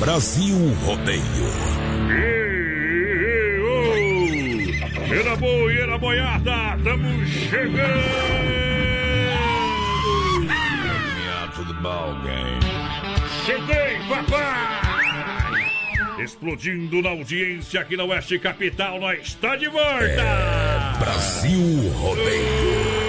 Brasil 0.00 0.56
Rodeio. 0.82 1.20
Era 5.12 5.36
boa, 5.36 5.72
era 5.72 5.98
boiada, 5.98 6.76
estamos 6.78 7.28
chegando! 7.28 8.00
Cheguei, 13.44 13.98
papai! 14.08 15.70
Explodindo 16.18 17.02
na 17.02 17.10
audiência 17.10 17.82
aqui 17.82 17.94
na 17.94 18.04
Oeste 18.04 18.38
Capital, 18.38 18.98
nós 19.00 19.20
está 19.20 19.54
de 19.56 19.68
volta! 19.68 20.02
É 20.02 20.98
Brasil 20.98 21.90
Rodeio. 21.90 22.99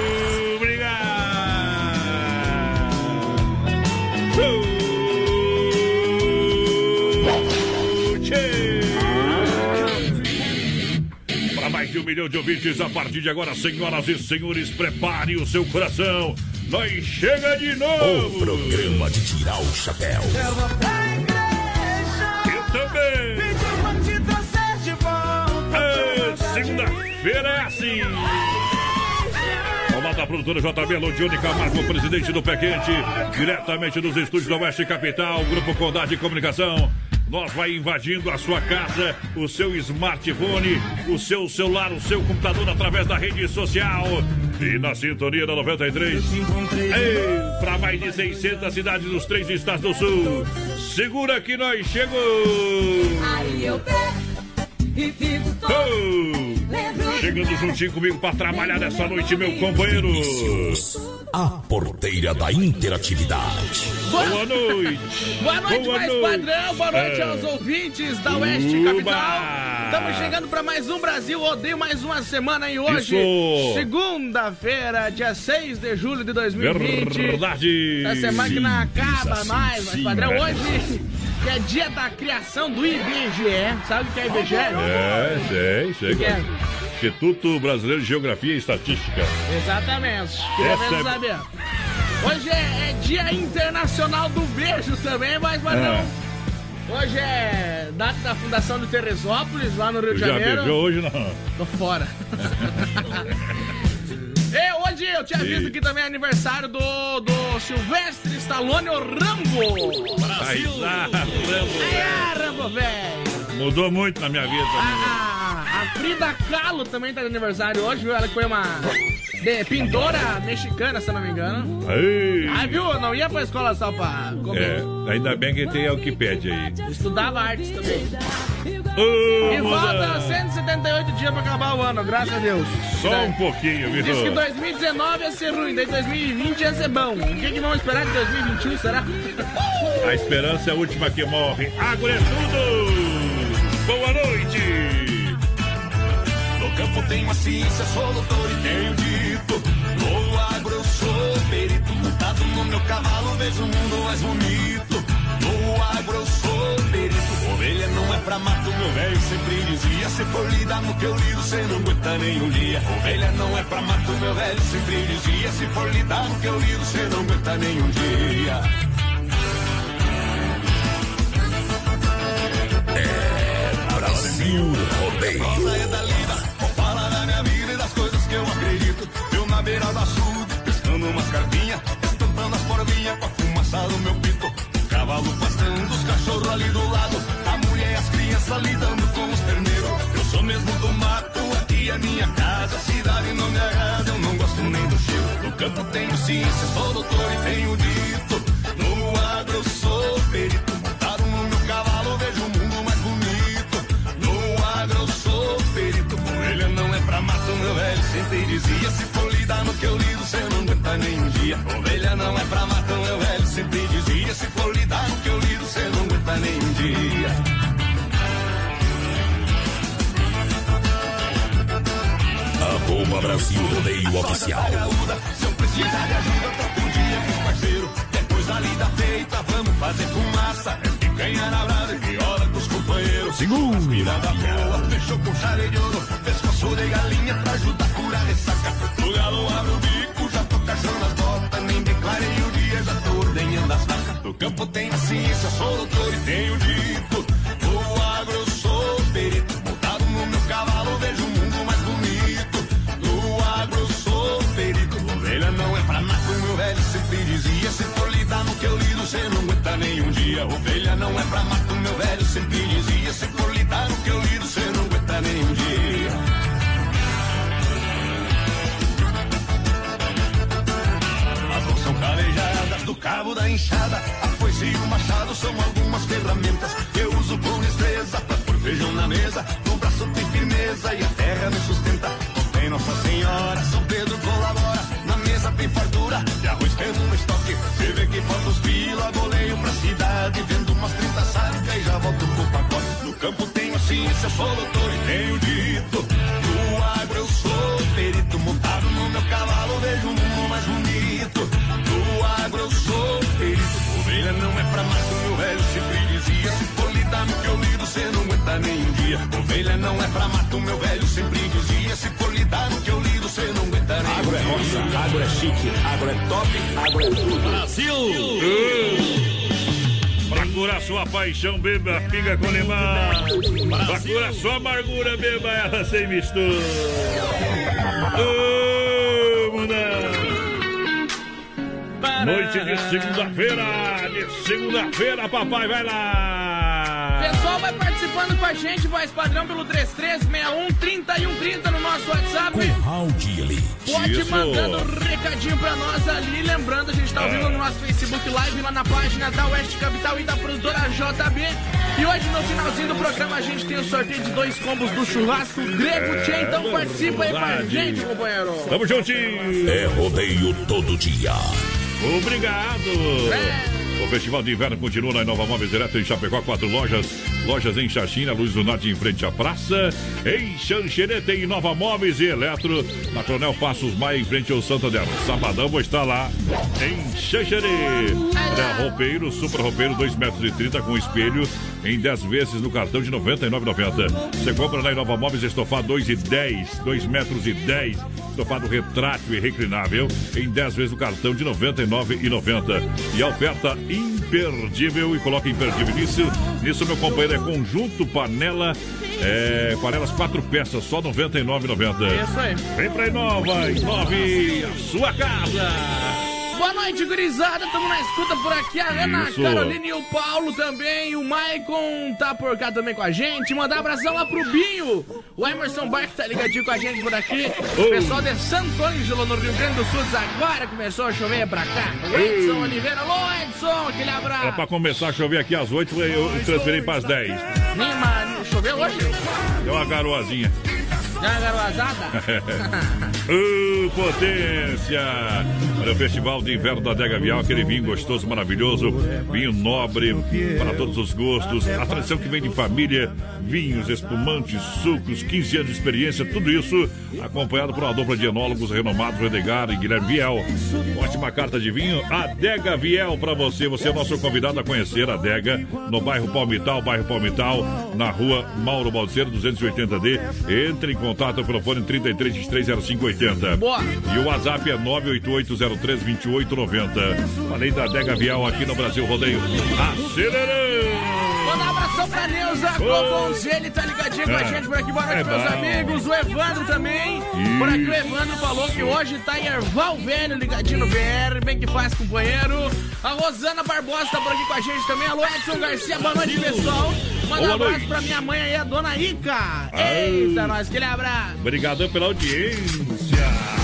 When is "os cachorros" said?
185.93-186.47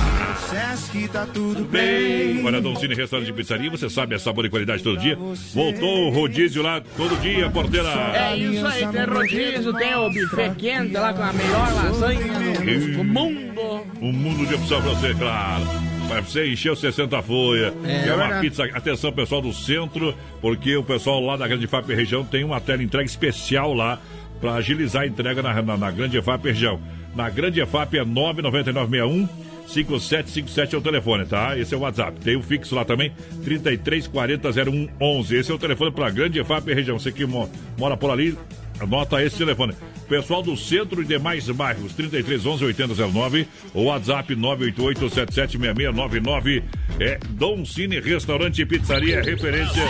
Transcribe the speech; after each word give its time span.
Sesc 0.78 1.08
tá 1.08 1.26
tudo 1.26 1.66
bem. 1.66 2.46
Olha, 2.46 2.62
Cine 2.78 2.94
Restaurante 2.94 3.26
de 3.28 3.34
Pizzaria, 3.34 3.70
você 3.70 3.90
sabe, 3.90 4.16
é 4.16 4.20
sabor 4.20 4.46
e 4.46 4.50
qualidade 4.50 4.84
todo 4.84 4.98
dia. 5.00 5.18
Voltou 5.54 6.08
o 6.08 6.10
rodízio 6.12 6.62
lá 6.62 6.82
todo 6.96 7.20
dia, 7.20 7.50
porteira. 7.50 7.90
É 8.14 8.38
isso 8.38 8.66
aí, 8.66 8.88
tem 8.88 9.06
rodízio, 9.06 9.74
tem 9.74 9.96
o 9.96 10.10
buffet 10.10 10.52
quente 10.58 10.94
lá 10.94 11.14
com 11.14 11.24
a 11.24 11.34
melhor 11.34 11.74
lasanha 11.74 12.94
do 12.96 13.04
mundo. 13.04 13.86
Um 14.02 14.12
mundo 14.12 14.46
de 14.46 14.54
opção 14.56 14.82
pra 14.82 14.92
você, 14.92 15.14
claro. 15.16 15.64
Pra 16.08 16.22
você 16.22 16.48
encher 16.48 16.72
os 16.72 16.80
60 16.80 17.22
folhas. 17.22 17.74
É, 17.84 18.08
É, 18.08 18.14
uma 18.14 18.18
verdade. 18.18 18.42
pizza. 18.42 18.64
Atenção, 18.66 19.12
pessoal 19.12 19.42
do 19.42 19.52
centro, 19.52 20.16
porque 20.40 20.76
o 20.78 20.84
pessoal 20.84 21.20
lá 21.20 21.36
da 21.36 21.48
Grande 21.48 21.68
FAP 21.68 21.90
região 21.90 22.24
tem 22.24 22.44
uma 22.44 22.62
tela 22.62 22.82
entrega 22.84 23.06
especial 23.06 23.74
lá 23.74 24.00
pra 24.40 24.54
agilizar 24.54 25.02
a 25.04 25.08
entrega 25.08 25.42
na, 25.42 25.62
na, 25.62 25.76
na 25.76 25.92
Grande 25.92 26.22
FAP 26.22 26.46
região. 26.46 26.80
Na 27.16 27.30
Grande 27.30 27.66
FAP 27.66 27.96
é 27.96 28.06
99961 28.06 29.28
5757 29.68 30.76
é 30.76 30.78
o 30.78 30.82
telefone, 30.82 31.26
tá? 31.26 31.58
Esse 31.58 31.74
é 31.74 31.78
o 31.78 31.82
WhatsApp. 31.82 32.20
Tem 32.22 32.36
o 32.36 32.42
fixo 32.42 32.74
lá 32.74 32.84
também, 32.86 33.12
3340 33.44 34.52
0111. 34.52 35.36
Esse 35.36 35.52
é 35.52 35.56
o 35.56 35.60
telefone 35.60 35.92
para 35.92 36.10
Grande 36.10 36.40
EFAP 36.40 36.74
região. 36.74 36.98
Você 36.98 37.12
que 37.12 37.26
mo- 37.26 37.50
mora 37.78 37.96
por 37.98 38.10
ali, 38.12 38.38
anota 38.80 39.22
esse 39.24 39.38
telefone. 39.38 39.74
Pessoal 40.08 40.42
do 40.42 40.56
centro 40.56 41.02
e 41.02 41.06
demais 41.06 41.50
bairros, 41.50 41.92
3311 41.94 42.64
8009 42.66 43.48
ou 43.74 43.86
WhatsApp 43.86 44.34
988 44.36 45.10
776699. 45.10 46.64
É 47.00 47.20
Dom 47.32 47.66
Cine 47.66 48.00
Restaurante 48.00 48.62
e 48.62 48.66
Pizzaria, 48.66 49.22
referência 49.22 49.84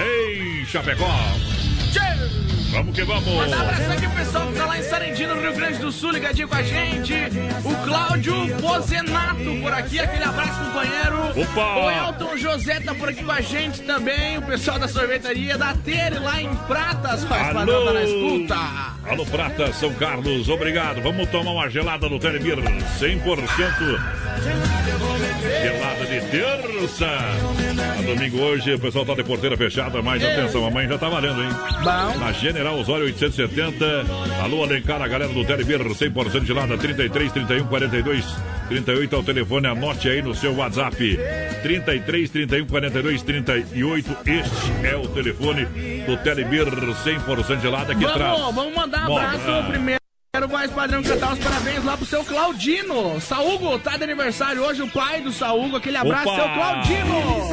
em 0.00 0.64
Chapecó. 0.66 1.06
Vamos 2.72 2.94
que 2.94 3.04
vamos! 3.04 3.26
Mandar 3.26 3.58
um 3.58 3.60
abraço 3.60 3.92
aqui 3.92 4.06
pro 4.06 4.16
pessoal 4.16 4.46
que 4.48 4.54
tá 4.54 4.64
lá 4.64 4.78
em 4.78 4.82
Sarendino, 4.82 5.34
no 5.34 5.42
Rio 5.42 5.54
Grande 5.54 5.78
do 5.78 5.92
Sul, 5.92 6.10
ligadinho 6.10 6.48
com 6.48 6.54
a 6.54 6.62
gente. 6.62 7.12
O 7.64 7.84
Cláudio 7.84 8.34
Pozenato 8.60 9.60
por 9.60 9.72
aqui, 9.74 10.00
aquele 10.00 10.24
abraço, 10.24 10.58
companheiro. 10.58 11.42
Opa! 11.42 11.76
O 11.76 11.90
Elton 11.90 12.36
José 12.38 12.80
tá 12.80 12.94
por 12.94 13.10
aqui 13.10 13.22
com 13.22 13.30
a 13.30 13.42
gente 13.42 13.82
também. 13.82 14.38
O 14.38 14.42
pessoal 14.42 14.78
da 14.78 14.88
sorvetaria 14.88 15.58
da 15.58 15.74
Tere 15.74 16.18
lá 16.18 16.40
em 16.40 16.54
Pratas, 16.66 17.24
faz 17.24 17.52
padrão, 17.52 17.84
tá 17.84 17.92
na 17.92 18.02
escuta. 18.04 18.56
Alô, 19.04 19.26
Prata, 19.26 19.72
São 19.74 19.92
Carlos, 19.92 20.48
obrigado. 20.48 21.02
Vamos 21.02 21.28
tomar 21.28 21.50
uma 21.50 21.68
gelada 21.68 22.08
no 22.08 22.18
Telebir, 22.18 22.56
100% 22.56 24.22
gelada 25.62 25.91
de 26.12 26.20
terça. 26.26 27.06
A 27.98 28.02
domingo 28.02 28.38
hoje, 28.38 28.74
o 28.74 28.78
pessoal 28.78 29.06
tá 29.06 29.14
de 29.14 29.24
porteira 29.24 29.56
fechada, 29.56 30.02
mas 30.02 30.22
atenção, 30.22 30.66
amanhã 30.66 30.88
já 30.88 30.98
tá 30.98 31.08
valendo, 31.08 31.42
hein? 31.42 31.48
Bom. 31.82 32.18
Na 32.18 32.32
General 32.32 32.78
Osório 32.78 33.06
870. 33.06 34.04
Alô, 34.42 34.62
Alencar, 34.62 35.00
a 35.00 35.08
galera 35.08 35.32
do 35.32 35.44
Telebir, 35.44 35.78
100% 35.78 36.44
gelada, 36.44 36.76
33, 36.76 37.32
31, 37.32 37.66
42, 37.66 38.24
38 38.68 39.14
é 39.14 39.18
o 39.18 39.22
telefone, 39.22 39.66
anote 39.66 40.08
aí 40.08 40.20
no 40.20 40.34
seu 40.34 40.54
WhatsApp. 40.54 41.18
33, 41.62 42.30
31, 42.30 42.66
42, 42.66 43.22
38, 43.22 44.16
este 44.26 44.86
é 44.86 44.96
o 44.96 45.08
telefone 45.08 45.64
do 46.06 46.16
Telebir, 46.18 46.66
100% 46.66 47.60
gelada, 47.60 47.94
que 47.94 48.04
traz... 48.04 48.38
Vamos, 48.38 48.54
vamos 48.54 48.74
mandar 48.74 49.08
um 49.08 49.16
abraço 49.16 49.44
Bora. 49.46 50.01
Primeiro. 50.32 50.48
Voz 50.48 50.70
padrão 50.70 51.02
cantar 51.02 51.34
os 51.34 51.38
parabéns 51.38 51.84
lá 51.84 51.94
pro 51.94 52.06
seu 52.06 52.24
Claudino. 52.24 53.20
Saúgo 53.20 53.78
tá 53.78 53.98
de 53.98 54.04
aniversário 54.04 54.62
hoje, 54.62 54.80
o 54.80 54.88
pai 54.88 55.20
do 55.20 55.30
Saúgo. 55.30 55.76
Aquele 55.76 55.98
abraço, 55.98 56.28
Opa! 56.28 56.36
seu 56.36 56.54
Claudino. 56.54 57.50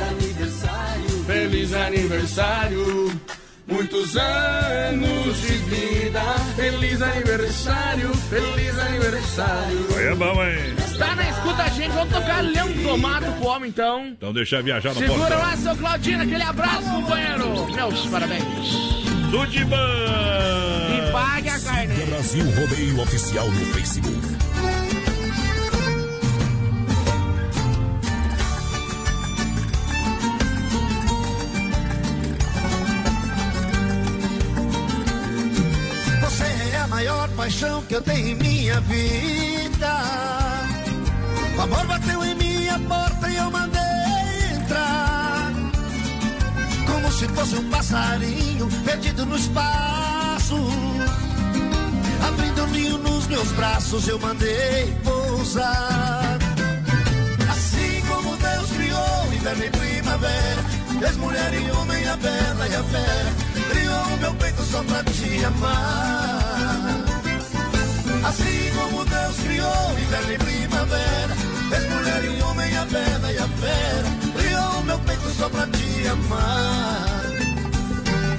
Feliz 1.25 1.74
aniversário. 1.74 3.21
Muitos 3.67 4.15
anos 4.15 5.41
de 5.41 5.57
vida. 5.57 6.21
Feliz 6.55 7.01
aniversário, 7.01 8.13
feliz 8.15 8.79
aniversário. 8.79 9.88
Aí 9.98 10.05
é 10.05 10.15
bom, 10.15 10.43
hein? 10.43 10.75
Tá 10.98 11.15
na 11.15 11.29
escuta 11.29 11.63
a 11.63 11.69
gente, 11.69 11.91
vamos 11.91 12.13
tocar 12.13 12.41
Leão 12.41 12.74
Tomato 12.81 13.31
pro 13.33 13.48
homem 13.48 13.69
então. 13.69 14.07
Então 14.07 14.33
deixa 14.33 14.62
viajar 14.62 14.89
no 14.93 14.95
Segura 14.95 15.19
portão. 15.19 15.39
lá, 15.39 15.57
seu 15.57 15.75
Claudino, 15.75 16.24
aquele 16.24 16.43
abraço, 16.43 16.89
companheiro. 16.89 17.67
Meus 17.74 18.05
parabéns. 18.07 18.88
Bom! 19.31 19.45
E 19.45 21.12
pague 21.12 21.50
a 21.50 21.59
carne. 21.59 22.05
Brasil 22.05 22.45
Rodeio 22.50 23.00
Oficial 23.00 23.48
no 23.48 23.65
Facebook. 23.67 24.27
Você 36.21 36.43
é 36.74 36.77
a 36.77 36.88
maior 36.88 37.29
paixão 37.29 37.83
que 37.83 37.95
eu 37.95 38.01
tenho 38.01 38.29
em 38.29 38.36
minha 38.36 38.81
vida. 38.81 40.03
O 41.55 41.62
amor 41.62 41.86
bateu 41.86 42.24
em 42.24 42.33
minha 42.33 42.79
porta 42.79 43.29
e 43.29 43.36
eu 43.36 43.51
mandei 43.51 43.81
entrar. 44.55 45.18
Como 47.10 47.22
se 47.22 47.28
fosse 47.30 47.56
um 47.56 47.70
passarinho 47.72 48.68
perdido 48.86 49.25
no 49.25 49.36
espaço. 49.36 50.56
Abrindo 52.28 52.63
um 52.66 52.68
ninho 52.68 52.98
nos 53.00 53.25
meus 53.25 53.51
braços, 53.54 54.08
eu 54.08 54.20
mandei 54.20 54.96
pousar. 55.04 56.38
Assim 57.50 58.04
como 58.08 58.38
Deus 58.38 58.70
criou 58.70 59.34
inverno 59.34 59.66
e 59.66 59.70
primavera, 59.72 60.63
fez 61.00 61.18
mulher 61.18 61.51
e 61.51 61.72
homem, 61.72 62.08
a 62.08 62.16
bela 62.16 62.68
e 62.68 62.75
a 62.75 62.84
fera, 62.84 63.34
criou 63.72 64.04
o 64.04 64.18
meu 64.18 64.34
peito 64.36 64.62
só 64.62 64.84
pra 64.84 65.04
te 65.06 65.46
amar. 65.46 67.06
Assim 68.24 68.72
como 68.75 69.04
Deus 69.06 69.36
criou 69.38 70.00
inverno 70.00 70.32
e 70.32 70.38
primavera, 70.38 71.36
fez 71.70 71.89
mulher 71.89 72.24
e 72.24 72.44
homem, 72.44 72.78
a 72.78 72.86
bela 72.86 73.34
e 73.34 73.38
a 73.39 73.48
fera, 73.48 74.28
meu 74.89 75.00
peito 75.01 75.29
só 75.38 75.48
pra 75.50 75.67
te 75.67 76.08
amar. 76.08 77.05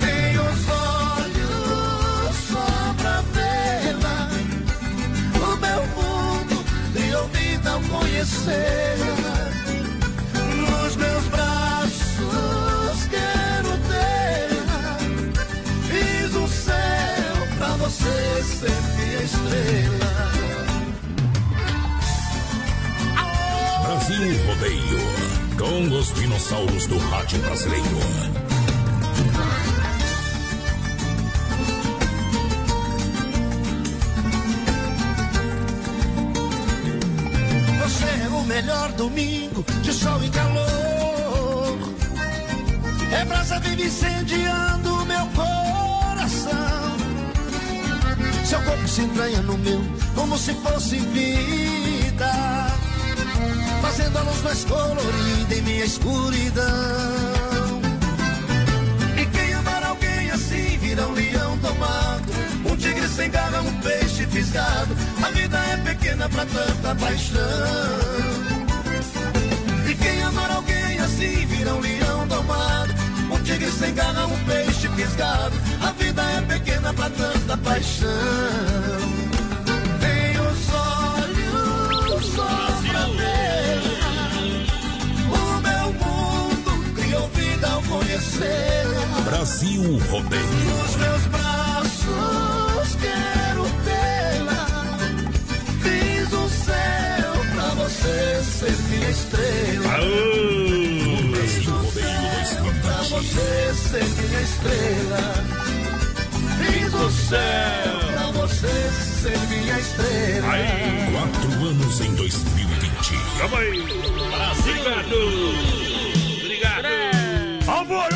Tenho 0.00 0.42
os 0.42 0.68
olhos 0.68 2.36
só 2.50 2.94
pra 2.98 3.22
vê-la, 3.32 4.28
o 5.36 5.56
meu 5.64 5.82
mundo 5.94 6.64
criou 6.92 7.28
vida 7.28 7.70
ao 7.70 7.80
conhecê-la. 7.82 9.50
Nos 10.56 10.96
meus 10.96 11.24
braços 11.28 13.08
quero 13.08 13.78
tê-la. 13.88 14.98
Fiz 15.88 16.34
um 16.34 16.48
céu 16.48 17.46
pra 17.58 17.68
você 17.76 18.42
ser 18.42 18.78
minha 18.96 19.22
estrela. 19.22 20.10
Brasil 23.84 24.46
Rodeio. 24.46 25.19
Com 25.60 25.94
os 25.94 26.10
dinossauros 26.14 26.86
do 26.86 26.96
rádio 26.96 27.38
brasileiro. 27.40 27.84
Você 37.82 38.04
é 38.24 38.28
o 38.28 38.42
melhor 38.44 38.90
domingo 38.92 39.62
de 39.82 39.92
sol 39.92 40.24
e 40.24 40.30
calor. 40.30 41.78
É 43.12 43.24
brasa 43.26 43.60
vive 43.60 43.84
incendiando 43.84 44.94
o 44.94 45.04
meu 45.04 45.26
coração. 45.36 46.96
Seu 48.46 48.62
corpo 48.62 48.88
se 48.88 49.02
entranha 49.02 49.42
no 49.42 49.58
meu 49.58 49.84
como 50.14 50.38
se 50.38 50.54
fosse 50.54 50.96
vida. 50.96 52.69
Fazendo 53.82 54.18
a 54.18 54.22
luz 54.22 54.42
mais 54.42 54.64
colorida 54.64 55.54
em 55.54 55.62
minha 55.62 55.84
escuridão. 55.84 56.64
E 59.16 59.26
quem 59.26 59.54
amar 59.54 59.84
alguém 59.84 60.30
assim 60.30 60.78
vira 60.78 61.06
um 61.06 61.12
leão 61.12 61.56
domado. 61.58 62.32
Um 62.64 62.76
tigre 62.76 63.08
sem 63.08 63.30
garra, 63.30 63.60
um 63.60 63.72
peixe 63.80 64.26
fisgado. 64.26 64.96
A 65.22 65.30
vida 65.30 65.58
é 65.58 65.76
pequena 65.78 66.28
pra 66.28 66.46
tanta 66.46 66.94
paixão. 66.94 67.40
E 69.88 69.94
quem 69.94 70.22
amar 70.22 70.50
alguém 70.50 70.98
assim 71.00 71.46
vira 71.46 71.74
um 71.74 71.80
leão 71.80 72.26
domado. 72.26 72.94
Um 73.30 73.42
tigre 73.42 73.70
sem 73.70 73.94
garra, 73.94 74.26
um 74.26 74.44
peixe 74.44 74.88
fisgado. 74.88 75.56
A 75.82 75.92
vida 75.92 76.22
é 76.22 76.40
pequena 76.42 76.92
pra 76.92 77.10
tanta 77.10 77.56
paixão. 77.56 79.39
Brasil 89.40 89.98
Rodeio. 90.10 90.44
Nos 90.44 90.96
meus 90.96 91.26
braços 91.26 92.96
quero 93.00 93.64
tê-la. 93.84 94.66
Fiz 95.82 96.32
um 96.32 96.48
céu 96.48 97.32
pra 97.54 97.68
você 97.74 98.42
ser 98.44 98.76
minha 98.90 99.10
estrela. 99.10 99.86
Aô! 99.94 101.30
Brasil 101.30 101.72
Rodeio 101.72 102.74
Pra 102.82 102.98
você 103.02 103.74
ser 103.74 104.04
minha 104.04 104.40
estrela. 104.42 105.24
Fiz 106.58 106.94
o 106.94 107.10
céu 107.10 107.98
pra 108.00 108.09
você 108.60 108.90
ser 108.92 109.38
minha 109.48 109.78
estrela. 109.78 110.52
Aí. 110.52 111.12
Quatro 111.12 111.66
anos 111.66 112.00
em 112.00 112.14
2020. 112.14 113.16
Vamos 113.38 113.58
aí. 113.58 113.82
Brasil. 114.30 114.72
Obrigado. 114.72 115.16
Obrigado. 116.44 116.88
Ó 117.66 117.84
boi, 117.84 118.08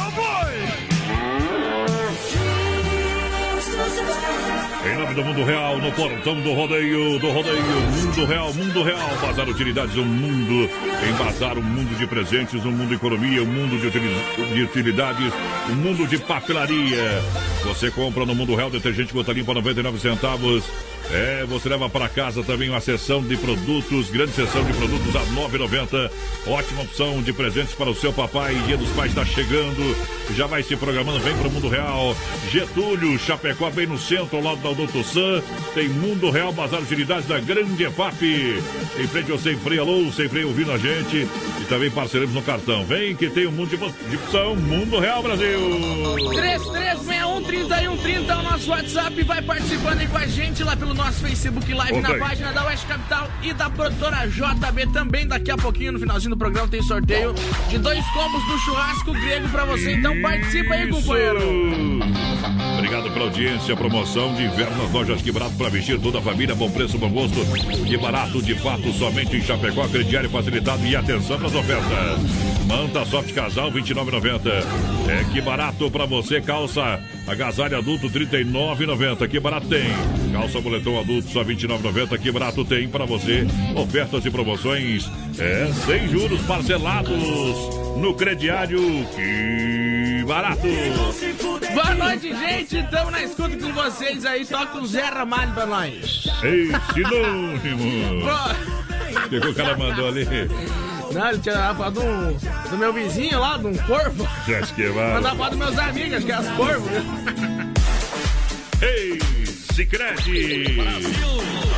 Em 4.87 4.99
nome 4.99 5.15
do 5.15 5.25
Mundo 5.25 5.45
Real, 5.45 5.79
no 5.79 5.91
portão 5.93 6.39
do 6.43 6.53
rodeio, 6.53 7.19
do 7.19 7.31
rodeio, 7.31 7.63
Mundo 7.97 8.25
Real, 8.27 8.53
Mundo 8.53 8.83
Real, 8.83 9.17
Bazar 9.23 9.49
Utilidades, 9.49 9.97
um 9.97 10.05
mundo, 10.05 10.69
em 11.09 11.13
bazar, 11.15 11.57
um 11.57 11.63
mundo 11.63 11.97
de 11.97 12.07
presentes, 12.07 12.63
um 12.67 12.71
mundo 12.71 12.89
de 12.91 12.95
economia, 12.97 13.43
um 13.43 13.47
mundo 13.47 13.79
de, 13.81 13.87
utili- 13.87 14.55
de 14.55 14.63
utilidades, 14.63 15.33
um 15.71 15.75
mundo 15.77 16.07
de 16.07 16.19
papelaria. 16.19 17.23
Você 17.65 17.91
compra 17.91 18.27
no 18.27 18.35
Mundo 18.35 18.55
Real 18.55 18.69
detergente 18.71 19.13
gota 19.15 19.33
limpa 19.33 19.55
99 19.55 19.99
centavos. 19.99 20.65
É, 21.13 21.45
você 21.47 21.69
leva 21.69 21.89
para 21.89 22.09
casa 22.09 22.43
também 22.43 22.69
uma 22.69 22.81
seção 22.81 23.23
de 23.23 23.37
produtos, 23.37 24.11
grande 24.11 24.33
seção 24.33 24.65
de 24.65 24.73
produtos 24.73 25.15
a 25.15 25.21
9,90. 25.21 26.11
Ótima 26.47 26.83
opção 26.83 27.23
de 27.23 27.33
presentes 27.33 27.75
para 27.75 27.91
o 27.91 27.95
seu 27.95 28.13
papai. 28.13 28.55
Dia 28.67 28.77
dos 28.77 28.91
Pais 28.91 29.11
está 29.11 29.25
chegando. 29.25 29.97
Já 30.35 30.47
vai 30.47 30.63
se 30.63 30.77
programando, 30.77 31.21
vem 31.21 31.37
para 31.37 31.49
o 31.49 31.51
Mundo 31.51 31.69
Real. 31.69 32.17
Getúlio, 32.51 33.19
Chapecó, 33.19 33.71
bem 33.71 33.87
no 33.87 33.99
centro, 33.99 34.39
ao 34.39 34.43
lado 34.43 34.63
da 34.63 34.73
Doutor 34.73 35.05
Sam. 35.05 35.43
Tem 35.75 35.89
Mundo 35.89 36.31
Real, 36.31 36.53
Bazar 36.53 36.81
Utilidades 36.81 37.27
da 37.27 37.39
Grande 37.39 37.85
EFAP. 37.85 38.63
Em 38.99 39.07
frente 39.07 39.31
ao 39.31 39.39
Sem 39.39 39.57
Freio, 39.57 39.83
alô, 39.83 40.11
Sem 40.11 40.29
Freio 40.29 40.49
ouvindo 40.49 40.73
a 40.73 40.79
gente. 40.79 41.29
E 41.61 41.65
também 41.69 41.91
parceiramos 41.91 42.35
no 42.35 42.43
cartão. 42.43 42.85
Vem 42.85 43.15
que 43.15 43.29
tem 43.29 43.47
um 43.47 43.53
mundo 43.53 43.69
de 43.69 43.85
de 44.09 44.17
opção. 44.17 44.57
Mundo 44.57 44.99
Real 44.99 45.23
Brasil. 45.23 45.61
3361-3130 46.19 48.29
é 48.29 48.37
o 48.37 48.43
nosso 48.43 48.71
WhatsApp. 48.71 49.23
Vai 49.23 49.43
participando 49.43 50.01
aí 50.01 50.07
com 50.07 50.19
a 50.19 50.27
gente 50.27 50.63
lá 50.63 50.77
pelo 50.77 50.94
nosso 50.95 51.21
Facebook 51.21 51.73
Live 51.73 52.01
na 52.01 52.09
Ok. 52.11 52.21
página 52.21 52.53
da 52.53 52.65
Oeste 52.67 52.87
Capital 52.87 53.29
e 53.43 53.53
da 53.53 53.69
produtora 53.71 54.27
JB 54.29 54.87
também. 54.93 55.27
Daqui 55.27 55.51
a 55.51 55.57
pouquinho, 55.57 55.93
no 55.93 55.99
finalzinho 55.99 56.31
do 56.31 56.37
programa, 56.39 56.69
tem 56.69 56.83
sorteio 56.83 57.35
de 57.69 57.79
dois 57.79 58.05
combos 58.13 58.43
do 58.47 58.59
churrasco 58.59 59.13
grego 59.13 59.49
pra 59.49 59.65
você. 59.65 59.93
Então 59.95 60.21
participa 60.23 60.75
aí, 60.75 60.89
companheiro. 60.89 61.41
Obrigado 62.75 63.11
pela 63.11 63.25
audiência. 63.27 63.77
Promoção 63.77 64.35
de 64.35 64.45
inverno 64.45 64.83
nas 64.83 64.93
lojas 64.93 65.23
Que 65.23 65.33
Barato 65.33 65.55
para 65.57 65.69
vestir 65.69 65.99
toda 66.01 66.19
a 66.19 66.23
família. 66.23 66.55
Bom 66.55 66.71
preço, 66.71 66.99
bom 66.99 67.11
gosto. 67.11 67.41
Que 67.87 67.97
Barato, 67.97 68.43
de 68.43 68.55
fato, 68.55 68.93
somente 68.93 69.37
em 69.37 69.43
Chapecó. 69.43 69.87
Crediário 69.89 70.29
facilitado 70.31 70.85
e 70.87 70.95
atenção 70.95 71.39
para 71.39 71.47
as 71.47 71.55
ofertas. 71.55 72.65
Manta 72.67 73.05
Soft 73.05 73.33
Casal, 73.33 73.71
R$ 73.71 73.81
29,90. 73.81 74.65
É 75.09 75.25
Que 75.33 75.41
Barato 75.41 75.91
para 75.91 76.07
você. 76.07 76.41
Calça 76.41 77.01
agasalho 77.27 77.79
adulto, 77.79 78.09
R$ 78.09 78.27
39,90. 78.27 79.29
Que 79.29 79.41
Barato 79.41 79.69
tem. 79.69 79.91
Calça 80.33 80.61
boletom 80.61 80.99
adulto, 80.99 81.29
só 81.31 81.43
R$ 81.43 81.55
29,90. 81.55 82.19
Que 82.19 82.33
Barato 82.33 82.65
tem 82.65 82.89
para 82.89 83.05
você. 83.05 83.47
Ofertas 83.75 84.25
e 84.25 84.31
promoções. 84.31 85.11
É, 85.39 85.71
sem 85.87 86.09
juros 86.09 86.41
parcelados 86.43 87.19
no 87.97 88.15
crediário. 88.15 88.81
Que 89.15 89.84
Barato. 90.27 90.63
Boa 91.75 91.95
noite, 91.95 92.35
gente. 92.35 92.83
Tamo 92.91 93.11
na 93.11 93.23
escuta 93.23 93.57
com 93.57 93.73
vocês 93.73 94.25
aí. 94.25 94.45
Toca 94.47 94.79
um 94.79 94.87
Zé 94.87 95.05
Ramalho 95.05 95.53
pra 95.53 95.67
nós. 95.67 96.27
Ei, 96.43 96.71
sinônimo! 96.93 98.27
O 99.27 99.29
que 99.29 99.49
o 99.49 99.55
cara 99.55 99.77
mandou 99.77 100.09
ali? 100.09 100.27
Não, 101.13 101.29
ele 101.29 101.39
tinha 101.39 101.75
falado 101.75 101.95
do, 101.95 102.71
do 102.71 102.79
meu 102.79 102.93
vizinho 102.93 103.39
lá, 103.39 103.57
de 103.57 103.67
um 103.67 103.77
corvo. 103.79 104.29
Já 104.49 104.59
acho 104.59 104.75
que 104.75 104.87
vai. 104.89 105.15
Mandar 105.15 105.37
foto 105.37 105.51
dos 105.51 105.59
meus 105.59 105.79
amigos, 105.79 106.15
acho 106.15 106.27
que 106.27 106.33
é 106.33 106.35
as 106.35 106.49
corvos. 106.51 106.91
Ei, 108.83 109.19
Sicredi! 109.75 110.79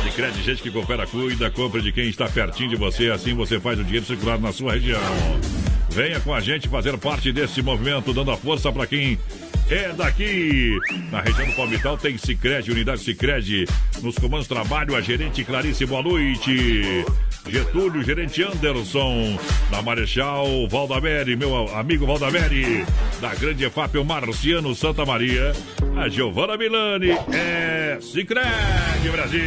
Sicredi, 0.03 0.43
gente 0.43 0.61
que 0.61 0.69
coopera, 0.69 1.07
cuida, 1.07 1.49
compra 1.49 1.81
de 1.81 1.91
quem 1.91 2.09
está 2.09 2.27
pertinho 2.29 2.69
de 2.69 2.75
você, 2.75 3.09
assim 3.09 3.33
você 3.33 3.59
faz 3.59 3.79
o 3.79 3.83
dinheiro 3.83 4.05
circular 4.05 4.39
na 4.39 4.51
sua 4.53 4.73
região. 4.73 5.01
Venha 5.89 6.19
com 6.19 6.33
a 6.33 6.39
gente 6.39 6.67
fazer 6.67 6.97
parte 6.97 7.31
desse 7.31 7.61
movimento, 7.61 8.13
dando 8.13 8.31
a 8.31 8.37
força 8.37 8.71
para 8.71 8.85
quem 8.85 9.17
é 9.69 9.93
daqui. 9.93 10.77
Na 11.11 11.21
região 11.21 11.47
do 11.47 11.53
Palmital 11.53 11.97
tem 11.97 12.17
Sicredi, 12.17 12.71
unidade 12.71 13.01
Sicredi. 13.01 13.65
Nos 14.01 14.15
comandos 14.15 14.47
trabalho, 14.47 14.95
a 14.95 15.01
gerente 15.01 15.43
Clarice, 15.43 15.85
boa 15.85 16.01
noite. 16.01 17.05
Getúlio, 17.49 18.03
gerente 18.03 18.43
Anderson, 18.43 19.39
da 19.71 19.81
Marechal 19.81 20.67
Valdamere, 20.69 21.35
meu 21.37 21.73
amigo 21.73 22.05
Valdamere, 22.05 22.85
da 23.21 23.33
Grande 23.35 23.63
EFAP, 23.63 23.97
o 23.97 24.03
Marciano 24.03 24.75
Santa 24.75 25.05
Maria, 25.05 25.53
a 25.95 26.09
Giovana 26.09 26.57
Milani, 26.57 27.11
é 27.31 27.97
Cicred 28.01 29.09
Brasil. 29.11 29.41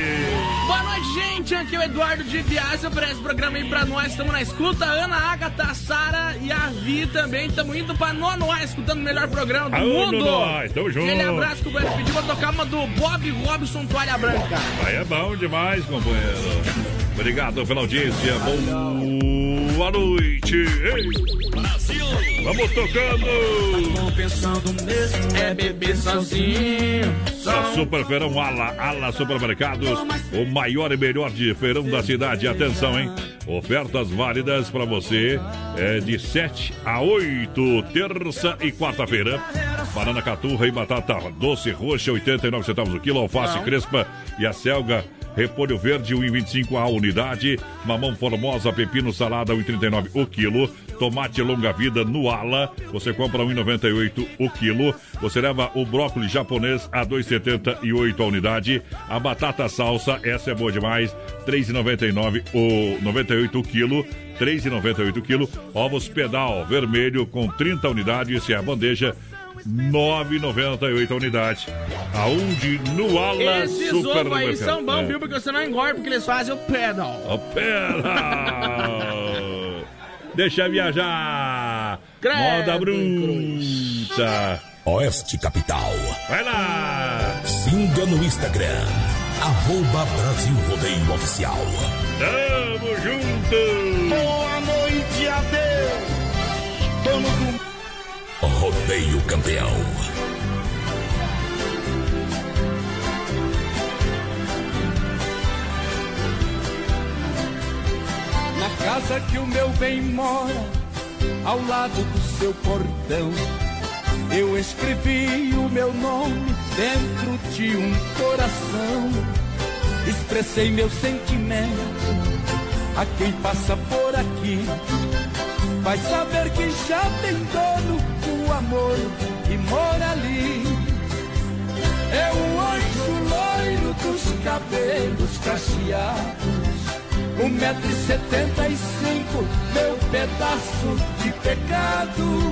Boa 0.66 0.82
noite, 0.82 1.14
gente. 1.14 1.54
Aqui 1.54 1.76
é 1.76 1.78
o 1.78 1.82
Eduardo 1.82 2.24
de 2.24 2.42
Biasa. 2.42 2.88
Oferece 2.88 3.14
o 3.14 3.22
programa 3.22 3.56
aí 3.56 3.68
pra 3.68 3.84
nós. 3.84 4.06
Estamos 4.08 4.32
na 4.32 4.40
escuta. 4.40 4.84
Ana, 4.84 5.16
Agatha, 5.16 5.74
Sara 5.74 6.36
e 6.40 6.50
a 6.50 6.70
Vi 6.82 7.06
também. 7.08 7.46
Estamos 7.48 7.76
indo 7.76 7.94
pra 7.96 8.12
Nonoá, 8.12 8.62
escutando 8.62 9.00
o 9.00 9.02
melhor 9.02 9.28
programa 9.28 9.70
do 9.70 9.86
mundo. 9.86 10.09
Nonoá, 10.18 10.68
tamo 10.72 10.90
junto. 10.90 11.06
Aquele 11.06 11.22
abraço 11.22 11.62
que 11.62 11.68
o 11.68 11.72
Goiás 11.72 11.94
pediu 11.94 12.14
pra 12.14 12.22
tocar 12.22 12.50
uma 12.50 12.64
do 12.64 12.86
Bob 12.86 13.30
Robson 13.30 13.86
Toalha 13.86 14.18
Branca. 14.18 14.58
Aí 14.84 14.96
é 14.96 15.04
bom 15.04 15.36
demais, 15.36 15.84
companheiro. 15.84 16.38
Obrigado 17.14 17.66
pela 17.66 17.80
audiência. 17.82 18.34
Boa 19.76 19.90
noite. 19.90 20.56
Ei, 20.56 21.50
Brasil. 21.50 22.04
vamos 22.44 22.70
tocando. 22.72 24.10
Pensando 24.16 24.84
mesmo 24.84 25.36
É 25.36 25.54
beber 25.54 25.96
sozinho. 25.96 27.14
A 27.46 27.74
Super 27.74 28.04
Feirão 28.06 28.38
Ala, 28.40 28.74
Ala 28.78 29.12
Supermercados, 29.12 29.98
o 30.32 30.44
maior 30.46 30.92
e 30.92 30.96
melhor 30.96 31.30
de 31.30 31.54
feirão 31.54 31.84
da 31.84 32.02
cidade. 32.02 32.46
Atenção, 32.46 32.98
hein? 32.98 33.10
Ofertas 33.46 34.10
válidas 34.10 34.70
para 34.70 34.84
você 34.84 35.40
é 35.76 35.98
de 36.00 36.18
7 36.18 36.72
a 36.84 37.00
8, 37.00 37.82
terça 37.92 38.56
e 38.60 38.70
quarta-feira. 38.70 39.40
Banana 39.94 40.22
caturra 40.22 40.66
e 40.66 40.70
batata 40.70 41.18
doce 41.38 41.70
roxa, 41.70 42.12
89 42.12 42.64
centavos 42.64 42.94
o 42.94 43.00
quilo. 43.00 43.18
Alface 43.18 43.58
crespa 43.60 44.06
e 44.38 44.46
a 44.46 44.52
selga 44.52 45.04
Repolho 45.36 45.78
verde, 45.78 46.14
1,25 46.14 46.76
a 46.76 46.86
unidade. 46.86 47.58
Mamão 47.84 48.14
formosa, 48.16 48.72
pepino 48.72 49.12
salada, 49.12 49.54
1,39 49.54 50.10
o 50.14 50.26
quilo. 50.26 50.68
Tomate 50.98 51.40
longa 51.40 51.72
vida 51.72 52.04
no 52.04 52.28
ala, 52.28 52.70
você 52.92 53.12
compra 53.12 53.42
1,98 53.42 54.26
o 54.38 54.50
quilo. 54.50 54.94
Você 55.20 55.40
leva 55.40 55.70
o 55.74 55.86
brócolis 55.86 56.30
japonês 56.30 56.88
a 56.92 57.06
2,78 57.06 58.20
a 58.20 58.24
unidade. 58.24 58.82
A 59.08 59.18
batata 59.18 59.68
salsa, 59.68 60.20
essa 60.22 60.50
é 60.50 60.54
boa 60.54 60.70
demais, 60.70 61.14
3,99 61.46 62.42
o 62.52 63.02
98 63.02 63.58
o 63.58 63.62
quilo. 63.62 64.04
3,98 64.38 65.16
o 65.16 65.22
quilo. 65.22 65.48
Ovos 65.72 66.08
pedal 66.08 66.66
vermelho 66.66 67.26
com 67.26 67.46
30 67.46 67.88
unidades, 67.88 68.48
e 68.48 68.54
a 68.54 68.62
bandeja 68.62 69.14
9,98 69.66 71.10
a 71.10 71.14
unidade. 71.14 71.66
Aonde 72.14 72.78
no 72.94 73.18
ala 73.18 73.64
Esses 73.64 73.92
ovos 73.92 74.06
aí 74.06 74.12
supermercado. 74.14 74.56
são 74.56 74.84
bons, 74.84 74.98
É. 75.00 75.04
viu? 75.04 75.18
Porque 75.20 75.34
você 75.40 75.52
não 75.52 75.62
engorda, 75.64 75.94
porque 75.94 76.08
eles 76.08 76.24
fazem 76.24 76.54
o 76.54 76.58
pedal. 76.58 77.20
Ó, 77.26 77.36
pera! 77.38 78.02
Deixa 80.34 80.68
viajar! 80.68 81.98
Credo, 82.20 82.38
Moda 82.38 82.78
bruta! 82.78 84.60
Oeste 84.86 85.38
Capital. 85.38 85.92
Vai 86.28 86.42
lá! 86.44 87.40
Siga 87.44 88.06
no 88.06 88.22
Instagram. 88.24 88.86
Arroba 89.40 90.04
Brasil 90.16 90.54
Rodeio 90.68 91.14
Oficial. 91.14 91.56
Tamo 92.18 92.96
junto! 93.02 94.08
Boa 94.08 94.60
noite, 94.60 95.28
adeus. 95.28 96.10
Dono 97.04 97.28
do 97.52 97.69
Rodeio 98.46 99.20
Campeão. 99.22 99.70
Na 108.58 108.84
casa 108.84 109.20
que 109.20 109.38
o 109.38 109.46
meu 109.46 109.68
bem 109.70 110.00
mora, 110.00 110.64
ao 111.44 111.62
lado 111.66 112.02
do 112.02 112.38
seu 112.38 112.54
portão, 112.54 113.30
eu 114.30 114.58
escrevi 114.58 115.52
o 115.54 115.68
meu 115.68 115.92
nome 115.92 116.54
dentro 116.76 117.38
de 117.54 117.76
um 117.76 117.92
coração. 118.18 119.10
Expressei 120.06 120.70
meu 120.70 120.88
sentimento 120.88 122.40
a 122.96 123.04
quem 123.18 123.32
passa 123.42 123.76
por 123.76 124.14
aqui. 124.14 124.64
Vai 125.82 125.98
saber 125.98 126.50
que 126.52 126.70
já 126.88 127.02
tem 127.22 127.34
dono 127.34 128.19
amor 128.52 128.96
que 129.46 129.56
mora 129.56 130.10
ali. 130.10 130.64
É 132.12 132.32
o 132.32 132.60
anjo 132.60 133.12
loiro 133.28 133.94
dos 134.02 134.44
cabelos 134.44 135.38
cacheados. 135.44 136.80
Um 137.42 137.48
metro 137.48 137.88
e 137.88 138.06
setenta 138.06 138.68
e 138.68 138.76
cinco, 138.76 139.44
meu 139.74 139.96
pedaço 140.10 140.96
de 141.22 141.32
pecado. 141.40 142.50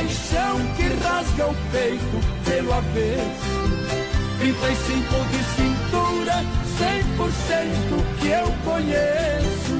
paixão 0.00 0.58
que 0.76 0.84
rasga 1.04 1.46
o 1.48 1.54
peito 1.72 2.20
pelo 2.44 2.72
avesso. 2.72 3.90
35 4.38 5.24
de 5.30 5.44
cintura, 5.56 6.44
100% 6.78 8.20
que 8.20 8.28
eu 8.28 8.46
conheço. 8.64 9.79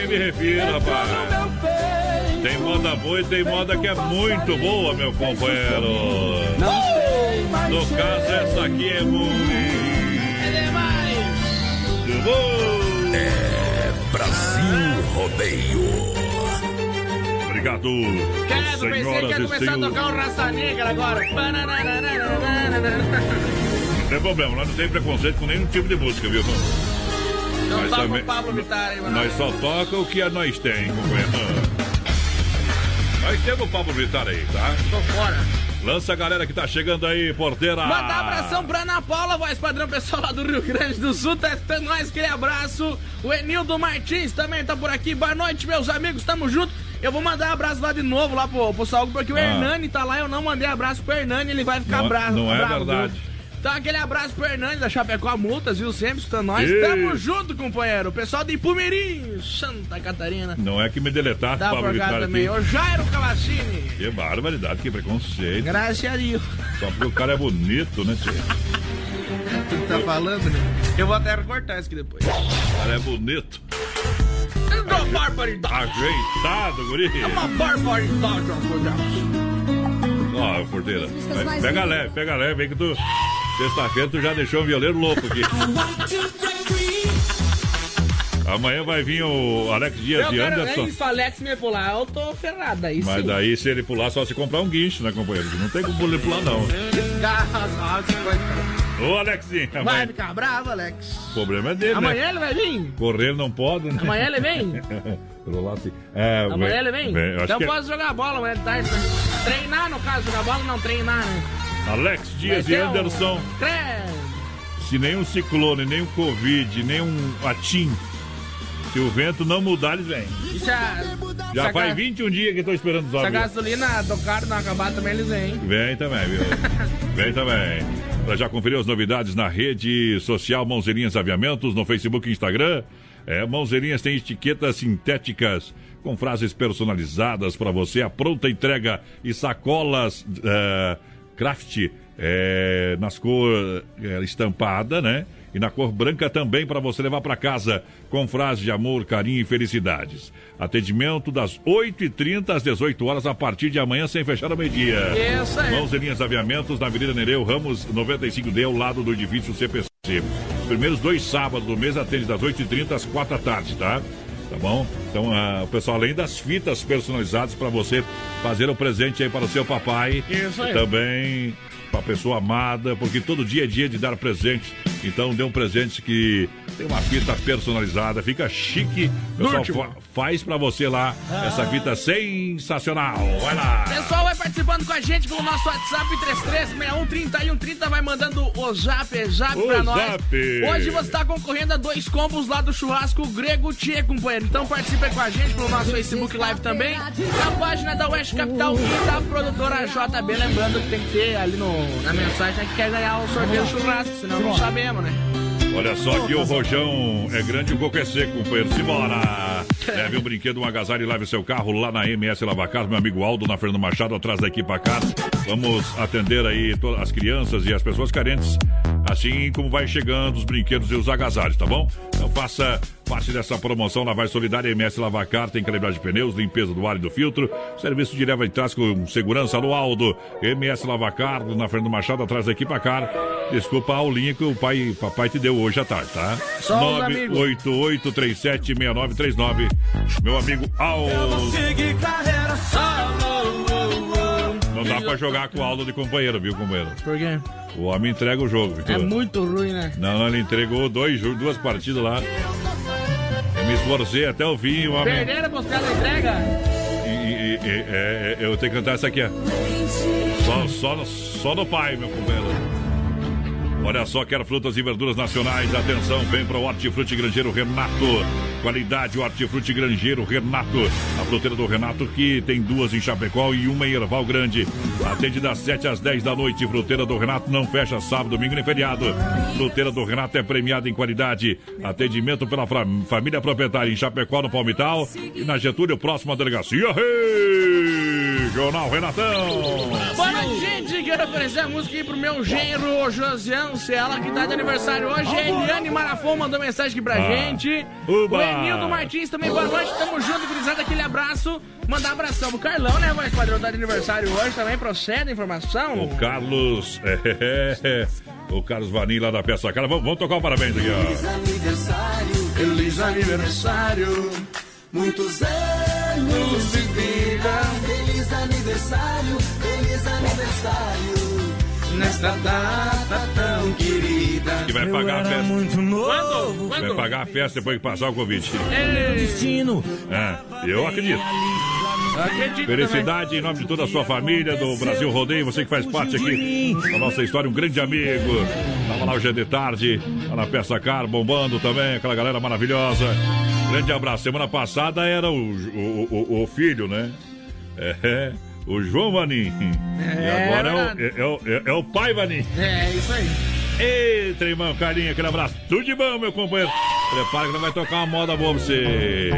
Que 0.00 0.06
me 0.06 0.16
refiro, 0.16 0.72
rapaz. 0.72 1.10
Tem 2.42 2.56
moda 2.58 2.96
boa 2.96 3.20
e 3.20 3.24
tem 3.24 3.44
moda 3.44 3.76
que 3.76 3.86
é 3.86 3.94
muito 3.94 4.56
boa, 4.56 4.94
meu 4.94 5.12
companheiro. 5.12 6.40
tem 6.58 7.44
mais 7.50 7.70
No 7.70 7.86
caso, 7.86 8.32
essa 8.32 8.64
aqui 8.64 8.88
é 8.88 9.02
muito 9.02 9.30
É 10.42 10.64
demais. 10.64 11.18
boa. 12.24 12.70
Brasil 14.10 15.02
Rodeio. 15.14 15.90
Obrigado, 17.44 17.88
Quero, 18.48 18.80
pensei 18.80 18.90
que 18.90 18.96
ia 18.96 19.04
senhoras 19.04 19.50
começar 19.50 19.74
a 19.74 19.78
tocar 19.78 20.06
um 20.06 20.16
raça 20.16 20.52
negra 20.52 20.88
agora. 20.90 21.20
Não 24.00 24.08
tem 24.08 24.20
problema, 24.20 24.56
nós 24.56 24.68
não 24.68 24.74
temos 24.76 24.92
preconceito 24.92 25.36
com 25.38 25.46
nenhum 25.46 25.66
tipo 25.66 25.88
de 25.88 25.96
música, 25.96 26.26
viu? 26.28 26.42
Não 27.70 27.88
também- 27.90 28.22
o 28.22 28.24
Pablo 28.24 28.52
Vittar 28.52 28.96
mano. 28.96 29.10
Nós 29.10 29.32
só 29.36 29.52
toca 29.52 29.96
o 29.96 30.04
que 30.06 30.20
a 30.22 30.28
nós 30.30 30.58
tem, 30.58 30.88
companheiro. 30.88 31.30
Nós 33.22 33.40
temos 33.44 33.60
o 33.60 33.68
Pablo 33.68 33.92
Vittar 33.92 34.26
aí, 34.28 34.44
tá? 34.52 34.74
Tô 34.90 35.00
fora. 35.12 35.36
Lança 35.82 36.12
a 36.12 36.16
galera 36.16 36.46
que 36.46 36.52
tá 36.52 36.66
chegando 36.66 37.06
aí, 37.06 37.32
porteira. 37.32 37.86
Mandar 37.86 38.20
abração 38.20 38.64
pra 38.64 38.80
Ana 38.82 39.00
Paula, 39.00 39.38
voz 39.38 39.56
padrão 39.58 39.88
pessoal 39.88 40.20
lá 40.22 40.32
do 40.32 40.42
Rio 40.42 40.60
Grande 40.60 40.94
do 41.00 41.14
Sul, 41.14 41.36
testando 41.36 41.82
nós, 41.86 42.08
aquele 42.10 42.26
abraço. 42.26 42.98
O 43.22 43.32
Enildo 43.32 43.78
Martins 43.78 44.32
também 44.32 44.62
tá 44.64 44.76
por 44.76 44.90
aqui. 44.90 45.14
Boa 45.14 45.34
noite, 45.34 45.66
meus 45.66 45.88
amigos, 45.88 46.22
tamo 46.22 46.48
junto. 46.50 46.70
Eu 47.00 47.10
vou 47.10 47.22
mandar 47.22 47.52
abraço 47.52 47.80
lá 47.80 47.94
de 47.94 48.02
novo 48.02 48.34
lá 48.34 48.46
pro, 48.46 48.74
pro 48.74 48.84
Saúl, 48.84 49.06
porque 49.10 49.32
o 49.32 49.36
Ah. 49.36 49.40
Hernani 49.40 49.88
tá 49.88 50.04
lá, 50.04 50.18
eu 50.18 50.28
não 50.28 50.42
mandei 50.42 50.68
abraço 50.68 51.02
pro 51.02 51.14
Hernani, 51.14 51.50
ele 51.50 51.64
vai 51.64 51.80
ficar 51.80 51.98
Não 51.98 52.06
é- 52.06 52.08
bravo. 52.08 52.36
não 52.36 52.52
é 52.54 52.58
bravo, 52.58 52.84
verdade. 52.84 53.12
viu? 53.14 53.29
Então 53.60 53.72
aquele 53.72 53.98
abraço 53.98 54.30
pro 54.34 54.46
Hernani 54.46 54.76
da 54.76 54.88
Chapecó 54.88 55.36
Multas, 55.36 55.78
viu? 55.78 55.92
Sempre 55.92 56.18
escutando 56.20 56.46
nós. 56.46 56.66
Isso. 56.68 56.80
Tamo 56.80 57.14
junto, 57.14 57.54
companheiro. 57.54 58.08
O 58.08 58.12
pessoal 58.12 58.42
de 58.42 58.54
Ipumirim, 58.54 59.38
Santa 59.42 60.00
Catarina. 60.00 60.54
Não 60.58 60.80
é 60.82 60.88
que 60.88 60.98
me 60.98 61.10
deletaram, 61.10 61.58
Dá 61.58 61.68
Pablo 61.70 61.92
Vittar 61.92 62.20
também. 62.20 62.48
aqui. 62.48 62.58
O 62.58 62.62
Jairo 62.62 63.04
Cavassini. 63.04 63.82
Que 63.98 64.10
barbaridade, 64.10 64.80
que 64.80 64.90
preconceito. 64.90 65.62
Graças 65.62 66.02
a 66.06 66.16
Deus. 66.16 66.42
Só 66.78 66.86
porque 66.86 67.04
o 67.04 67.12
cara 67.12 67.34
é 67.34 67.36
bonito, 67.36 68.02
né, 68.02 68.16
tio? 68.22 68.32
Tu 68.32 69.86
tá 69.88 69.98
falando, 70.06 70.42
né? 70.44 70.58
Eu 70.96 71.06
vou 71.06 71.14
até 71.16 71.34
recortar 71.34 71.78
isso 71.78 71.86
aqui 71.88 71.96
depois. 71.96 72.24
O 72.24 72.76
cara 72.78 72.94
é 72.94 72.98
bonito. 72.98 73.60
É 74.70 74.80
uma 74.94 75.04
barbaridade. 75.04 75.74
Ajeitado, 75.74 76.86
guri. 76.88 77.10
É 77.20 77.26
uma 77.26 77.46
barbaridade. 77.46 78.46
Ó, 80.34 80.64
porteira. 80.64 81.06
Vai, 81.44 81.60
Pega 81.60 81.84
leve, 81.84 82.10
pega 82.14 82.36
leve, 82.36 82.54
vem 82.54 82.68
que 82.70 82.74
tu. 82.74 82.96
Sexta-feira 83.60 84.08
tu 84.08 84.20
já 84.22 84.32
deixou 84.32 84.62
um 84.62 84.64
violeiro 84.64 84.98
louco 84.98 85.20
aqui. 85.26 85.42
Amanhã 88.46 88.82
vai 88.82 89.02
vir 89.02 89.22
o 89.22 89.70
Alex 89.70 90.00
Dias 90.00 90.24
Eu 90.24 90.32
e 90.32 90.36
quero 90.36 90.62
Anderson. 90.62 90.82
nem 90.84 90.90
se 90.90 91.02
o 91.02 91.06
Alex 91.06 91.40
me 91.40 91.54
pular, 91.56 91.92
eu 91.92 92.06
tô 92.06 92.34
ferrado 92.34 92.86
aí 92.86 93.02
Mas 93.04 93.20
sim. 93.20 93.26
daí, 93.26 93.56
se 93.56 93.68
ele 93.68 93.82
pular, 93.82 94.10
só 94.10 94.24
se 94.24 94.32
comprar 94.34 94.60
um 94.62 94.68
guincho, 94.68 95.02
né, 95.02 95.12
companheiro? 95.12 95.48
Não 95.58 95.68
tem 95.68 95.82
como 95.82 96.02
ele 96.04 96.18
pular, 96.18 96.40
não. 96.40 96.66
Ô, 98.98 99.18
Alexinho, 99.18 99.68
Vai 99.70 99.82
amanhã... 99.82 100.06
ficar 100.06 100.34
bravo, 100.34 100.70
Alex. 100.70 101.16
o 101.30 101.34
problema 101.34 101.70
é 101.70 101.74
dele, 101.74 101.92
né? 101.92 101.98
Amanhã 101.98 102.28
ele 102.30 102.38
vai 102.38 102.54
vir? 102.54 102.92
Correr 102.96 103.34
não 103.34 103.50
pode, 103.50 103.88
né? 103.92 103.98
Amanhã 104.00 104.26
ele 104.26 104.40
vem? 104.40 104.72
Pelo 105.44 105.64
lado 105.64 105.78
assim. 105.78 105.92
É, 106.14 106.48
Amanhã 106.50 106.80
ele 106.80 106.90
vem? 106.92 107.14
eu 107.14 107.34
acho 107.36 107.44
então 107.44 107.58
que 107.58 107.64
é 107.64 107.66
posso 107.66 107.88
jogar 107.88 108.14
bola 108.14 108.38
amanhã 108.38 108.54
de 108.56 108.62
tarde. 108.62 108.90
né? 108.90 108.98
Treinar, 109.44 109.90
no 109.90 110.00
caso, 110.00 110.24
jogar 110.24 110.42
bola 110.44 110.64
não 110.64 110.80
treinar, 110.80 111.24
né? 111.24 111.42
Alex 111.92 112.38
Dias 112.38 112.68
e 112.68 112.76
um- 112.76 112.88
Anderson. 112.88 113.40
Se 114.88 114.98
nem 114.98 115.16
um 115.16 115.24
ciclone, 115.24 115.84
nem 115.86 116.02
um 116.02 116.06
Covid, 116.06 116.82
nem 116.82 117.00
um 117.00 117.32
atim, 117.44 117.90
se 118.92 118.98
o 118.98 119.08
vento 119.10 119.44
não 119.44 119.60
mudar, 119.60 119.94
eles 119.94 120.06
vêm. 120.06 120.24
A, 120.68 121.54
Já 121.54 121.72
faz 121.72 121.88
ga- 121.90 121.94
21 121.94 122.28
dias 122.30 122.54
que 122.54 122.62
tô 122.62 122.72
esperando 122.72 123.04
os 123.04 123.10
Se 123.10 123.16
a 123.16 123.20
homens. 123.20 123.32
gasolina 123.34 124.02
do 124.02 124.16
carro 124.18 124.46
não 124.46 124.56
acabar 124.58 124.92
também, 124.92 125.14
eles 125.14 125.28
vêm. 125.28 125.58
Vem 125.58 125.96
também, 125.96 126.26
viu? 126.28 126.40
Vem 127.14 127.32
também. 127.32 127.84
Pra 128.24 128.36
já 128.36 128.48
conferir 128.48 128.78
as 128.78 128.86
novidades 128.86 129.34
na 129.34 129.48
rede 129.48 130.18
social 130.20 130.64
Mãozinhas 130.64 131.16
Aviamentos, 131.16 131.74
no 131.74 131.84
Facebook 131.84 132.28
e 132.28 132.32
Instagram. 132.32 132.82
É, 133.26 133.44
Mãozinhas 133.46 134.00
tem 134.02 134.16
etiquetas 134.16 134.76
sintéticas 134.76 135.74
com 136.02 136.16
frases 136.16 136.52
personalizadas 136.52 137.56
para 137.56 137.70
você, 137.70 138.00
a 138.02 138.08
pronta 138.10 138.48
entrega 138.48 139.00
e 139.22 139.34
sacolas 139.34 140.24
é, 140.42 140.96
craft 141.40 141.88
é, 142.18 142.98
nas 143.00 143.18
cor 143.18 143.82
é, 144.02 144.20
estampada, 144.22 145.00
né? 145.00 145.24
E 145.54 145.58
na 145.58 145.70
cor 145.70 145.90
branca 145.90 146.28
também 146.28 146.66
para 146.66 146.78
você 146.78 147.02
levar 147.02 147.22
para 147.22 147.34
casa 147.34 147.82
com 148.10 148.28
frases 148.28 148.62
de 148.62 148.70
amor, 148.70 149.06
carinho 149.06 149.40
e 149.40 149.44
felicidades. 149.44 150.30
Atendimento 150.58 151.32
das 151.32 151.58
8h30 151.66 152.50
às 152.50 152.62
18 152.62 153.04
horas 153.06 153.26
a 153.26 153.34
partir 153.34 153.70
de 153.70 153.78
amanhã, 153.80 154.06
sem 154.06 154.22
fechar 154.22 154.50
ao 154.50 154.56
meio-dia. 154.56 155.14
Mãos 155.70 155.92
e 155.94 155.98
linhas 155.98 156.20
aviamentos 156.20 156.78
na 156.78 156.86
Avenida 156.86 157.14
Nereu 157.14 157.42
Ramos 157.42 157.86
95D, 157.86 158.64
ao 158.64 158.76
lado 158.76 159.02
do 159.02 159.12
edifício 159.12 159.54
CPC. 159.54 159.88
Primeiros 160.68 161.00
dois 161.00 161.22
sábados 161.22 161.66
do 161.66 161.76
mês 161.76 161.96
atende 161.96 162.26
das 162.26 162.40
8h30 162.40 162.92
às 162.92 163.04
4 163.06 163.36
da 163.36 163.42
tarde, 163.42 163.74
tá? 163.76 164.00
Tá 164.50 164.56
bom? 164.56 164.84
Então, 165.08 165.32
ah, 165.32 165.62
o 165.62 165.68
pessoal, 165.68 165.96
além 165.96 166.12
das 166.12 166.38
fitas 166.38 166.82
personalizadas 166.82 167.54
para 167.54 167.68
você 167.68 168.02
fazer 168.42 168.68
o 168.68 168.74
presente 168.74 169.22
aí 169.22 169.30
para 169.30 169.44
o 169.44 169.48
seu 169.48 169.64
papai, 169.64 170.24
Isso 170.28 170.60
aí. 170.60 170.72
também 170.72 171.56
pra 171.92 172.02
pessoa 172.02 172.38
amada, 172.38 172.96
porque 172.96 173.20
todo 173.20 173.44
dia 173.44 173.64
é 173.64 173.66
dia 173.66 173.88
de 173.88 173.96
dar 173.96 174.16
presente. 174.16 174.72
Então 175.04 175.34
dê 175.34 175.42
um 175.42 175.50
presente 175.50 176.02
que 176.02 176.48
tem 176.76 176.86
uma 176.86 177.00
fita 177.02 177.34
personalizada, 177.44 178.22
fica 178.22 178.48
chique. 178.48 179.10
Pessoal, 179.36 179.64
fa 179.64 180.00
faz 180.12 180.42
pra 180.42 180.56
você 180.56 180.88
lá 180.88 181.14
essa 181.46 181.66
fita 181.66 181.94
sensacional. 181.94 183.16
Vai 183.40 183.54
lá. 183.54 183.84
Pessoal, 183.88 184.24
vai 184.24 184.34
participando 184.34 184.84
com 184.84 184.92
a 184.92 185.00
gente 185.00 185.28
pelo 185.28 185.42
nosso 185.42 185.68
WhatsApp 185.68 186.06
33613130, 186.76 187.88
vai 187.88 188.02
mandando 188.02 188.50
o 188.58 188.74
zap, 188.74 189.24
zap 189.30 189.56
O 189.58 189.66
pra 189.66 189.82
nós. 189.82 189.96
zap. 190.10 190.36
Hoje 190.70 190.90
você 190.90 191.10
tá 191.10 191.24
concorrendo 191.24 191.74
a 191.74 191.76
dois 191.76 192.08
combos 192.08 192.48
lá 192.48 192.60
do 192.60 192.72
churrasco 192.72 193.26
Grego 193.28 193.72
Tchê, 193.72 194.02
companheiro. 194.02 194.46
Então 194.46 194.66
participe 194.66 195.08
com 195.10 195.20
a 195.20 195.30
gente 195.30 195.54
pelo 195.54 195.68
nosso 195.68 195.90
Facebook 195.90 196.36
Live 196.36 196.60
também, 196.60 196.96
na 196.98 197.50
página 197.58 197.94
da 197.94 198.08
West 198.08 198.34
Capital 198.34 198.74
e 198.76 199.06
da 199.06 199.20
produtora 199.20 199.86
JB. 199.86 200.32
Lembrando 200.36 200.80
que 200.82 200.88
tem 200.90 201.00
que 201.00 201.12
ter 201.12 201.36
ali 201.36 201.56
no, 201.56 202.02
na 202.02 202.12
mensagem 202.12 202.66
que 202.66 202.74
quer 202.74 202.90
ganhar 202.90 203.18
o 203.18 203.28
sorteio 203.28 203.62
do 203.62 203.68
churrasco, 203.68 204.14
senão 204.20 204.40
não 204.40 204.56
sabemos, 204.56 204.89
né? 204.94 205.12
Olha 205.76 205.94
só 205.94 206.26
que 206.26 206.34
o 206.34 206.42
rojão 206.42 207.28
é 207.32 207.42
grande 207.42 207.72
e 207.72 207.76
o 207.76 207.78
coco 207.78 207.96
é 207.96 208.04
seco, 208.04 208.38
companheiro. 208.38 208.72
Simbora! 208.72 209.64
Leve 209.86 210.16
um 210.18 210.20
brinquedo, 210.20 210.60
um 210.60 210.64
agasalho 210.64 211.04
e 211.04 211.06
leve 211.06 211.26
seu 211.26 211.42
carro 211.42 211.72
lá 211.72 211.92
na 211.92 212.08
MS 212.08 212.44
Lavacar, 212.44 212.86
meu 212.88 212.98
amigo 212.98 213.22
Aldo, 213.22 213.46
na 213.46 213.56
Fernando 213.56 213.80
Machado, 213.80 214.14
atrás 214.14 214.40
da 214.40 214.48
equipa 214.48 214.78
Car. 214.78 215.00
Vamos 215.46 215.98
atender 215.98 216.44
aí 216.44 216.76
todas 216.76 217.00
as 217.00 217.12
crianças 217.12 217.64
e 217.66 217.72
as 217.72 217.82
pessoas 217.82 218.10
carentes, 218.10 218.58
assim 219.08 219.52
como 219.52 219.70
vai 219.70 219.86
chegando 219.86 220.36
os 220.36 220.44
brinquedos 220.44 220.90
e 220.90 220.94
os 220.94 221.08
agasalhos, 221.08 221.56
tá 221.56 221.66
bom? 221.66 221.88
Então 222.14 222.28
faça 222.30 222.80
parte 223.08 223.32
dessa 223.32 223.58
promoção 223.58 224.04
Lavagem 224.04 224.32
Solidária 224.32 224.70
MS 224.70 225.00
Lavacar, 225.00 225.50
tem 225.50 225.64
calibragem 225.64 226.00
de 226.00 226.06
pneus, 226.06 226.36
limpeza 226.36 226.72
do 226.72 226.86
ar 226.86 226.94
e 226.94 227.00
do 227.00 227.10
filtro, 227.10 227.50
serviço 227.76 228.14
de 228.14 228.24
leva 228.24 228.46
e 228.46 228.48
trás 228.48 228.72
com 228.72 229.04
segurança 229.06 229.60
no 229.60 229.74
Aldo. 229.74 230.16
MS 230.40 230.86
Lavacar, 230.86 231.44
na 231.44 231.68
Fernando 231.68 231.90
Machado, 231.90 232.22
atrás 232.22 232.46
da 232.46 232.52
equipa 232.52 232.78
Car. 232.78 233.10
Desculpa 233.50 233.94
a 233.94 233.96
aulinha 233.96 234.32
que 234.32 234.44
o 234.44 234.54
pai, 234.54 234.96
papai 235.00 235.28
te 235.28 235.40
deu 235.40 235.58
hoje 235.58 235.80
à 235.80 235.84
tarde, 235.84 236.08
tá? 236.14 236.38
Só 236.60 236.98
os 236.98 237.02
amigos. 237.02 237.36
988376939. 237.36 239.68
Meu 240.22 240.38
amigo 240.38 240.70
Aldo. 240.78 241.50
Seguir 241.50 241.96
carreira 241.96 242.56
solo. 242.56 243.59
Não 244.84 244.94
dá 244.94 245.00
pra 245.00 245.16
jogar 245.16 245.48
com 245.48 245.58
o 245.58 245.62
Aldo 245.62 245.84
de 245.84 245.92
companheiro, 245.92 246.40
viu, 246.40 246.54
companheiro? 246.54 246.90
Por 247.04 247.16
quê? 247.18 247.38
O 247.76 247.82
homem 247.84 248.10
entrega 248.12 248.42
o 248.42 248.48
jogo, 248.48 248.74
Vitor. 248.74 248.94
É 248.94 248.98
muito 248.98 249.44
ruim, 249.44 249.72
né? 249.72 249.92
Não, 249.98 250.18
não, 250.18 250.28
ele 250.28 250.38
entregou 250.40 250.88
dois, 250.88 251.20
duas 251.20 251.56
partidas 251.58 252.02
lá. 252.02 252.20
Eu 253.56 253.64
me 253.66 253.74
esforcei 253.74 254.26
até 254.26 254.44
o 254.44 254.56
fim, 254.58 254.86
o 254.88 254.94
homem. 254.94 255.14
Perderam 255.24 255.46
a 255.46 255.60
da 255.62 255.92
entrega? 255.92 256.34
E, 257.06 257.08
e- 257.10 257.60
e- 257.62 257.84
é, 257.88 258.36
é, 258.40 258.44
eu 258.44 258.56
tenho 258.56 258.72
que 258.72 258.78
cantar 258.78 258.94
essa 258.94 259.06
aqui, 259.06 259.22
ó. 259.22 259.28
Só, 260.44 260.66
só, 260.68 261.04
só 261.04 261.54
no 261.54 261.64
pai, 261.66 261.96
meu 261.96 262.08
companheiro. 262.08 262.46
Olha 263.84 264.04
só, 264.06 264.24
quero 264.24 264.44
frutas 264.44 264.76
e 264.76 264.82
verduras 264.82 265.16
nacionais. 265.16 265.74
Atenção, 265.74 266.20
vem 266.26 266.44
para 266.44 266.58
o 266.58 266.64
Hortifruti 266.64 267.16
Grangeiro 267.16 267.50
Renato. 267.50 268.06
Qualidade 268.62 269.18
Hortifruti 269.18 269.72
Grangeiro 269.72 270.22
Renato. 270.22 270.78
A 271.20 271.24
fruteira 271.24 271.56
do 271.56 271.66
Renato 271.66 272.06
que 272.06 272.42
tem 272.42 272.60
duas 272.60 272.92
em 272.92 273.00
Chapecó 273.00 273.54
e 273.54 273.66
uma 273.66 273.88
em 273.88 273.92
Erval 273.92 274.24
Grande. 274.24 274.66
Atende 275.04 275.40
das 275.40 275.58
7 275.58 275.88
às 275.88 275.98
10 275.98 276.22
da 276.22 276.36
noite. 276.36 276.66
Fruteira 276.68 277.06
do 277.06 277.18
Renato 277.18 277.50
não 277.50 277.66
fecha 277.66 278.00
sábado, 278.00 278.30
domingo 278.30 278.54
nem 278.54 278.62
feriado. 278.62 279.06
Fruteira 279.56 279.90
do 279.90 280.04
Renato 280.04 280.36
é 280.36 280.42
premiada 280.42 280.88
em 280.88 280.94
qualidade. 280.94 281.58
Atendimento 281.82 282.46
pela 282.46 282.66
família 283.06 283.40
proprietária 283.40 283.90
em 283.90 283.96
Chapecó, 283.96 284.42
no 284.42 284.50
Palmital. 284.50 285.08
E 285.34 285.42
na 285.42 285.56
Getúlio, 285.56 285.96
próxima 285.96 286.36
delegacia. 286.36 286.86
Regional 288.50 288.90
Renatão. 288.90 289.48
Boa 290.16 290.32
noite, 290.32 290.58
gente. 290.60 291.04
Quero 291.04 291.22
oferecer 291.22 291.60
a 291.60 291.68
música 291.68 291.96
aí 291.96 292.02
pro 292.02 292.16
meu 292.16 292.42
genro, 292.42 293.08
Josiane 293.08 293.78
ela 293.88 294.18
que 294.18 294.28
tá 294.32 294.44
de 294.44 294.54
aniversário 294.54 295.06
hoje. 295.08 295.32
A 295.36 295.48
Eliane 295.48 295.88
Marafon 295.88 296.36
mandou 296.36 296.58
mensagem 296.58 296.90
aqui 296.90 297.00
pra 297.00 297.14
Ah. 297.14 297.28
gente. 297.30 297.86
Uba. 298.08 298.38
O 298.38 298.42
Enildo 298.42 298.88
Martins 298.88 299.30
também, 299.30 299.50
boa 299.50 299.66
noite. 299.66 299.92
Tamo 299.96 300.20
junto, 300.20 300.48
gurizada. 300.48 300.82
Aquele 300.82 301.00
abraço. 301.00 301.62
Mandar 301.86 302.10
abração 302.10 302.50
pro 302.50 302.58
Carlão, 302.58 302.98
né, 302.98 303.12
voz 303.12 303.32
padrão? 303.32 303.60
Tá 303.60 303.70
de 303.70 303.76
aniversário 303.76 304.28
hoje 304.32 304.50
também. 304.56 304.76
Procede 304.76 305.30
a 305.30 305.32
informação? 305.32 306.02
O 306.04 306.16
Carlos. 306.16 307.00
é, 307.06 307.18
é, 307.24 307.78
é, 307.84 308.08
o 308.52 308.62
Carlos 308.64 308.90
Vanim 308.90 309.20
lá 309.20 309.30
da 309.30 309.44
Peça 309.44 309.72
Cara. 309.72 309.86
Vamos, 309.86 310.02
vamos 310.02 310.18
tocar 310.18 310.34
o 310.36 310.40
parabéns 310.42 310.76
aqui, 310.76 310.88
ó. 310.90 311.28
aniversário, 311.34 312.34
Feliz 312.56 312.98
aniversário. 312.98 314.30
Muitos 314.92 315.42
anos 315.42 316.72
de 316.72 316.78
vida. 316.78 317.52
Feliz 317.86 318.32
aniversário, 318.32 319.38
feliz 319.60 320.06
aniversário. 320.06 321.20
Nesta 321.98 322.30
data 322.38 323.28
tão 323.34 323.72
querida. 323.74 324.64
Que 324.66 324.72
vai 324.72 324.86
pagar 324.86 325.20
a 325.20 325.24
festa. 325.24 325.76
Quando? 325.76 326.68
Vai 326.68 326.80
Quando? 326.80 326.94
pagar 326.96 327.22
a 327.22 327.26
festa 327.26 327.60
depois 327.60 327.76
que 327.76 327.82
passar 327.82 328.08
o 328.10 328.14
convite. 328.14 328.50
Destino. 329.16 329.84
É, 330.10 330.70
eu 330.70 330.86
acredito. 330.86 331.20
Felicidade 332.66 333.36
em 333.36 333.40
nome 333.40 333.60
de 333.60 333.66
toda 333.66 333.84
a 333.84 333.86
sua 333.86 334.04
família, 334.04 334.56
do 334.56 334.76
Brasil 334.76 335.10
Rodeio, 335.10 335.44
você 335.44 335.64
que 335.64 335.70
faz 335.70 335.86
parte 335.86 336.16
aqui 336.16 336.76
da 336.90 336.98
nossa 336.98 337.22
história, 337.22 337.48
um 337.48 337.52
grande 337.52 337.80
amigo. 337.80 338.46
Tava 338.88 339.04
lá 339.04 339.14
hoje 339.14 339.28
é 339.28 339.32
de 339.32 339.44
tarde, 339.44 340.00
lá 340.28 340.36
na 340.36 340.46
Peça 340.46 340.78
Car, 340.80 341.06
bombando 341.06 341.58
também, 341.60 341.96
aquela 341.96 342.14
galera 342.14 342.38
maravilhosa. 342.40 343.06
Grande 343.70 343.92
abraço. 343.92 344.24
Semana 344.24 344.48
passada 344.48 345.06
era 345.06 345.30
o, 345.30 345.34
o, 345.36 346.08
o- 346.10 346.42
o 346.42 346.46
filho, 346.46 346.88
né? 346.88 347.10
É, 347.78 348.32
o 348.66 348.82
João 348.82 349.12
Vanim. 349.12 349.52
e 350.00 350.24
É 350.24 350.44
agora 350.52 350.68
é 350.68 350.74
o, 350.74 351.22
é, 351.22 351.24
o- 351.24 351.40
é- 351.46 351.62
é 351.66 351.72
o 351.72 351.84
pai 351.84 352.12
Vanim. 352.12 352.44
É, 352.58 352.90
isso 352.90 353.12
aí. 353.12 353.26
Eita, 353.78 354.44
irmão, 354.44 354.74
carinha, 354.74 355.12
aquele 355.12 355.28
abraço. 355.28 355.54
Tudo 355.68 355.84
de 355.84 355.94
bom, 355.94 356.18
meu 356.18 356.32
companheiro. 356.32 356.70
Prepara 357.14 357.46
que 357.46 357.52
nós 357.52 357.62
vai 357.62 357.72
tocar 357.72 357.96
uma 357.98 358.06
moda 358.06 358.36
boa 358.36 358.54
pra 358.54 358.62
você. 358.62 359.30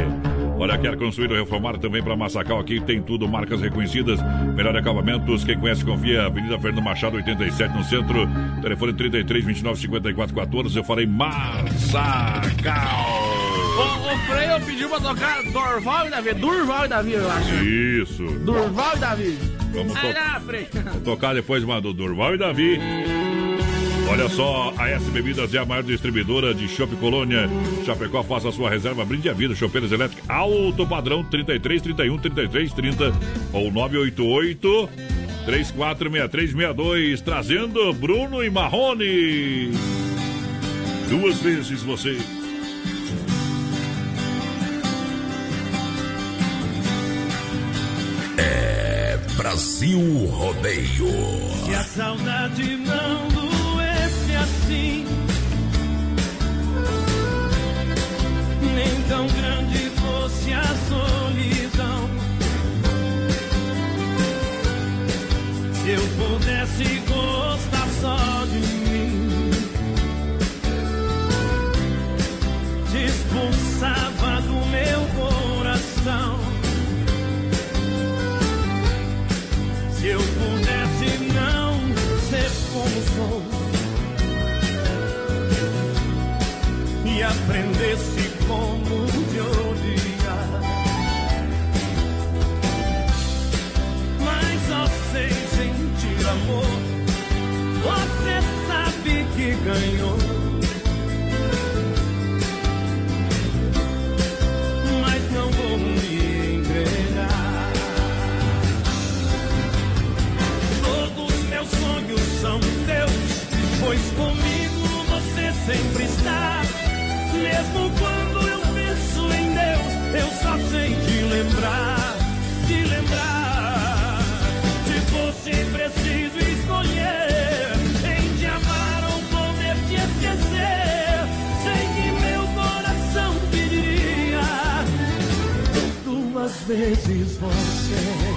Olha, 0.63 0.77
quer 0.77 0.95
construir 0.95 1.29
ou 1.29 1.35
reformar 1.37 1.77
também 1.77 2.01
para 2.01 2.15
Massacal 2.15 2.57
aqui 2.57 2.79
tem 2.79 3.01
tudo, 3.01 3.27
marcas 3.27 3.59
reconhecidas, 3.59 4.17
melhor 4.55 4.73
acabamentos, 4.77 5.43
quem 5.43 5.59
conhece 5.59 5.83
confia, 5.83 6.25
Avenida 6.27 6.57
Fernando 6.57 6.81
Machado 6.85 7.17
87 7.17 7.75
no 7.75 7.83
centro, 7.83 8.25
telefone 8.61 8.93
33 8.93 9.43
29 9.43 9.77
54 9.81 10.33
14, 10.33 10.77
eu 10.77 10.83
falei 10.85 11.05
Massacal. 11.05 12.53
O, 13.75 14.13
o 14.13 14.17
Freio 14.19 14.61
pediu 14.65 14.87
pra 14.87 15.01
tocar 15.01 15.43
Dorval 15.51 16.07
e 16.07 16.09
Davi. 16.11 16.33
Durval 16.35 16.85
e 16.85 16.87
Davi, 16.87 17.11
eu 17.11 17.29
acho. 17.29 17.55
Isso. 17.55 18.23
Durval 18.45 18.95
e 18.95 18.99
Davi. 18.99 19.37
Vamos 19.73 19.95
Aí 19.97 20.13
tocar. 20.13 20.33
lá, 20.33 20.39
Freio. 20.39 20.67
tocar 21.03 21.33
depois 21.33 21.61
uma 21.63 21.81
do 21.81 21.91
Durval 21.91 22.35
e 22.35 22.37
Davi. 22.37 22.79
Olha 24.09 24.29
só, 24.29 24.73
a 24.77 24.89
S 24.89 25.09
Bebidas 25.09 25.53
é 25.53 25.57
a 25.57 25.65
maior 25.65 25.83
distribuidora 25.83 26.53
de 26.53 26.67
Chopp 26.67 26.95
Colônia. 26.97 27.49
Chapecó, 27.85 28.23
faça 28.23 28.49
a 28.49 28.51
sua 28.51 28.69
reserva, 28.69 29.03
brinde 29.05 29.29
a 29.29 29.33
vida. 29.33 29.55
Chopeiras 29.55 29.91
elétricas 29.91 30.29
alto 30.29 30.85
padrão 30.85 31.23
33 31.23 31.81
31 31.81 32.17
33 32.17 32.73
30 32.73 33.13
ou 33.51 33.71
988 33.71 34.89
346362, 35.45 37.21
trazendo 37.21 37.93
Bruno 37.93 38.43
e 38.43 38.49
Marrone. 38.49 39.71
Duas 41.09 41.39
vezes 41.39 41.81
você. 41.81 42.17
Brasil 49.53 49.99
Rodeio. 50.31 51.11
Se 51.65 51.75
a 51.75 51.83
saudade 51.83 52.75
não 52.77 53.52
assim, 54.43 55.05
nem 58.75 59.01
tão 59.07 59.27
grande 59.27 59.89
fosse 60.01 60.53
a 60.53 60.63
solidão. 60.89 62.09
Se 65.73 65.89
eu 65.89 66.03
pudesse 66.17 67.01
gostar 67.07 67.87
só 68.01 68.45
de 68.45 68.59
mim, 68.89 69.51
te 72.91 73.05
expulsava 73.05 74.41
do 74.41 74.65
meu 74.67 74.99
coração. 75.15 75.32
se 87.23 87.25
aprendesse 87.25 88.29
como 88.47 89.05
te 89.31 89.39
odiar. 89.39 90.61
Mas 94.19 94.71
ó, 94.71 94.87
sei, 95.11 95.29
gente, 95.29 96.07
amor, 96.27 96.65
você 97.83 98.35
sabe 98.67 99.25
que 99.35 99.55
ganhou. 99.63 100.17
Mas 105.01 105.31
não 105.31 105.49
vou 105.51 105.77
me 105.77 106.57
entregar. 106.57 107.71
Todos 110.83 111.33
meus 111.43 111.69
sonhos 111.69 112.21
são 112.41 112.59
teus, 112.85 113.79
pois 113.79 114.01
comigo 114.17 114.83
você 115.09 115.53
sempre 115.65 116.02
mesmo 117.53 117.91
quando 117.99 118.47
eu 118.47 118.61
penso 118.73 119.21
em 119.31 119.53
Deus, 119.53 119.93
eu 120.21 120.27
só 120.41 120.57
sei 120.71 120.89
te 121.05 121.21
lembrar, 121.21 122.17
te 122.65 122.83
lembrar. 122.83 124.19
Se 124.87 124.97
fosse 125.11 125.51
preciso 125.71 126.39
escolher 126.39 127.69
em 128.09 128.37
te 128.37 128.45
amar 128.47 129.03
ou 129.13 129.19
poder 129.29 129.75
te 129.87 129.93
esquecer, 129.93 131.27
sei 131.63 131.83
que 131.93 132.07
meu 132.25 132.43
coração 132.55 133.31
pediria 133.51 134.49
duas 136.03 136.53
vezes 136.67 137.37
você. 137.37 138.32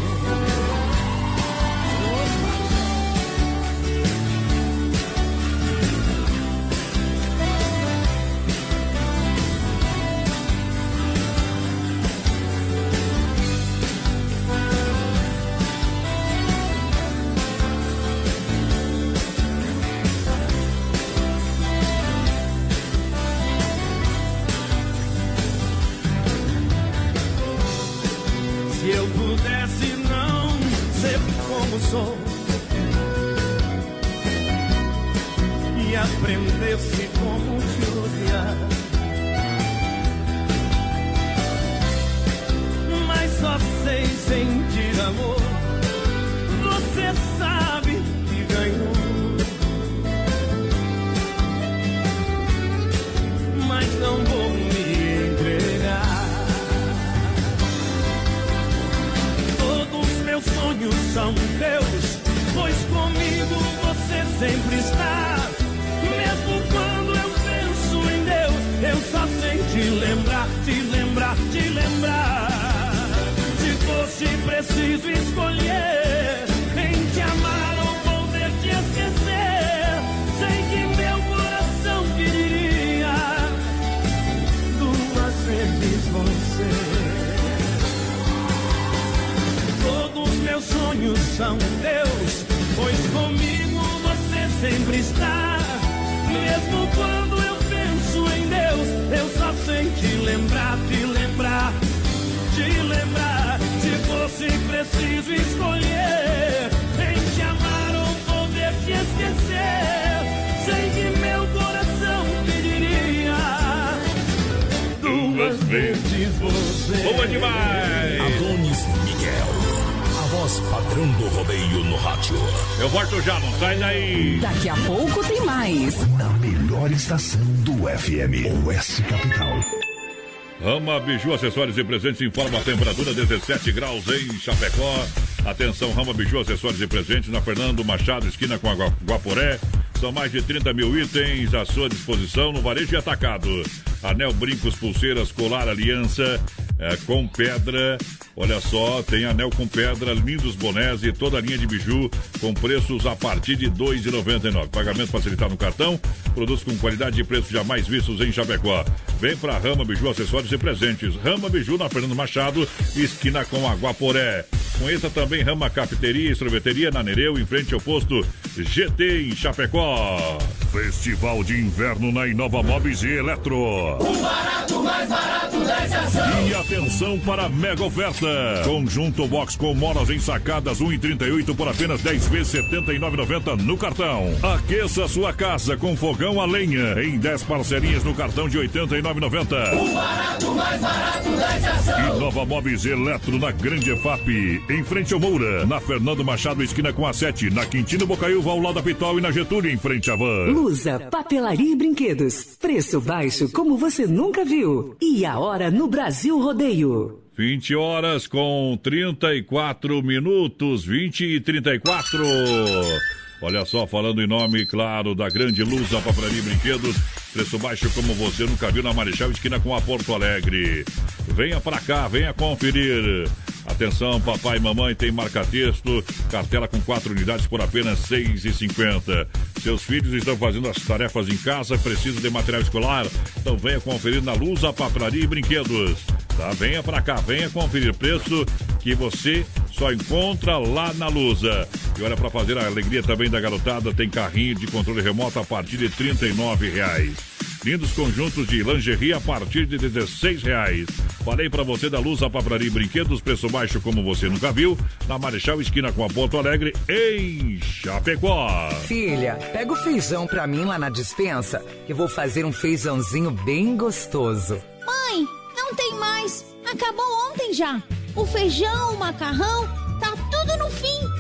E 36.29 36.35
aprendesse 36.35 37.09
como 37.21 37.57
odiar, 38.05 38.57
mas 43.07 43.31
só 43.39 43.57
sei 43.85 44.07
sentir 44.07 45.01
amor. 45.01 45.37
Você 46.65 47.13
sabe 47.39 48.03
que 48.29 48.45
ganhou, 48.53 48.93
mas 53.69 53.87
não 54.01 54.25
vou 54.25 54.51
me 54.51 55.31
entregar. 55.31 56.27
Todos 59.59 60.09
meus 60.25 60.45
sonhos 60.45 60.95
são 61.15 61.33
teus, 61.59 62.19
pois 62.53 62.77
comigo 62.91 63.55
você 63.81 64.25
sempre 64.41 64.77
está. 64.79 65.56
Eu 68.97 69.03
só 69.13 69.27
sei 69.41 69.59
te 69.73 69.91
lembrar, 69.91 70.49
te 70.65 70.81
lembrar, 70.81 71.37
te 71.53 71.69
lembrar. 71.69 72.49
Se 73.61 73.71
fosse 73.85 74.27
preciso 74.47 75.11
escolher 75.11 76.45
em 76.77 76.95
te 77.13 77.21
amar 77.21 77.77
ou 77.79 77.95
poder 78.11 78.51
te 78.63 78.69
esquecer, 78.69 80.01
sei 80.39 80.57
que 80.71 80.81
meu 80.97 81.19
coração 81.31 82.01
pediria 82.17 83.17
duas 84.79 85.35
vezes 85.47 86.03
você. 86.17 86.71
Todos 89.85 90.31
meus 90.37 90.65
sonhos 90.65 91.19
são 91.37 91.59
teus, 91.83 92.45
pois 92.77 93.01
comigo 93.13 93.81
você 94.03 94.49
sempre 94.61 94.99
está. 95.01 95.59
Mesmo 96.29 96.89
quando 96.95 97.36
lembrar. 102.99 103.59
Se 103.81 103.91
fosse 104.07 104.47
preciso 104.69 105.33
escolher 105.33 106.71
em 106.99 107.35
te 107.35 107.43
amar 107.43 107.95
ou 107.95 108.15
poder 108.35 108.73
te 108.85 108.93
esquecer, 108.93 110.23
sei 110.65 110.91
que 110.91 111.19
meu 111.19 111.47
coração 111.49 112.25
pediria 112.47 113.37
duas 115.01 115.63
vezes 115.65 116.29
você. 116.39 117.03
Boa 117.03 117.27
demais! 117.29 118.21
Adonis 118.21 118.87
Miguel, 119.05 119.49
a 120.19 120.27
voz 120.29 120.61
padrão 120.71 121.07
do 121.13 121.29
rodeio 121.29 121.85
no 121.85 121.97
rádio. 121.97 122.37
Eu 122.81 122.89
volto 122.89 123.21
já, 123.23 123.39
não 123.41 123.53
sai 123.59 123.77
daí. 123.79 124.39
Daqui 124.41 124.69
a 124.69 124.77
pouco 124.87 125.25
tem 125.25 125.45
mais. 125.45 125.95
Na 126.17 126.29
melhor 126.31 126.91
estação 126.91 127.41
do 127.65 127.73
FM, 127.87 128.67
Oeste 128.67 129.03
Capital. 129.03 129.76
Rama 130.63 130.99
Biju, 131.01 131.35
acessórios 131.35 131.77
e 131.77 131.85
presentes, 131.85 132.21
informa 132.23 132.59
a 132.59 132.63
temperatura 132.63 133.13
17 133.13 133.73
graus 133.73 134.05
em 134.09 134.33
Chapecó. 134.39 135.07
Atenção, 135.45 135.93
Rama 135.93 136.13
Biju, 136.15 136.41
acessórios 136.41 136.81
e 136.81 136.87
presentes 136.87 137.29
na 137.31 137.41
Fernando 137.41 137.85
Machado, 137.85 138.27
esquina 138.27 138.59
com 138.59 138.69
a 138.71 138.75
Gua- 138.75 138.93
Guaporé. 139.05 139.61
São 140.01 140.11
mais 140.13 140.33
de 140.33 140.43
30 140.43 140.73
mil 140.73 140.99
itens 140.99 141.55
à 141.55 141.65
sua 141.65 141.89
disposição 141.89 142.53
no 142.53 142.61
varejo 142.61 142.95
e 142.95 142.97
atacado. 142.97 143.49
Anel, 144.03 144.33
brincos, 144.33 144.75
pulseiras, 144.75 145.31
colar, 145.31 145.69
aliança 145.69 146.41
é, 146.79 146.97
com 147.07 147.27
pedra. 147.27 147.99
Olha 148.37 148.61
só, 148.61 149.03
tem 149.03 149.25
anel 149.25 149.51
com 149.51 149.67
pedra, 149.67 150.13
lindos 150.13 150.55
bonés 150.57 151.03
e 151.03 151.13
toda 151.13 151.39
a 151.39 151.41
linha 151.41 151.57
de 151.57 151.67
biju 151.67 152.11
com 152.41 152.53
preços 152.53 153.07
a 153.07 153.17
partir 153.17 153.57
de 153.57 153.67
R$ 153.67 153.73
2,99. 153.73 154.69
Pagamento 154.69 155.11
facilitado 155.11 155.53
no 155.53 155.57
cartão, 155.57 155.99
produtos 156.35 156.65
com 156.65 156.77
qualidade 156.77 157.21
e 157.21 157.25
preços 157.25 157.51
jamais 157.51 157.87
vistos 157.87 158.21
em 158.21 158.31
Chapecó. 158.31 158.85
Vem 159.21 159.37
para 159.37 159.59
Rama 159.59 159.85
Biju, 159.85 160.11
acessórios 160.11 160.53
e 160.53 160.59
presentes. 160.59 161.15
Rama 161.17 161.49
Biju 161.49 161.79
na 161.79 161.89
Fernando 161.89 162.15
Machado, 162.15 162.69
esquina 162.95 163.45
com 163.45 163.67
Aguaporé. 163.67 164.45
Conheça 164.79 165.09
também 165.09 165.43
Rama 165.43 165.71
Cafeteria 165.71 166.31
e 166.31 166.35
Sorveteria 166.35 166.91
na 166.91 167.03
Nereu, 167.03 167.39
em 167.39 167.47
frente 167.47 167.73
ao 167.73 167.81
posto 167.81 168.27
GT 168.55 169.23
em 169.23 169.35
Chapecó. 169.35 170.39
Festival 170.71 171.43
de 171.43 171.59
Inverno 171.59 172.13
na 172.13 172.27
Inova 172.27 172.63
Móveis 172.63 173.03
e 173.03 173.09
Eletro. 173.09 173.57
O 173.57 174.21
barato, 174.21 174.83
mais 174.83 175.09
barato 175.09 175.59
dessa 175.65 176.01
ação. 176.01 176.49
E 176.49 176.55
atenção 176.67 177.17
para 177.21 177.45
a 177.45 177.49
mega 177.49 177.85
oferta. 177.85 178.27
Conjunto 178.65 179.27
box 179.29 179.57
com 179.57 179.73
molas 179.73 180.11
ensacadas 180.11 180.81
1,38 180.81 181.55
por 181.55 181.69
apenas 181.69 182.03
10 182.03 182.27
vezes 182.27 182.61
79,90 182.61 183.63
no 183.63 183.79
cartão. 183.79 184.35
Aqueça 184.43 185.07
sua 185.07 185.33
casa 185.33 185.77
com 185.77 185.97
fogão 185.97 186.41
a 186.41 186.45
lenha 186.45 187.01
em 187.05 187.19
10 187.19 187.45
parcelinhas 187.45 188.03
no 188.03 188.13
cartão 188.15 188.49
de 188.49 188.59
89,90. 188.59 189.81
O 189.81 189.95
barato, 189.95 190.55
mais 190.55 190.81
barato 190.81 191.31
dessa 191.31 191.71
ação. 191.71 192.17
E 192.17 192.19
Nova 192.19 192.45
Móveis 192.45 192.85
Eletro 192.85 193.39
na 193.39 193.53
Grande 193.53 193.93
EFAP, 193.93 194.63
em 194.69 194.83
frente 194.83 195.15
ao 195.15 195.21
Moura, 195.21 195.65
na 195.67 195.79
Fernando 195.79 196.25
Machado, 196.25 196.65
esquina 196.65 196.93
com 196.93 197.07
a 197.07 197.13
7, 197.13 197.49
na 197.51 197.65
Quintino 197.65 198.07
Bocaiúva, 198.07 198.51
ao 198.51 198.61
lado 198.61 198.75
da 198.75 198.83
Pitol 198.83 199.19
e 199.19 199.23
na 199.23 199.31
Getúlio, 199.31 199.71
em 199.71 199.77
frente 199.77 200.11
à 200.11 200.17
Van. 200.17 200.47
Lusa, 200.47 200.99
papelaria 201.11 201.73
e 201.73 201.77
brinquedos. 201.77 202.57
Preço 202.61 203.01
baixo 203.01 203.49
como 203.53 203.77
você 203.77 204.05
nunca 204.05 204.45
viu. 204.45 204.97
E 205.01 205.25
a 205.25 205.39
hora 205.39 205.71
no 205.71 205.87
Brasil 205.87 206.41
Rodeio. 206.57 207.21
20 207.37 207.77
horas 207.77 208.27
com 208.27 208.79
34 208.83 210.03
minutos, 210.03 210.87
20 210.87 211.37
e 211.37 211.39
34. 211.39 212.19
Olha 213.43 213.63
só, 213.67 213.87
falando 213.87 214.23
em 214.23 214.27
nome, 214.27 214.65
claro, 214.65 215.15
da 215.15 215.29
grande 215.29 215.63
luz 215.63 215.91
da 215.91 216.01
Papelaria 216.01 216.39
e 216.39 216.43
Brinquedos. 216.43 216.97
Preço 217.35 217.59
baixo 217.59 217.91
como 217.91 218.15
você 218.15 218.45
nunca 218.45 218.71
viu 218.71 218.83
na 218.83 218.95
Marechal 218.95 219.31
Esquina 219.31 219.61
com 219.61 219.75
a 219.75 219.83
Porto 219.83 220.15
Alegre. 220.15 220.83
Venha 221.29 221.61
pra 221.61 221.79
cá, 221.79 222.09
venha 222.09 222.33
conferir. 222.33 223.29
Atenção, 223.67 224.21
papai 224.21 224.57
e 224.57 224.61
mamãe 224.61 224.95
tem 224.95 225.11
marca-texto, 225.13 226.03
cartela 226.31 226.67
com 226.67 226.81
quatro 226.81 227.13
unidades 227.13 227.47
por 227.47 227.61
apenas 227.61 228.09
R$ 228.09 228.25
6,50. 228.25 229.27
Seus 229.63 229.83
filhos 229.83 230.13
estão 230.15 230.37
fazendo 230.37 230.69
as 230.69 230.77
tarefas 230.77 231.29
em 231.29 231.37
casa, 231.37 231.77
precisam 231.77 232.23
de 232.23 232.31
material 232.31 232.63
escolar? 232.63 233.07
Então 233.39 233.57
venha 233.59 233.81
conferir 233.81 234.23
na 234.23 234.33
Luz 234.33 234.65
a 234.65 234.73
Papelaria 234.73 235.25
e 235.25 235.27
Brinquedos. 235.27 235.99
Tá? 236.37 236.51
Venha 236.51 236.83
pra 236.83 237.03
cá, 237.03 237.17
venha 237.17 237.51
conferir 237.51 237.95
preço 237.95 238.47
que 238.81 238.95
você 238.95 239.45
só 239.73 239.93
encontra 239.93 240.59
lá 240.59 240.93
na 240.95 241.09
Lusa. 241.09 241.69
E 241.99 242.03
olha, 242.03 242.17
para 242.17 242.31
fazer 242.31 242.57
a 242.59 242.67
alegria 242.67 243.03
também 243.03 243.29
da 243.29 243.41
garotada, 243.41 243.93
tem 243.93 244.09
carrinho 244.09 244.55
de 244.55 244.67
controle 244.67 245.03
remoto 245.03 245.39
a 245.39 245.45
partir 245.45 245.77
de 245.77 245.89
39 245.89 246.71
reais. 246.71 247.15
Lindos 247.67 247.91
conjuntos 247.95 248.47
de 248.47 248.63
lingerie 248.63 249.13
a 249.13 249.21
partir 249.21 249.67
de 249.67 249.77
16 249.77 250.41
reais. 250.45 250.87
Falei 251.25 251.51
para 251.51 251.65
você 251.65 251.91
da 251.91 251.99
Luz, 251.99 252.23
a 252.23 252.31
Papelaria 252.31 252.69
e 252.69 252.71
Brinquedos, 252.71 253.21
preço 253.21 253.49
baixo 253.49 253.81
como 253.81 254.05
você 254.05 254.29
nunca 254.29 254.53
viu, 254.53 254.79
na 255.09 255.19
Marechal 255.19 255.61
Esquina 255.61 255.91
com 255.91 256.05
a 256.05 256.09
Porto 256.09 256.39
Alegre, 256.39 256.73
em 256.89 257.61
Chapecó. 257.61 258.71
Filha, 258.87 259.35
pega 259.53 259.73
o 259.73 259.75
feijão 259.75 260.29
pra 260.29 260.47
mim 260.47 260.65
lá 260.65 260.79
na 260.79 260.89
dispensa, 260.89 261.59
que 261.85 261.93
eu 261.93 261.97
vou 261.97 262.07
fazer 262.07 262.45
um 262.45 262.53
feijãozinho 262.53 263.33
bem 263.33 263.77
gostoso. 263.77 264.63
Mãe, 264.87 265.27
não 265.57 265.75
tem 265.75 265.93
mais. 265.95 266.47
Acabou 266.73 267.05
ontem 267.33 267.53
já. 267.53 267.83
O 268.15 268.25
feijão, 268.25 268.95
o 268.95 268.99
macarrão, 269.01 269.67
tá 269.99 270.15
tudo 270.31 270.57
no 270.57 270.71
fim. 270.71 271.06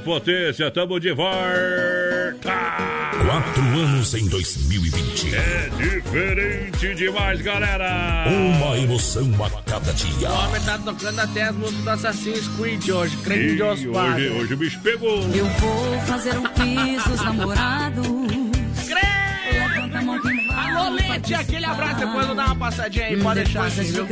potência, 0.00 0.70
tamo 0.70 0.98
de 0.98 1.12
volta! 1.12 1.32
Quatro 3.24 3.62
anos 3.62 4.14
em 4.14 4.26
2020. 4.28 5.34
É 5.34 5.70
diferente 5.76 6.94
demais, 6.94 7.40
galera. 7.40 8.24
Uma 8.28 8.78
emoção 8.78 9.30
a 9.44 9.62
cada 9.62 9.92
dia. 9.92 10.28
O 10.28 10.34
homem 10.34 10.60
tá 10.62 10.78
tocando 10.78 11.20
até 11.20 11.42
as 11.44 11.54
músicas 11.54 11.84
do 11.84 11.90
Assassin's 11.90 12.48
Creed 12.56 12.88
hoje. 12.88 13.16
Crente 13.18 13.40
Ih, 13.52 13.56
de 13.56 13.62
hoje, 13.62 13.88
Osvaldo. 13.88 14.20
hoje 14.20 14.54
o 14.54 14.56
bicho 14.56 14.80
pegou. 14.80 15.20
Eu 15.34 15.46
vou 15.46 16.00
fazer 16.02 16.34
um 16.36 16.42
dos 16.42 17.22
namorados. 17.22 18.06
Levanta 19.52 19.98
a 19.98 20.02
mão. 20.02 20.41
Alô, 20.62 20.90
Lete, 20.90 21.34
aquele 21.34 21.64
abraço. 21.64 22.00
Depois 22.00 22.28
eu 22.28 22.34
dar 22.34 22.46
uma 22.46 22.56
passadinha 22.56 23.06
aí, 23.06 23.16
pode 23.16 23.42
deixar 23.42 23.64
assim, 23.66 23.82
viu? 23.92 24.06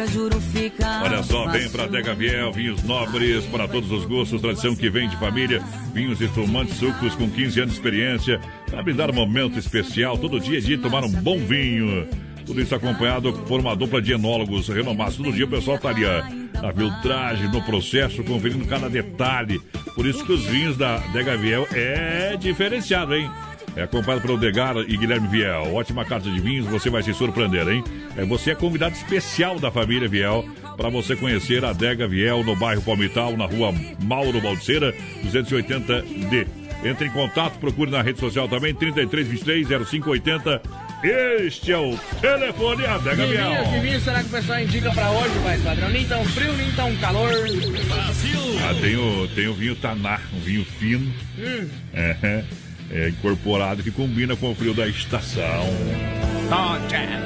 Olha 1.02 1.22
só, 1.22 1.46
vem 1.48 1.68
pra 1.70 1.84
Adega 1.84 2.14
Viel, 2.14 2.52
vinhos 2.52 2.82
nobres 2.82 3.44
para 3.46 3.68
todos 3.68 3.90
os 3.90 4.04
gostos, 4.04 4.40
tradição 4.40 4.74
que 4.74 4.90
vem 4.90 5.08
de 5.08 5.16
família, 5.16 5.62
vinhos 5.94 6.20
espumantes, 6.20 6.76
sucos 6.76 7.14
com 7.14 7.30
15 7.30 7.60
anos 7.60 7.72
de 7.74 7.78
experiência, 7.78 8.40
para 8.68 8.82
brindar 8.82 9.10
um 9.10 9.14
momento 9.14 9.58
especial, 9.58 10.18
todo 10.18 10.40
dia 10.40 10.58
é 10.58 10.60
de 10.60 10.76
tomar 10.76 11.04
um 11.04 11.10
bom 11.10 11.38
vinho. 11.38 12.08
Tudo 12.44 12.60
isso 12.60 12.74
acompanhado 12.74 13.32
por 13.32 13.60
uma 13.60 13.76
dupla 13.76 14.02
de 14.02 14.12
enólogos 14.12 14.68
renomados. 14.68 15.16
Todo 15.16 15.32
dia 15.32 15.44
o 15.44 15.48
pessoal 15.48 15.78
tá 15.78 15.90
ali 15.90 16.04
ó, 16.04 16.22
na 16.60 16.72
filtragem, 16.72 17.48
no 17.48 17.62
processo, 17.62 18.24
conferindo 18.24 18.66
cada 18.66 18.88
detalhe. 18.88 19.60
Por 19.94 20.04
isso 20.04 20.24
que 20.24 20.32
os 20.32 20.44
vinhos 20.46 20.76
da 20.76 20.96
Adega 20.96 21.36
Viel 21.36 21.68
é 21.72 22.36
diferenciado, 22.36 23.14
hein? 23.14 23.30
É 23.76 23.82
acompanhado 23.82 24.22
pelo 24.22 24.36
Degar 24.36 24.76
e 24.76 24.96
Guilherme 24.96 25.28
Viel. 25.28 25.74
Ótima 25.74 26.04
carta 26.04 26.28
de 26.28 26.40
vinhos, 26.40 26.66
você 26.66 26.90
vai 26.90 27.02
se 27.02 27.14
surpreender, 27.14 27.68
hein? 27.68 27.84
É, 28.16 28.24
você 28.24 28.50
é 28.50 28.54
convidado 28.54 28.94
especial 28.94 29.58
da 29.58 29.70
família 29.70 30.08
Viel 30.08 30.44
para 30.76 30.88
você 30.88 31.14
conhecer 31.14 31.64
a 31.64 31.70
Adega 31.70 32.08
Viel 32.08 32.42
no 32.42 32.56
bairro 32.56 32.82
Palmital, 32.82 33.36
na 33.36 33.46
rua 33.46 33.72
Mauro 34.02 34.40
Baldeira, 34.40 34.94
280D. 35.24 36.46
Entre 36.82 37.08
em 37.08 37.10
contato, 37.10 37.58
procure 37.58 37.90
na 37.90 38.00
rede 38.00 38.18
social 38.18 38.48
também, 38.48 38.74
3323 38.74 39.86
0580. 39.86 40.62
Este 41.02 41.72
é 41.72 41.78
o 41.78 41.96
telefone 42.20 42.84
Adega 42.86 43.26
Que 43.26 43.32
vinho, 43.32 43.64
que 43.64 43.70
Viel. 43.70 43.82
vinho 43.82 44.00
será 44.00 44.20
que 44.20 44.26
o 44.26 44.30
pessoal 44.30 44.60
indica 44.60 44.90
pra 44.90 45.10
hoje, 45.10 45.38
vai, 45.38 45.58
padrão? 45.58 45.88
Nem 45.90 46.06
tão 46.06 46.24
frio, 46.24 46.52
nem 46.54 46.70
tão 46.72 46.94
calor. 46.96 47.30
Ah, 48.68 48.74
tem 48.80 48.96
o, 48.96 49.28
tem 49.28 49.48
o 49.48 49.54
vinho 49.54 49.76
Taná, 49.76 50.20
um 50.34 50.40
vinho 50.40 50.64
fino. 50.64 51.12
Hum. 51.38 51.68
É, 51.94 52.44
é 52.90 53.08
incorporado 53.08 53.82
que 53.82 53.90
combina 53.90 54.34
com 54.36 54.50
o 54.50 54.54
frio 54.54 54.74
da 54.74 54.86
estação. 54.88 55.64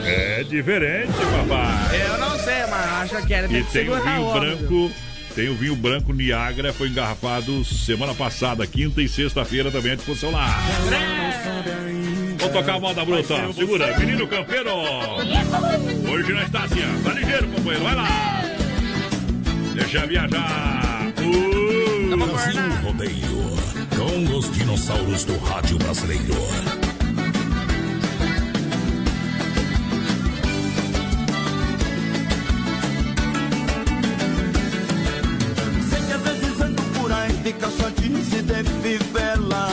É 0.05 0.45
diferente, 0.45 1.13
papai. 1.13 2.07
Eu 2.07 2.19
não 2.19 2.39
sei, 2.39 2.67
mas 2.71 3.13
acho 3.13 3.27
que 3.27 3.35
era. 3.35 3.47
E 3.47 3.65
que 3.65 3.73
tem 3.73 3.89
o 3.89 4.03
vinho 4.03 4.33
branco. 4.33 4.91
Tem 5.35 5.49
o 5.49 5.55
vinho 5.57 5.75
branco 5.75 6.13
Niagara, 6.13 6.73
foi 6.73 6.89
engarrafado 6.89 7.65
semana 7.65 8.15
passada, 8.15 8.65
quinta 8.69 9.03
e 9.03 9.09
sexta-feira 9.09 9.69
também 9.69 9.93
à 9.93 9.95
disposição 9.97 10.31
lá. 10.31 10.47
Vou 12.39 12.51
tocar 12.51 12.77
a 12.77 12.81
moda 12.81 13.05
bruta. 13.05 13.53
Segura, 13.53 13.99
menino 13.99 14.29
campeiro. 14.29 14.71
Hoje 14.71 16.33
não 16.33 16.43
está 16.43 16.65
assim, 16.65 16.81
ó. 16.83 17.09
Tá 17.09 17.15
ligeiro, 17.15 17.49
companheiro. 17.49 17.85
Vai 17.85 17.95
lá. 17.97 18.43
Deixa 19.75 20.07
viajar. 20.07 21.13
Uh. 21.19 22.17
Brasil 22.17 22.61
Rodeio. 22.85 23.64
Com 23.91 24.37
os 24.37 24.51
dinossauros 24.53 25.25
do 25.25 25.37
rádio 25.39 25.79
brasileiro. 25.79 26.35
Sei 35.91 36.01
que 36.01 36.13
às 36.13 36.23
vezes 36.23 36.61
ando 36.61 36.83
por 36.99 37.13
aí, 37.13 37.33
fica 37.43 37.69
só 37.71 37.89
de 37.91 38.25
se 38.25 38.43
de 38.43 38.65
fivela. 38.83 39.69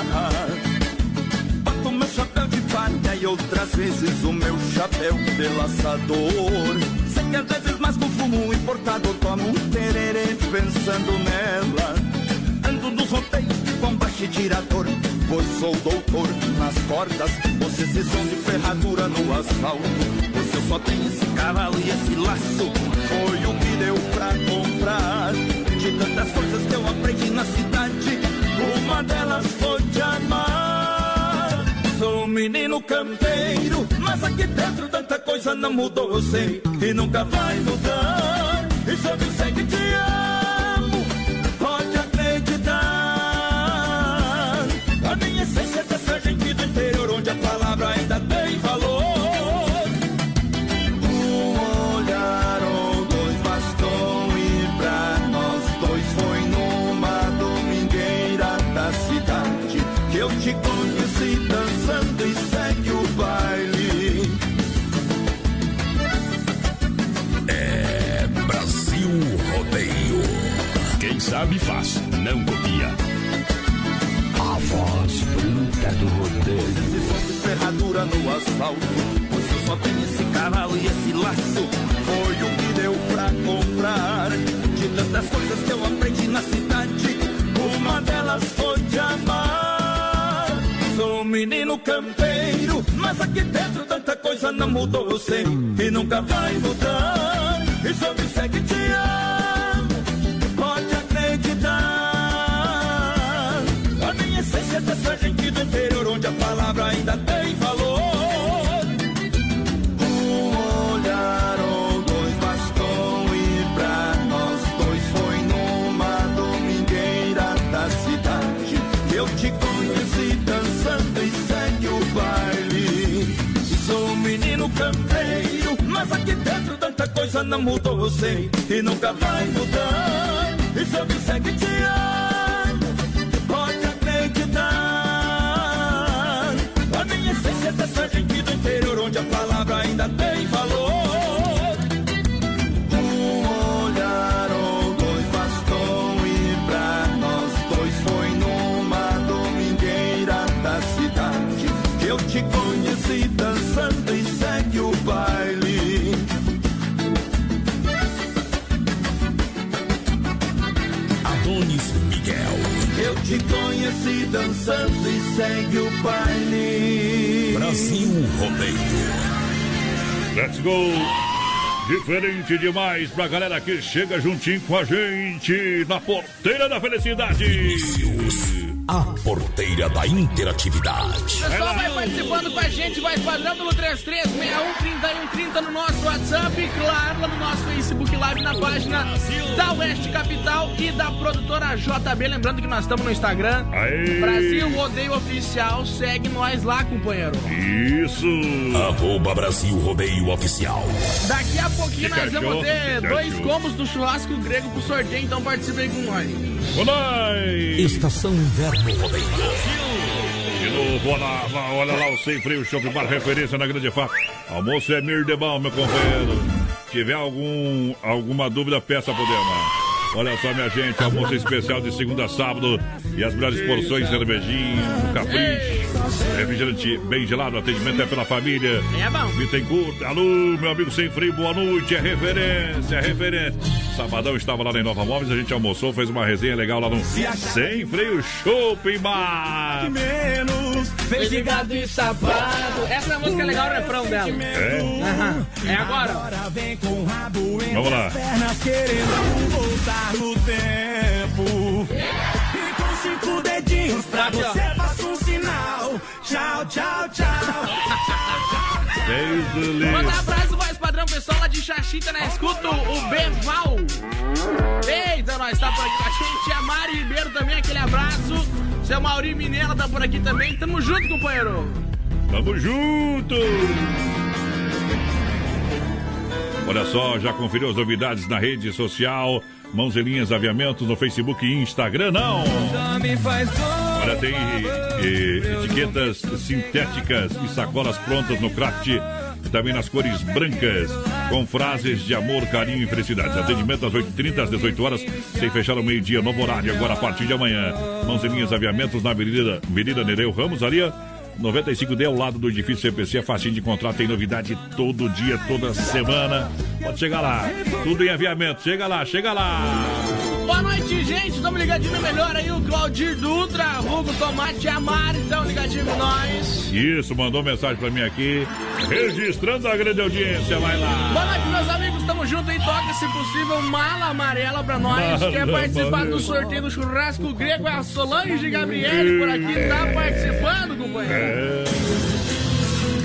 Boto 1.63 1.91
meu 1.91 2.07
chapéu 2.07 2.47
de 2.47 2.61
palha 2.61 3.15
e 3.15 3.25
outras 3.25 3.75
vezes 3.75 4.23
o 4.23 4.33
meu 4.33 4.57
chapéu 4.73 5.13
de 5.13 5.47
laçador. 5.57 6.77
Sei 7.13 7.23
que 7.29 7.35
às 7.35 7.45
vezes 7.45 7.79
mais 7.79 7.97
com 7.97 8.09
fumo 8.09 8.53
importado, 8.53 9.13
tomo 9.15 9.49
um 9.49 9.53
tererê 9.71 10.35
pensando 10.51 11.11
nela. 11.19 11.95
Ando 12.67 12.91
nos 12.91 13.09
rodeios 13.09 13.70
de 13.81 13.87
bombache 13.87 14.27
tirador, 14.27 14.85
pois 15.27 15.45
sou 15.59 15.75
doutor 15.77 16.27
nas 16.59 16.77
cordas. 16.87 17.31
Vocês 17.59 17.89
se 17.89 18.03
de 18.03 18.35
ferradura 18.35 19.07
no 19.07 19.33
asfalto, 19.33 19.81
pois 20.31 20.53
eu 20.53 20.61
só 20.69 20.79
tenho 20.79 21.07
esse 21.07 21.25
cavalo 21.35 21.77
e 21.79 21.89
esse 21.89 22.15
laço. 22.15 22.71
Foi 23.09 23.45
o 23.45 23.59
que 23.59 23.75
deu 23.77 23.95
pra 24.13 24.29
comprar. 24.49 25.33
De 25.33 25.91
tantas 25.97 26.31
coisas 26.31 26.67
que 26.67 26.73
eu 26.73 26.87
aprendi 26.87 27.29
na 27.31 27.43
cidade, 27.43 28.19
uma 28.83 29.03
delas 29.03 29.47
foi 29.47 29.81
te 29.81 30.01
amar. 30.01 31.65
Sou 31.97 32.23
um 32.25 32.27
menino 32.27 32.81
campeiro, 32.81 33.87
mas 33.99 34.23
aqui 34.23 34.45
dentro 34.45 34.87
tanta 34.89 35.17
coisa 35.19 35.55
não 35.55 35.73
mudou, 35.73 36.13
eu 36.13 36.21
sei, 36.21 36.61
e 36.81 36.93
nunca 36.93 37.23
vai 37.23 37.59
mudar. 37.59 38.67
E 38.87 38.97
só 38.97 39.15
sei 39.37 39.51
que 39.51 39.63
te 39.63 39.75
amo, 39.75 40.30
sabe 71.41 71.57
faz, 71.57 72.01
não 72.19 72.45
copia. 72.45 72.87
A 74.39 74.59
voz 74.59 75.21
bruta 75.21 75.89
do 75.95 76.07
rodeio. 76.07 76.59
Esse 76.59 76.99
som 77.07 77.27
de 77.27 77.33
ferradura 77.39 78.05
no 78.05 78.35
asfalto. 78.35 78.87
Pois 79.31 79.51
eu 79.51 79.65
só 79.65 79.75
tenho 79.77 80.03
esse 80.03 80.23
cavalo 80.25 80.77
e 80.77 80.85
esse 80.85 81.13
laço. 81.13 81.67
Foi 82.05 82.33
o 82.35 82.49
que 82.57 82.81
deu 82.81 82.93
pra 83.11 83.31
comprar. 83.45 84.29
De 84.29 84.87
tantas 84.89 85.29
coisas 85.29 85.59
que 85.63 85.71
eu 85.71 85.85
aprendi 85.85 86.27
na 86.27 86.41
cidade. 86.43 87.17
Uma 87.75 88.01
delas 88.01 88.43
foi 88.43 88.79
te 88.83 88.99
amar. 88.99 90.47
Sou 90.95 91.21
um 91.21 91.23
menino 91.23 91.79
campeiro. 91.79 92.85
Mas 92.97 93.19
aqui 93.19 93.41
dentro 93.41 93.83
tanta 93.85 94.15
coisa 94.15 94.51
não 94.51 94.69
mudou, 94.69 95.09
eu 95.09 95.17
sei. 95.17 95.43
E 95.43 95.89
nunca 95.89 96.21
vai 96.21 96.53
mudar. 96.59 97.61
E 97.83 97.93
só 97.95 98.13
me 98.13 98.29
segue 98.29 98.59
coisa 127.41 127.43
não 127.43 127.61
mudou, 127.61 127.99
eu 127.99 128.09
sei, 128.09 128.49
e 128.69 128.81
nunca 128.81 129.13
vai 129.13 129.45
mudar. 129.47 130.57
E 130.75 130.85
só 130.85 131.05
me 131.05 131.13
segue 131.25 131.53
te 131.53 131.65
amo 131.65 132.79
pode 133.47 133.85
acreditar. 133.85 134.61
A 136.99 137.05
minha 137.05 137.31
essência 137.31 137.69
é 137.69 137.71
dessa 137.71 138.07
gente 138.07 138.41
do 138.41 138.53
interior, 138.53 138.99
onde 138.99 139.17
a 139.17 139.23
palavra 139.23 139.77
ainda 139.77 140.09
tem 140.09 140.45
valor. 140.47 140.80
Dançando 164.31 165.09
e 165.09 165.35
segue 165.35 165.77
o 165.77 165.91
baile. 166.01 167.53
Brasil 167.57 168.09
Rodeio. 168.39 168.77
Let's 170.35 170.59
go! 170.59 170.91
Diferente 171.87 172.57
demais 172.57 173.09
pra 173.09 173.27
galera 173.27 173.59
que 173.59 173.81
chega 173.81 174.19
juntinho 174.21 174.61
com 174.61 174.77
a 174.77 174.85
gente 174.85 175.85
na 175.89 175.99
porteira 175.99 176.69
da 176.69 176.79
felicidade. 176.79 177.43
A 178.91 179.05
porteira 179.23 179.87
da 179.87 180.05
interatividade. 180.05 181.37
Pessoal, 181.37 181.75
vai 181.75 181.89
participando 181.93 182.51
com 182.51 182.59
a 182.59 182.67
gente, 182.67 182.99
vai 182.99 183.17
padrão 183.19 183.55
pelo 183.55 183.69
33613130 183.69 185.61
no 185.61 185.71
nosso 185.71 186.05
WhatsApp 186.05 186.61
e 186.61 186.67
claro, 186.67 187.21
lá 187.21 187.27
no 187.29 187.37
nosso 187.37 187.63
Facebook 187.63 188.13
Live 188.13 188.41
na 188.41 188.53
página 188.53 189.05
da 189.55 189.71
Oeste 189.71 190.09
Capital 190.09 190.69
e 190.77 190.91
da 190.91 191.09
produtora 191.09 191.77
JB. 191.77 192.27
Lembrando 192.27 192.61
que 192.61 192.67
nós 192.67 192.81
estamos 192.81 193.05
no 193.05 193.11
Instagram. 193.13 193.65
Aê. 193.71 194.19
Brasil 194.19 194.69
Rodeio 194.75 195.15
Oficial. 195.15 195.85
Segue 195.85 196.27
nós 196.27 196.61
lá, 196.63 196.83
companheiro. 196.83 197.31
Isso! 197.47 198.27
Arroba 198.75 199.33
Brasil 199.33 199.73
Rodeio 199.79 200.27
Oficial. 200.29 200.83
Daqui 201.29 201.59
a 201.59 201.69
pouquinho 201.69 202.09
Fica 202.09 202.25
nós 202.25 202.33
vamos 202.33 202.51
show, 202.51 202.61
ter 202.63 203.01
dois 203.07 203.33
show. 203.35 203.41
combos 203.43 203.71
do 203.73 203.85
churrasco 203.85 204.35
grego 204.35 204.69
pro 204.71 204.81
sorteio, 204.81 205.23
então 205.23 205.41
participe 205.41 205.79
aí 205.79 205.87
com 205.87 206.01
nós. 206.01 206.50
Nós! 206.85 207.79
Estação 207.79 208.33
Inverno 208.33 208.93
Rodeio. 208.95 209.25
De 210.59 210.69
novo, 210.69 211.09
olha 211.09 211.25
lá, 211.25 211.73
olha 211.73 211.93
lá 211.93 212.13
o 212.13 212.17
Sem 212.19 212.41
Freio 212.41 212.63
Shopping 212.63 212.91
Bar, 212.91 213.07
referência 213.07 213.57
na 213.57 213.65
Grande 213.65 213.89
FAP. 213.89 214.11
Almoço 214.49 214.93
é 214.93 215.01
Mirdebal, 215.01 215.59
meu 215.59 215.71
companheiro. 215.71 216.39
Se 216.85 216.91
tiver 216.91 217.13
algum, 217.13 217.93
alguma 218.03 218.49
dúvida, 218.49 218.79
peça 218.79 219.13
pro 219.13 219.25
Dema. 219.25 219.80
Olha 220.13 220.37
só, 220.37 220.53
minha 220.53 220.69
gente, 220.69 221.01
almoço 221.01 221.33
especial 221.33 221.79
de 221.79 221.93
segunda 221.95 222.25
a 222.25 222.29
sábado 222.29 222.77
e 223.15 223.23
as 223.23 223.33
melhores 223.33 223.61
porções, 223.65 224.09
cervejinha, 224.09 224.83
capricho, 225.13 226.35
refrigerante 226.35 226.97
bem 226.97 227.25
gelado, 227.25 227.57
atendimento 227.57 228.01
é 228.01 228.05
pela 228.05 228.25
família. 228.25 228.81
É 228.99 229.09
bom. 229.09 229.27
Bittencourt, 229.37 230.01
alô, 230.03 230.57
meu 230.59 230.71
amigo 230.71 230.91
Sem 230.91 231.09
Freio, 231.09 231.31
boa 231.33 231.53
noite, 231.53 231.95
é 231.95 232.01
referência, 232.01 232.95
é 232.97 233.01
referência. 233.01 233.59
Sabadão 233.95 234.35
estava 234.35 234.63
lá 234.63 234.71
em 234.71 234.83
Nova 234.83 235.05
Móveis, 235.05 235.31
a 235.31 235.35
gente 235.35 235.53
almoçou, 235.53 235.93
fez 235.93 236.09
uma 236.09 236.25
resenha 236.25 236.55
legal 236.57 236.81
lá 236.81 236.89
no 236.89 237.01
Sem 237.03 237.85
Freio 237.85 238.21
Shopping 238.21 238.99
Bar. 238.99 239.89
Fez 241.07 241.29
de 241.29 241.41
gado 241.41 241.73
e 241.73 241.87
sapato. 241.87 242.81
Essa 242.89 243.17
música 243.19 243.41
é 243.41 243.45
legal, 243.45 243.69
o 243.69 243.73
refrão 243.73 244.05
dela. 244.05 244.43
É? 244.43 244.79
Aham. 245.03 245.47
É 245.65 245.75
agora. 245.75 246.13
Vamos 247.73 247.91
lá. 247.91 248.11
Voltar 250.01 250.13
no 250.13 250.33
tempo. 250.45 251.87
E 252.55 252.73
com 252.75 252.95
cinco 253.01 253.41
dedinhos 253.41 254.05
pra 254.05 254.29
você 254.29 254.59
faça 254.75 255.05
um 255.05 255.15
sinal. 255.15 256.01
Tchau, 256.23 256.65
tchau, 256.65 257.09
tchau. 257.09 257.65
Desde 259.07 259.83
o 259.83 259.91
Manda 259.91 260.13
abraço, 260.13 260.55
voz 260.55 260.77
padrão, 260.77 261.05
pessoal 261.05 261.39
lá 261.39 261.47
de 261.47 261.61
Xaxita, 261.61 262.11
na 262.11 262.25
escuta, 262.27 262.69
o 262.69 263.09
Beval. 263.09 263.77
Eita, 264.87 265.37
nós 265.37 265.59
tá 265.59 265.71
por 265.71 265.85
aqui 265.85 265.97
com 265.97 266.03
a 266.03 266.11
gente. 266.11 266.53
A 266.53 266.61
Mari 266.61 266.93
Ribeiro 266.97 267.29
também, 267.31 267.57
aquele 267.57 267.79
abraço. 267.79 268.47
Seu 268.83 268.99
Mauri 268.99 269.35
Minella 269.35 269.75
tá 269.75 269.87
por 269.87 270.01
aqui 270.01 270.19
também. 270.19 270.57
Tamo 270.57 270.81
junto, 270.81 271.07
companheiro. 271.07 271.71
Tamo 272.29 272.57
junto! 272.57 273.35
Olha 276.67 276.85
só, 276.85 277.19
já 277.19 277.33
conferiu 277.33 277.69
as 277.69 277.75
novidades 277.75 278.27
na 278.27 278.39
rede 278.39 278.71
social? 278.71 279.43
Mãos 279.73 279.95
e 279.95 280.01
linhas 280.01 280.31
aviamentos 280.31 280.87
no 280.87 280.95
Facebook 280.95 281.45
e 281.45 281.61
Instagram, 281.61 282.11
não! 282.11 282.43
Olha, 284.01 284.15
tem 284.17 284.33
eh, 284.33 285.63
etiquetas 285.63 286.21
sintéticas 286.39 287.31
e 287.43 287.47
sacolas 287.47 287.97
prontas 287.99 288.39
no 288.41 288.49
craft 288.49 288.87
e 288.87 289.49
também 289.49 289.73
nas 289.73 289.87
cores 289.87 290.21
brancas, 290.23 290.91
com 291.29 291.45
frases 291.45 292.01
de 292.01 292.13
amor, 292.13 292.45
carinho 292.47 292.83
e 292.83 292.87
felicidade. 292.87 293.37
Atendimento 293.37 293.85
às 293.85 293.93
8h30 293.93 294.43
às 294.43 294.49
18 294.49 294.83
horas, 294.83 295.01
sem 295.39 295.49
fechar 295.49 295.77
ao 295.77 295.83
meio-dia, 295.83 296.21
novo 296.21 296.41
horário, 296.41 296.73
agora 296.73 296.93
a 296.93 296.97
partir 296.97 297.25
de 297.25 297.33
amanhã. 297.33 297.73
Mãos 298.05 298.23
e 298.23 298.27
linhas 298.27 298.51
aviamentos 298.51 299.01
na 299.01 299.11
Avenida, 299.11 299.61
Avenida 299.69 300.03
Nereu 300.03 300.31
Ramos, 300.31 300.63
ali, 300.63 300.81
95D 301.39 302.05
ao 302.05 302.15
lado 302.15 302.39
do 302.39 302.49
edifício 302.49 302.89
CPC, 302.89 303.19
é 303.19 303.21
facinho 303.21 303.53
de 303.53 303.59
encontrar, 303.59 303.93
tem 303.93 304.07
novidade 304.07 304.57
todo 304.75 305.09
dia, 305.09 305.37
toda 305.47 305.73
semana. 305.73 306.51
Pode 306.81 306.99
chegar 306.99 307.21
lá, 307.21 307.49
tudo 307.83 308.03
em 308.03 308.09
aviamento, 308.09 308.61
chega 308.61 308.87
lá, 308.87 309.05
chega 309.05 309.33
lá. 309.33 309.61
Boa 310.45 310.61
noite, 310.61 311.03
gente. 311.03 311.41
Tamo 311.41 311.57
ligadinho 311.57 312.01
melhor 312.01 312.35
aí. 312.35 312.51
O 312.51 312.61
Claudir 312.61 313.15
Dutra, 313.17 313.79
Hugo 313.79 314.13
Tomate 314.13 314.65
e 314.65 314.69
a 314.69 314.79
Mari 314.79 315.21
tão 315.29 315.43
ligadinho 315.45 315.85
com 315.85 315.95
nós. 315.95 316.71
Isso, 316.71 317.15
mandou 317.15 317.43
mensagem 317.43 317.77
pra 317.77 317.89
mim 317.89 318.01
aqui, 318.01 318.47
registrando 318.89 319.67
a 319.67 319.75
grande 319.75 320.01
audiência, 320.01 320.59
vai 320.59 320.77
lá. 320.77 321.09
Boa 321.13 321.25
noite, 321.25 321.47
meus 321.47 321.69
amigos. 321.69 322.00
Tamo 322.21 322.25
junto 322.27 322.51
aí. 322.51 322.59
Toca, 322.59 322.93
se 322.93 323.07
possível, 323.07 323.61
mala 323.63 324.05
amarela 324.09 324.63
pra 324.63 324.77
nós. 324.77 325.19
Mala 325.19 325.31
Quer 325.31 325.47
participar 325.47 326.05
do 326.05 326.19
sorteio 326.19 326.61
do 326.61 326.69
churrasco 326.69 327.33
grego? 327.33 327.67
É 327.67 327.71
a 327.73 327.83
Solange 327.83 328.47
Gabriele 328.49 329.17
por 329.17 329.27
aqui. 329.29 329.67
Tá 329.67 329.87
participando, 329.91 330.77
companheiro. 330.77 331.13
É. 331.15 331.63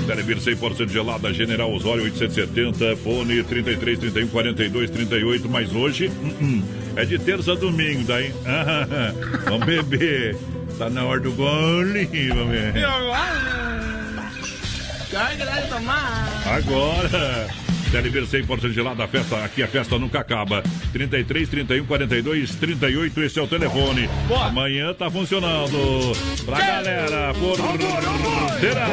Telebir 0.05 0.37
100% 0.37 0.89
gelada, 0.89 1.33
General 1.33 1.69
Osório 1.73 2.03
870, 2.03 2.95
fone 2.97 3.43
33 3.43 3.99
31 3.99 4.27
42 4.27 4.89
38, 4.89 5.49
mas 5.49 5.73
hoje 5.73 6.09
hum, 6.09 6.33
hum, 6.39 6.63
é 6.95 7.03
de 7.03 7.17
terça 7.19 7.53
a 7.53 7.55
domingo, 7.55 8.03
daí. 8.03 8.31
vamos 9.45 9.65
beber. 9.65 10.37
Tá 10.77 10.89
na 10.89 11.03
hora 11.03 11.19
do 11.19 11.31
gole, 11.31 12.05
vamos 12.29 12.53
E 12.55 12.71
ver. 12.71 12.85
agora? 16.45 17.66
Carga 17.91 18.19
lá 18.19 18.25
de 18.25 18.43
tomar. 18.43 18.47
Agora. 18.47 18.47
Telebir 18.47 18.47
100% 18.47 18.71
gelada, 18.73 19.03
a 19.03 19.07
festa, 19.07 19.43
aqui 19.43 19.63
a 19.63 19.67
festa 19.67 19.97
nunca 19.97 20.19
acaba. 20.19 20.63
33 20.91 21.49
31 21.49 21.85
42 21.85 22.55
38, 22.55 23.21
esse 23.23 23.39
é 23.39 23.41
o 23.41 23.47
telefone. 23.47 24.09
Amanhã 24.47 24.93
tá 24.93 25.09
funcionando. 25.09 26.11
Pra 26.45 26.59
galera, 26.59 27.33
porteira. 27.33 28.87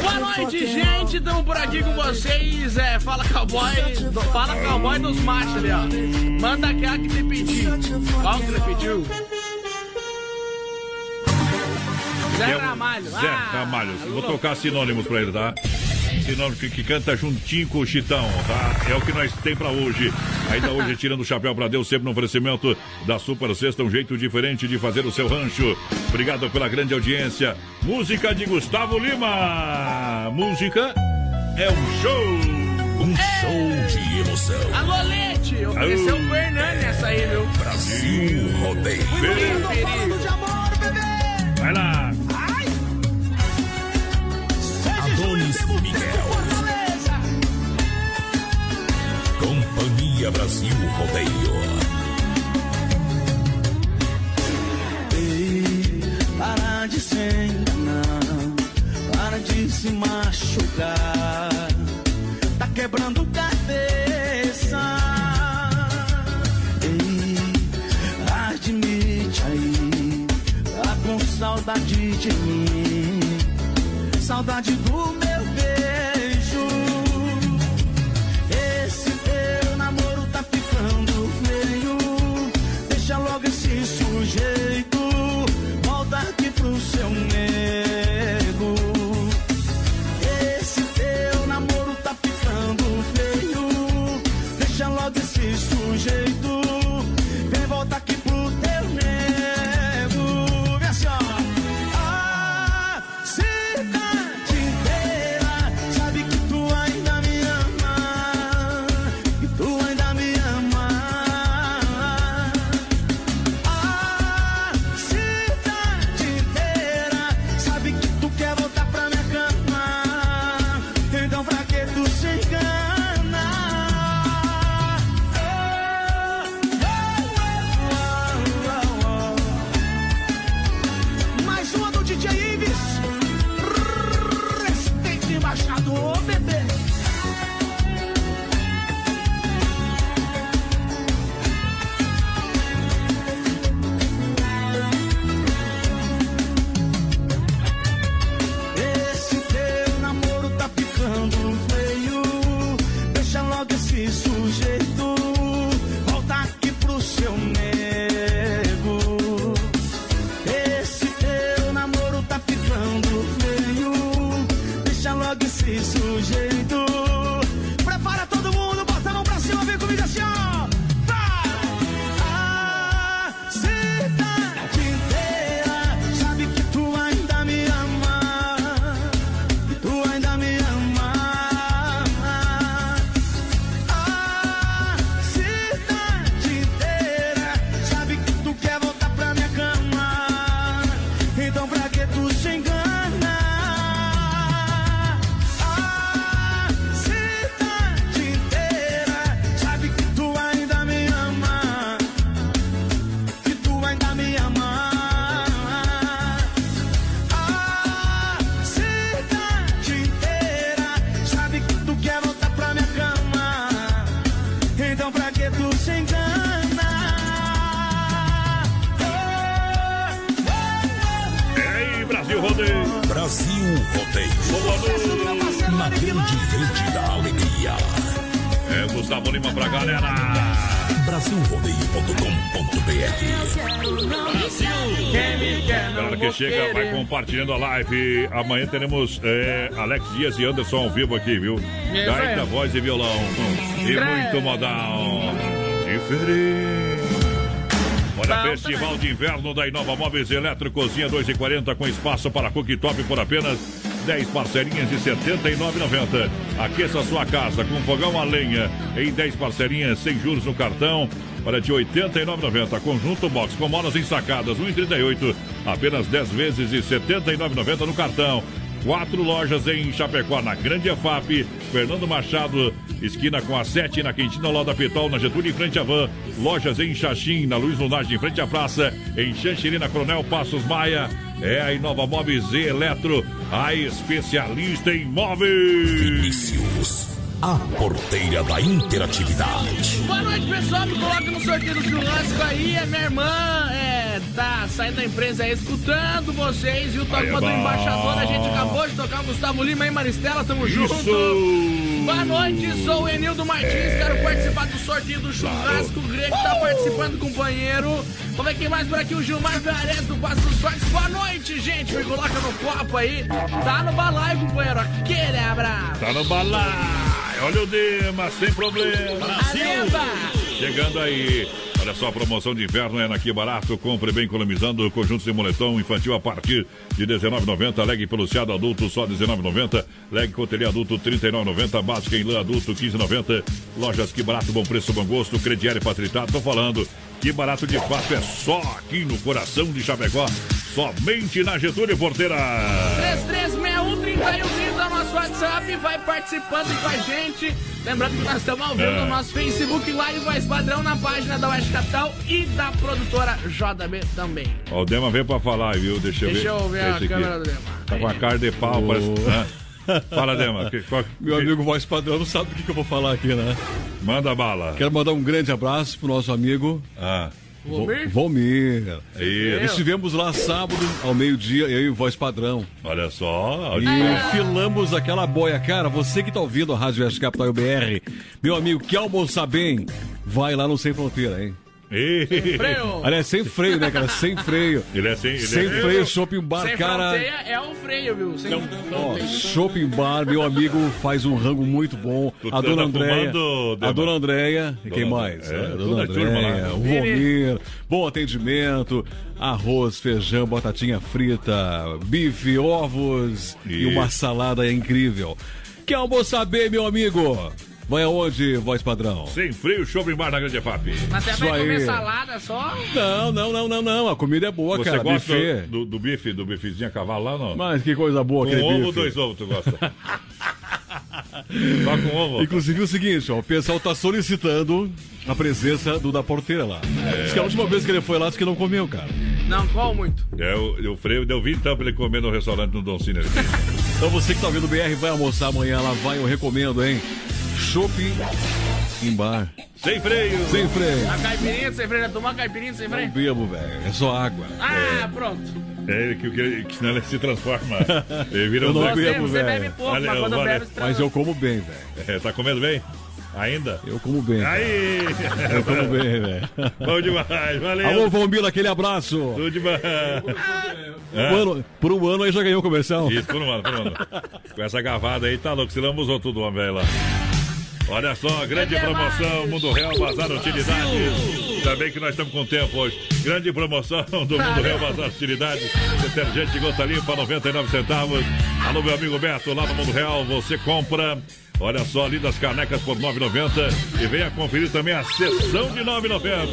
Boa 0.00 0.36
noite, 0.36 0.66
gente. 0.66 1.20
Tamo 1.20 1.44
por 1.44 1.56
aqui 1.56 1.82
com 1.82 1.94
vocês. 1.94 2.76
É, 2.76 2.98
fala 3.00 3.24
cowboy. 3.24 3.72
do- 4.12 4.20
fala 4.32 4.56
cowboy 4.56 4.98
dos 4.98 5.16
machos 5.20 5.56
ali, 5.56 5.70
ó. 5.70 6.40
Manda 6.40 6.68
aquela 6.68 6.98
que 6.98 7.08
te 7.08 7.22
pediu. 7.24 7.70
Qual 8.20 8.38
que 8.40 8.46
ele 8.46 8.60
pediu? 8.60 9.06
Zé 12.38 12.56
Ramalho. 12.56 13.04
Zé 13.10 13.28
Ah, 13.28 13.50
Ramalho. 13.52 13.92
Vou 14.10 14.22
tocar 14.22 14.56
sinônimos 14.56 15.06
pra 15.06 15.22
ele, 15.22 15.32
tá? 15.32 15.54
Sinônimo 16.20 16.56
que, 16.56 16.70
que 16.70 16.84
canta 16.84 17.16
juntinho 17.16 17.66
com 17.68 17.78
o 17.78 17.86
Chitão, 17.86 18.28
tá? 18.46 18.90
É 18.90 18.94
o 18.94 19.00
que 19.00 19.12
nós 19.12 19.32
tem 19.42 19.56
pra 19.56 19.70
hoje. 19.70 20.12
Ainda 20.50 20.70
hoje, 20.70 20.96
tirando 20.98 21.20
o 21.20 21.24
chapéu 21.24 21.54
pra 21.54 21.68
Deus, 21.68 21.88
sempre 21.88 22.04
no 22.04 22.10
oferecimento 22.10 22.76
da 23.06 23.18
Super 23.18 23.54
Sexta, 23.54 23.82
um 23.82 23.90
jeito 23.90 24.16
diferente 24.16 24.68
de 24.68 24.78
fazer 24.78 25.04
o 25.04 25.12
seu 25.12 25.28
rancho. 25.28 25.76
Obrigado 26.08 26.48
pela 26.50 26.68
grande 26.68 26.94
audiência. 26.94 27.56
Música 27.82 28.34
de 28.34 28.46
Gustavo 28.46 28.98
Lima. 28.98 30.30
Música 30.32 30.94
é 31.56 31.68
um 31.70 32.00
show. 32.00 32.52
Um 33.00 33.16
show 33.16 33.86
de 33.88 34.20
emoção. 34.20 34.74
Alô, 34.74 35.02
Leite. 35.08 35.66
Ofereceu 35.66 36.16
o 36.16 36.34
Hernani 36.34 36.84
essa 36.84 37.06
aí, 37.08 37.26
viu? 37.26 37.46
Brasil 37.58 38.52
Rodeio. 38.60 39.02
Vai 41.60 41.72
lá. 41.74 42.12
Brasil 50.30 50.72
Rodeio. 50.96 51.54
Ei, 55.14 56.00
para 56.38 56.86
de 56.86 57.00
se 57.00 57.16
enganar, 57.16 58.20
para 59.16 59.38
de 59.40 59.70
se 59.70 59.90
machucar. 59.90 61.50
Tá 62.58 62.68
quebrando 62.74 63.26
cabeça. 63.32 64.80
Ei, 66.82 67.36
admite 68.48 69.42
aí, 69.42 70.26
tá 70.82 70.96
com 71.04 71.18
saudade 71.18 72.12
de 72.16 72.32
mim. 72.32 73.20
Saudade 74.20 74.72
do 74.72 74.92
meu 74.92 75.31
compartilhando 237.22 237.52
a 237.52 237.56
live. 237.56 238.28
Amanhã 238.32 238.66
teremos 238.66 239.20
é, 239.22 239.70
Alex 239.76 240.12
Dias 240.16 240.38
e 240.38 240.44
Anderson 240.44 240.76
ao 240.76 240.90
vivo 240.90 241.14
aqui, 241.14 241.38
viu? 241.38 241.56
Isso 241.56 242.06
Gaita, 242.06 242.44
voz 242.44 242.74
e 242.74 242.80
violão. 242.80 243.16
E 243.78 244.32
muito 244.32 244.40
modal. 244.42 244.98
Diferente. 245.84 246.72
Olha, 248.18 248.50
Festival 248.50 248.98
de 248.98 249.10
Inverno 249.10 249.54
da 249.54 249.66
Inova 249.66 249.96
Móveis 249.96 250.30
Eletro 250.30 250.70
Cozinha 250.70 251.08
2,40 251.08 251.74
com 251.74 251.88
espaço 251.88 252.30
para 252.30 252.50
cooktop 252.50 253.02
por 253.04 253.18
apenas 253.18 253.58
10 254.06 254.28
parcelinhas 254.28 254.88
de 254.88 254.96
R$ 254.96 255.16
79,90. 255.16 256.30
Aqueça 256.58 257.02
sua 257.04 257.24
casa 257.26 257.64
com 257.64 257.80
fogão 257.82 258.20
a 258.20 258.24
lenha 258.24 258.70
em 258.96 259.12
10 259.12 259.36
parcelinhas 259.36 259.98
sem 259.98 260.18
juros 260.18 260.44
no 260.44 260.54
cartão. 260.54 261.08
Para 261.44 261.60
de 261.60 261.72
R$ 261.72 261.84
89,90. 261.84 262.80
Conjunto 262.80 263.28
box 263.28 263.54
com 263.56 263.68
molas 263.68 263.96
ensacadas, 263.96 264.58
1,38. 264.58 265.34
Apenas 265.64 266.06
10 266.06 266.30
vezes 266.30 266.70
de 266.70 266.76
R$ 266.76 267.00
79,90 267.00 267.86
no 267.86 267.94
cartão. 267.94 268.42
Quatro 268.84 269.22
lojas 269.22 269.66
em 269.68 269.92
Chapecó, 269.92 270.42
na 270.42 270.56
Grande 270.56 270.88
EFAP, 270.88 271.44
Fernando 271.70 272.06
Machado, 272.06 272.74
esquina 273.00 273.40
com 273.40 273.56
a 273.56 273.64
7, 273.64 274.02
na 274.02 274.12
Quintina 274.12 274.50
Lá 274.50 274.64
da 274.64 274.74
Pitol, 274.74 275.08
na 275.08 275.18
Getúlio, 275.18 275.50
em 275.50 275.54
frente 275.54 275.78
à 275.78 275.84
Van. 275.84 276.10
Lojas 276.38 276.80
em 276.80 276.92
Xaxim, 276.92 277.46
na 277.46 277.56
Luiz 277.56 277.78
Lunardi, 277.78 278.16
em 278.16 278.18
frente 278.18 278.40
à 278.40 278.46
praça. 278.46 278.92
Em 279.16 279.32
Xanxerê, 279.34 279.78
na 279.78 279.88
Coronel 279.88 280.24
Passos 280.24 280.64
Maia. 280.66 281.08
É 281.40 281.60
a 281.60 281.72
Inova 281.72 282.06
Móveis 282.06 282.52
e 282.52 282.62
Eletro, 282.62 283.24
a 283.52 283.72
especialista 283.72 284.92
em 284.92 285.04
móveis. 285.04 286.00
Vinícius, 286.00 287.11
a 287.42 287.58
porteira 287.76 288.44
da 288.44 288.60
interatividade. 288.60 289.96
Boa 290.06 290.22
noite, 290.22 290.46
pessoal. 290.46 290.86
Me 290.86 290.94
coloca 290.94 291.20
no 291.22 291.40
sorteio 291.40 291.74
do 291.74 291.82
churrasco 291.82 292.42
aí. 292.48 292.78
A 292.78 292.86
minha 292.86 293.02
irmã 293.02 293.68
é, 293.72 294.20
tá 294.32 294.68
saindo 294.68 294.96
da 294.96 295.04
empresa 295.04 295.42
aí, 295.42 295.50
escutando 295.50 296.32
vocês. 296.32 296.94
E 296.94 296.98
o 296.98 297.02
é 297.02 297.06
toque 297.06 297.26
do 297.26 297.50
embaixador. 297.50 298.16
A 298.16 298.26
gente 298.26 298.48
acabou 298.48 298.88
de 298.88 298.94
tocar 298.94 299.22
o 299.22 299.24
Gustavo 299.24 299.64
Lima 299.64 299.84
e 299.84 299.90
Maristela. 299.90 300.44
Tamo 300.44 300.68
Isso. 300.68 300.86
junto. 300.86 302.04
Boa 302.04 302.24
noite, 302.24 302.84
sou 302.84 303.02
o 303.02 303.08
Enildo 303.08 303.44
Martins. 303.44 303.72
Quero 303.72 304.22
participar 304.22 304.66
do 304.66 304.78
sorteio 304.78 305.20
do 305.20 305.32
churrasco. 305.32 305.98
O 305.98 306.02
Grego 306.02 306.36
tá 306.44 306.54
participando, 306.60 307.18
companheiro. 307.18 308.04
Vamos 308.36 308.52
ver 308.52 308.54
quem 308.54 308.68
mais 308.68 308.86
por 308.86 309.00
aqui. 309.00 309.16
O 309.16 309.22
Gilmar 309.22 309.58
Viares 309.58 310.06
do 310.06 310.14
Passo 310.16 310.40
dos 310.42 310.60
Fortes. 310.60 310.88
Boa 310.90 311.08
noite, 311.08 311.60
gente. 311.60 311.92
Me 311.92 312.04
coloca 312.04 312.38
no 312.38 312.52
copo 312.52 312.96
aí. 312.96 313.26
Tá 313.64 313.82
no 313.82 313.92
balaio, 313.94 314.38
companheiro. 314.38 314.78
Aquele 314.78 315.38
abraço. 315.38 315.98
Tá 315.98 316.12
no 316.12 316.24
balai. 316.24 317.21
Olha 317.44 317.62
o 317.62 317.66
Dema, 317.66 318.30
sem 318.30 318.52
problema. 318.52 319.26
Areva. 319.26 320.04
Chegando 320.56 321.00
aí. 321.00 321.48
Olha 321.80 321.92
só, 321.92 322.06
a 322.06 322.12
promoção 322.12 322.54
de 322.54 322.62
inverno 322.62 323.00
é 323.00 323.12
aqui 323.12 323.32
barato. 323.32 323.76
Compre 323.76 324.12
bem 324.12 324.26
economizando. 324.26 324.88
Conjuntos 324.92 325.24
de 325.24 325.32
moletom 325.32 325.80
infantil 325.80 326.14
a 326.14 326.20
partir 326.20 326.64
de 326.94 327.04
R$19,90. 327.04 327.84
Leg 327.84 328.06
peluciado 328.06 328.52
adulto 328.52 328.88
só 328.88 329.04
R$19,90. 329.04 329.84
Leg 330.12 330.32
cotelê 330.32 330.66
adulto 330.66 330.94
R$39,90. 330.94 331.82
Básica 331.82 332.16
em 332.16 332.22
lã 332.22 332.38
adulto 332.38 332.72
R$15,90. 332.72 333.42
Lojas 333.76 334.12
que 334.12 334.22
barato, 334.22 334.52
bom 334.52 334.62
preço, 334.62 334.92
bom 334.92 335.04
gosto. 335.04 335.40
Crediário 335.40 335.82
facilitado. 335.82 336.30
Tô 336.30 336.40
falando. 336.40 336.86
Que 337.20 337.32
barato 337.32 337.66
de 337.66 337.78
fato 337.80 338.14
é 338.14 338.20
só 338.20 338.58
aqui 338.78 339.04
no 339.04 339.18
coração 339.18 339.64
de 339.64 339.82
Chapecó. 339.82 340.26
Somente 340.74 341.42
na 341.42 341.58
Getúlio 341.58 341.98
Porteira. 341.98 342.36
3361 344.22 344.80
é 344.80 344.86
o 344.86 344.90
nosso 344.90 345.14
WhatsApp, 345.14 345.76
vai 345.76 345.98
participando 345.98 346.80
com 346.80 346.88
a 346.88 346.96
gente. 346.98 347.54
Lembrando 347.84 348.16
que 348.16 348.22
nós 348.24 348.36
estamos 348.36 348.64
ao 348.68 348.76
vivo 348.76 348.90
É. 348.90 349.00
no 349.00 349.06
nosso 349.06 349.32
Facebook 349.32 349.90
Live 349.90 350.20
Voz 350.20 350.44
Padrão 350.46 350.82
na 350.84 350.96
página 350.96 351.36
da 351.38 351.48
Oeste 351.48 351.70
Capital 351.72 352.14
e 352.28 352.44
da 352.46 352.70
produtora 352.72 353.36
JB 353.48 354.00
também. 354.14 354.46
Ó, 354.70 354.82
o 354.82 354.84
Dema 354.84 355.10
veio 355.10 355.24
pra 355.24 355.40
falar, 355.40 355.76
viu? 355.76 355.98
Deixa 355.98 356.24
eu 356.26 356.28
ver. 356.28 356.34
Deixa 356.34 356.48
eu 356.48 356.68
ver 356.68 356.80
a 356.84 357.00
câmera 357.08 357.38
do 357.38 357.44
Dema. 357.44 357.58
Tá 357.86 357.98
com 357.98 358.06
a 358.06 358.14
cara 358.14 358.38
de 358.38 358.52
pau, 358.52 358.82
parece. 358.82 359.06
Hã? 359.28 360.00
Fala, 360.10 360.36
Dema. 360.36 360.70
que- 360.70 360.82
qual- 360.82 361.04
Meu 361.20 361.38
amigo 361.38 361.62
voz 361.64 361.84
padrão 361.84 362.18
não 362.20 362.24
sabe 362.26 362.52
o 362.52 362.54
que, 362.54 362.62
que 362.62 362.70
eu 362.70 362.74
vou 362.74 362.84
falar 362.84 363.14
aqui, 363.14 363.34
né? 363.34 363.56
Manda 364.02 364.32
bala. 364.34 364.74
Quero 364.78 364.92
mandar 364.92 365.12
um 365.12 365.22
grande 365.22 365.50
abraço 365.50 365.98
pro 365.98 366.06
nosso 366.08 366.30
amigo 366.32 366.80
Ah, 367.00 367.30
Vo- 367.64 367.76
Volmir? 367.86 368.08
Volmir. 368.08 368.98
isso. 369.20 369.64
Estivemos 369.64 370.12
lá 370.12 370.32
sábado 370.32 370.80
ao 371.04 371.14
meio-dia, 371.14 371.64
eu 371.68 371.80
e 371.82 371.88
o 371.88 371.94
voz 371.94 372.16
padrão. 372.16 372.66
Olha 372.82 373.08
só. 373.10 373.78
E 373.78 374.30
filamos 374.32 374.92
aquela 374.92 375.26
boia. 375.26 375.58
Cara, 375.60 375.88
você 375.88 376.22
que 376.22 376.32
tá 376.32 376.40
ouvindo 376.40 376.72
a 376.72 376.76
Rádio 376.76 377.04
Oeste 377.04 377.20
Capital 377.20 377.52
BR, 377.52 378.00
meu 378.42 378.56
amigo, 378.56 378.82
quer 378.84 378.96
almoçar 378.98 379.46
bem? 379.46 379.86
Vai 380.24 380.54
lá 380.56 380.66
no 380.66 380.76
Sem 380.76 380.92
Fronteira, 380.92 381.42
hein? 381.44 381.54
Ei. 381.92 382.26
Freio. 382.56 383.00
Aliás, 383.04 383.26
sem 383.26 383.44
freio, 383.44 383.78
né, 383.78 383.90
cara? 383.90 384.08
Sem 384.08 384.36
freio. 384.36 384.82
Ele 384.94 385.08
é 385.08 385.16
sem. 385.16 385.32
Ele 385.32 385.40
Sem 385.40 385.66
é... 385.66 385.80
freio, 385.80 386.06
shopping 386.06 386.40
bar, 386.40 386.66
Sem 386.66 386.76
cara. 386.76 387.16
é 387.16 387.60
o 387.60 387.74
freio, 387.74 388.16
viu? 388.16 388.38
Sem 388.38 388.54
Ó, 388.54 388.60
fronteira. 388.60 389.28
shopping 389.28 389.86
bar, 389.88 390.24
meu 390.26 390.42
amigo 390.42 390.78
faz 391.02 391.24
um 391.24 391.34
rango 391.34 391.64
muito 391.64 391.96
bom. 391.96 392.32
Tu 392.40 392.48
a 392.54 392.60
dona 392.60 392.76
tá 392.76 392.82
Andréia. 392.84 393.32
fumando, 393.32 393.76
Dema? 393.76 393.90
A 393.90 393.92
dona 393.92 394.12
Andréia. 394.12 394.78
E 394.84 394.90
quem 394.90 395.04
Dona- 395.04 395.16
mais? 395.22 395.50
é, 395.50 395.56
a 395.56 395.68
dona. 395.76 396.02
Andréia, 396.04 396.66
o 396.74 396.78
Vomir. 396.78 397.58
Bom 397.88 398.06
atendimento. 398.06 399.04
Arroz, 399.38 399.98
feijão, 399.98 400.46
batatinha 400.46 401.00
frita, 401.00 401.84
bife, 402.06 402.56
ovos 402.58 403.56
e 403.66 403.82
Isso. 403.82 403.88
uma 403.90 404.08
salada 404.08 404.70
incrível. 404.72 405.36
Quer 405.84 405.94
almoçar 405.96 406.44
bem, 406.44 406.70
meu 406.70 406.86
amigo? 406.86 407.52
Vai 407.88 408.04
aonde, 408.04 408.56
voz 408.56 408.80
padrão? 408.80 409.26
Sem 409.26 409.52
freio, 409.52 409.84
shopping 409.84 410.14
bar 410.14 410.30
na 410.30 410.40
Grande 410.40 410.60
FAP. 410.60 410.86
Mas 411.10 411.24
você 411.24 411.30
Isso 411.32 411.40
vai 411.40 411.60
comer 411.60 411.76
aí. 411.76 411.84
salada 411.84 412.38
só? 412.38 412.74
Não, 412.94 413.32
não, 413.32 413.52
não, 413.52 413.68
não, 413.68 413.82
não. 413.82 414.08
A 414.08 414.16
comida 414.16 414.46
é 414.46 414.50
boa, 414.52 414.78
Você 414.78 414.84
cara. 414.90 415.02
gosta 415.02 415.32
Buffet. 415.34 415.66
do, 415.68 415.84
do 415.84 415.98
bife, 415.98 416.32
do 416.32 416.46
bifezinho 416.46 416.86
a 416.88 416.90
cavalo 416.90 417.24
lá, 417.24 417.36
não? 417.36 417.56
Mas 417.56 417.82
que 417.82 417.94
coisa 417.94 418.22
boa 418.24 418.46
aquele 418.46 418.62
ovo 418.62 418.72
ou 418.72 418.80
bife. 418.86 418.92
dois 418.94 419.16
ovos 419.16 419.36
tu 419.36 419.46
gosta? 419.46 419.72
Só 421.84 421.98
com 421.98 422.16
ovo? 422.16 422.42
Inclusive 422.42 422.80
o 422.82 422.86
seguinte, 422.86 423.30
ó, 423.30 423.38
o 423.38 423.42
pessoal 423.42 423.78
tá 423.78 423.94
solicitando 423.94 424.90
a 425.26 425.34
presença 425.34 425.98
do 425.98 426.10
da 426.12 426.22
porteira 426.22 426.64
lá. 426.64 426.80
Diz 427.24 427.32
que 427.32 427.38
a 427.38 427.42
última 427.42 427.66
vez 427.66 427.84
que 427.84 427.90
ele 427.90 428.00
foi 428.00 428.18
lá, 428.18 428.26
disse 428.26 428.38
que 428.38 428.44
não 428.44 428.54
comeu, 428.54 428.86
cara. 428.88 429.08
Não, 429.48 429.66
qual 429.68 429.94
muito? 429.94 430.24
É, 430.38 430.54
o, 430.54 430.92
o 430.92 430.96
freio 430.96 431.26
deu 431.26 431.42
20 431.42 431.56
então 431.56 431.76
pra 431.76 431.86
ele 431.86 431.94
comer 431.96 432.22
no 432.22 432.30
restaurante 432.30 432.72
no 432.72 432.80
Don 432.80 432.98
Cine. 432.98 433.18
aqui. 433.18 433.28
Então 433.96 434.08
você 434.08 434.34
que 434.34 434.40
tá 434.40 434.48
vendo 434.48 434.64
o 434.64 434.68
BR, 434.68 434.94
vai 434.98 435.10
almoçar 435.10 435.48
amanhã 435.48 435.80
lá, 435.80 435.92
vai, 436.02 436.18
eu 436.18 436.24
recomendo, 436.24 436.82
hein? 436.84 437.00
Shopping 437.62 438.12
em 439.02 439.14
bar. 439.16 439.48
Sem 439.76 440.00
freio. 440.00 440.38
Sem 440.50 440.68
freio. 440.68 441.10
A 441.10 441.16
caipirinha 441.18 441.72
sem 441.72 441.86
freio? 441.88 442.02
Vai 442.02 442.12
tomar 442.12 442.34
caipirinha 442.34 442.74
sem 442.74 442.88
Não 442.88 442.96
freio? 442.96 443.10
bebo, 443.10 443.46
velho. 443.46 443.86
É 443.86 443.92
só 443.92 444.14
água. 444.16 444.46
Ah, 444.60 445.08
pronto. 445.12 445.40
É 445.88 445.92
ele 446.02 446.14
que, 446.16 446.30
que, 446.30 446.64
que 446.64 446.76
senão 446.76 446.90
ele 446.90 447.00
se 447.02 447.18
transforma. 447.18 447.78
Ele 448.30 448.48
vira 448.50 448.70
um 448.70 448.72
não 448.72 448.82
Você, 448.82 448.94
bebo, 449.12 449.26
você 449.26 449.42
velho. 449.42 449.62
bebe 449.62 449.74
pouco, 449.76 449.92
Valeu, 449.92 450.10
mas 450.10 450.20
quando 450.20 450.36
valeu. 450.36 450.60
bebe... 450.60 450.66
Mas 450.78 451.00
eu 451.00 451.10
como 451.10 451.34
bem, 451.34 451.60
velho. 451.60 451.78
É, 452.16 452.18
tá 452.20 452.32
comendo 452.32 452.60
bem? 452.60 452.80
Ainda? 453.34 453.80
Eu 453.84 453.98
como 453.98 454.22
bem. 454.22 454.40
cara. 454.42 454.52
Aí! 454.54 454.98
Eu 455.54 455.64
como 455.64 455.82
bem, 455.88 456.20
velho. 456.20 456.50
Bom 456.78 457.00
demais, 457.00 457.60
valeu! 457.60 457.88
Alô, 457.88 458.10
Valmir, 458.10 458.44
aquele 458.44 458.68
abraço. 458.68 459.32
Tudo 459.34 459.50
demais! 459.50 459.80
Por 461.12 461.18
um 461.18 461.36
ano, 461.52 461.64
por 461.80 461.92
um 461.92 462.06
ano 462.08 462.22
aí 462.24 462.30
já 462.32 462.42
ganhou 462.44 462.60
o 462.60 462.62
comercial. 462.62 463.10
Isso, 463.10 463.26
por 463.26 463.42
um 463.42 463.50
ano, 463.50 463.62
por 463.64 463.74
um 463.74 463.80
ano. 463.82 463.92
Com 464.54 464.62
essa 464.62 464.80
gavada 464.80 465.26
aí, 465.26 465.36
tá 465.36 465.52
louco, 465.52 465.72
se 465.72 465.80
lambuzou 465.80 466.20
tudo, 466.20 466.40
homem, 466.42 466.60
velho 466.60 466.74
lá. 466.74 466.82
Olha 467.88 468.14
só, 468.14 468.46
grande 468.46 468.78
promoção, 468.78 469.46
Mundo 469.48 469.72
Real, 469.72 469.98
Bazar 469.98 470.30
Utilidades. 470.30 471.62
Também 471.62 471.92
que 471.92 472.00
nós 472.00 472.10
estamos 472.10 472.32
com 472.32 472.46
tempo 472.46 472.76
hoje. 472.78 472.98
Grande 473.22 473.52
promoção 473.52 474.04
do 474.26 474.38
Mundo 474.38 474.62
Real, 474.62 474.78
Bazar 474.78 475.08
Utilidades. 475.08 475.70
Detergente 476.00 476.58
gota 476.58 476.84
limpa, 476.84 477.14
99 477.14 477.70
centavos. 477.70 478.24
Alô, 478.66 478.82
meu 478.82 478.94
amigo 478.94 479.18
Beto, 479.18 479.52
lá 479.52 479.66
no 479.66 479.74
Mundo 479.74 479.92
Real, 479.92 480.24
você 480.24 480.56
compra. 480.58 481.18
Olha 481.60 481.84
só, 481.84 482.06
ali 482.06 482.18
das 482.18 482.36
canecas 482.38 482.80
por 482.82 482.96
9,90 482.96 484.02
e 484.02 484.06
venha 484.08 484.30
conferir 484.32 484.68
também 484.70 484.94
a 484.94 485.04
sessão 485.04 485.70
de 485.70 485.80
9,90. 485.80 486.46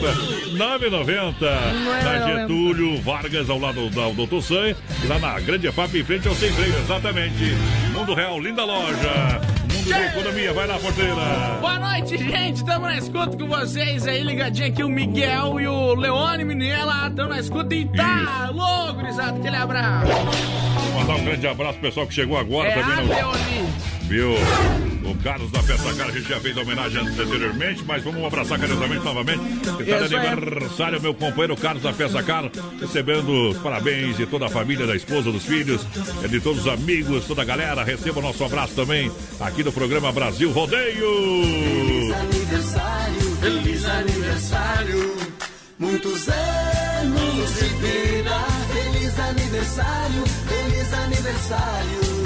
9,90 0.56 2.04
na 2.04 2.42
Getúlio 2.42 3.02
Vargas, 3.02 3.50
ao 3.50 3.58
lado 3.58 3.90
da 3.90 4.10
Doutor 4.10 4.44
Sam 4.44 4.76
e 5.04 5.08
lá 5.08 5.18
na 5.18 5.40
Grande 5.40 5.68
EFAP, 5.68 5.96
em 5.96 6.04
frente 6.04 6.28
ao 6.28 6.36
Sem 6.36 6.52
Freio, 6.52 6.78
exatamente. 6.78 7.56
Mundo 7.92 8.14
Real, 8.14 8.40
linda 8.40 8.64
loja. 8.64 9.42
Da 9.90 10.06
Economia, 10.06 10.54
vai 10.54 10.68
lá, 10.68 10.78
porteira. 10.78 11.16
Boa 11.60 11.80
noite, 11.80 12.18
gente. 12.18 12.64
Tamo 12.64 12.86
na 12.86 12.98
escuta 12.98 13.36
com 13.38 13.48
vocês 13.48 14.08
aí, 14.08 14.22
ligadinho 14.24 14.68
aqui, 14.68 14.84
o 14.84 14.90
Miguel 14.90 15.60
e 15.60 15.68
o 15.68 15.96
Leone 15.96 16.46
Minela. 16.46 17.10
Tamo 17.16 17.30
na 17.30 17.40
escuta 17.40 17.74
e 17.74 17.86
tá 17.86 18.50
louco, 18.54 19.02
gurizada. 19.02 19.38
Aquele 19.38 19.56
abraço. 19.56 20.12
Mandar 20.96 21.16
um 21.16 21.24
grande 21.26 21.48
abraço 21.48 21.74
pro 21.80 21.88
pessoal 21.90 22.08
que 22.08 22.14
chegou 22.14 22.38
agora 22.38 22.70
É 22.70 22.74
também. 22.82 22.94
a 22.94 23.02
no- 23.02 23.14
Leone. 23.14 23.70
Viu? 24.10 24.34
O 25.06 25.16
Carlos 25.24 25.52
da 25.52 25.62
Festa 25.62 25.94
Cara, 25.94 26.10
a 26.10 26.12
gente 26.12 26.28
já 26.28 26.40
fez 26.40 26.58
a 26.58 26.62
homenagem 26.62 27.00
anteriormente, 27.08 27.84
mas 27.86 28.04
vamos 28.04 28.26
abraçar 28.26 28.60
carinhosamente 28.60 29.06
novamente. 29.06 29.40
Está 29.82 30.08
de 30.08 30.16
aniversário, 30.16 31.00
meu 31.00 31.14
companheiro 31.14 31.56
Carlos 31.56 31.84
da 31.84 31.94
Festa 31.94 32.24
Cara, 32.24 32.52
recebendo 32.82 33.52
os 33.52 33.58
parabéns 33.58 34.18
de 34.18 34.26
toda 34.26 34.48
a 34.48 34.50
família, 34.50 34.88
da 34.88 34.96
esposa, 34.96 35.32
dos 35.32 35.46
filhos, 35.46 35.86
é 36.24 36.28
de 36.28 36.42
todos 36.42 36.62
os 36.62 36.68
amigos, 36.68 37.26
toda 37.26 37.44
a 37.44 37.46
galera. 37.46 37.84
Receba 37.84 38.20
o 38.20 38.24
nosso 38.24 38.44
abraço 38.44 38.74
também 38.74 39.12
aqui 39.40 39.64
no 39.64 39.72
programa 39.72 40.12
Brasil 40.12 40.52
Rodeio. 40.52 41.08
Feliz 41.54 42.12
aniversário, 42.12 43.36
feliz 43.42 43.86
aniversário, 43.86 45.18
muitos 45.78 46.30
anos 46.30 47.56
de 47.60 47.66
vida. 47.76 48.40
Feliz 48.74 49.20
aniversário, 49.20 50.24
feliz 50.48 50.94
aniversário, 50.94 52.19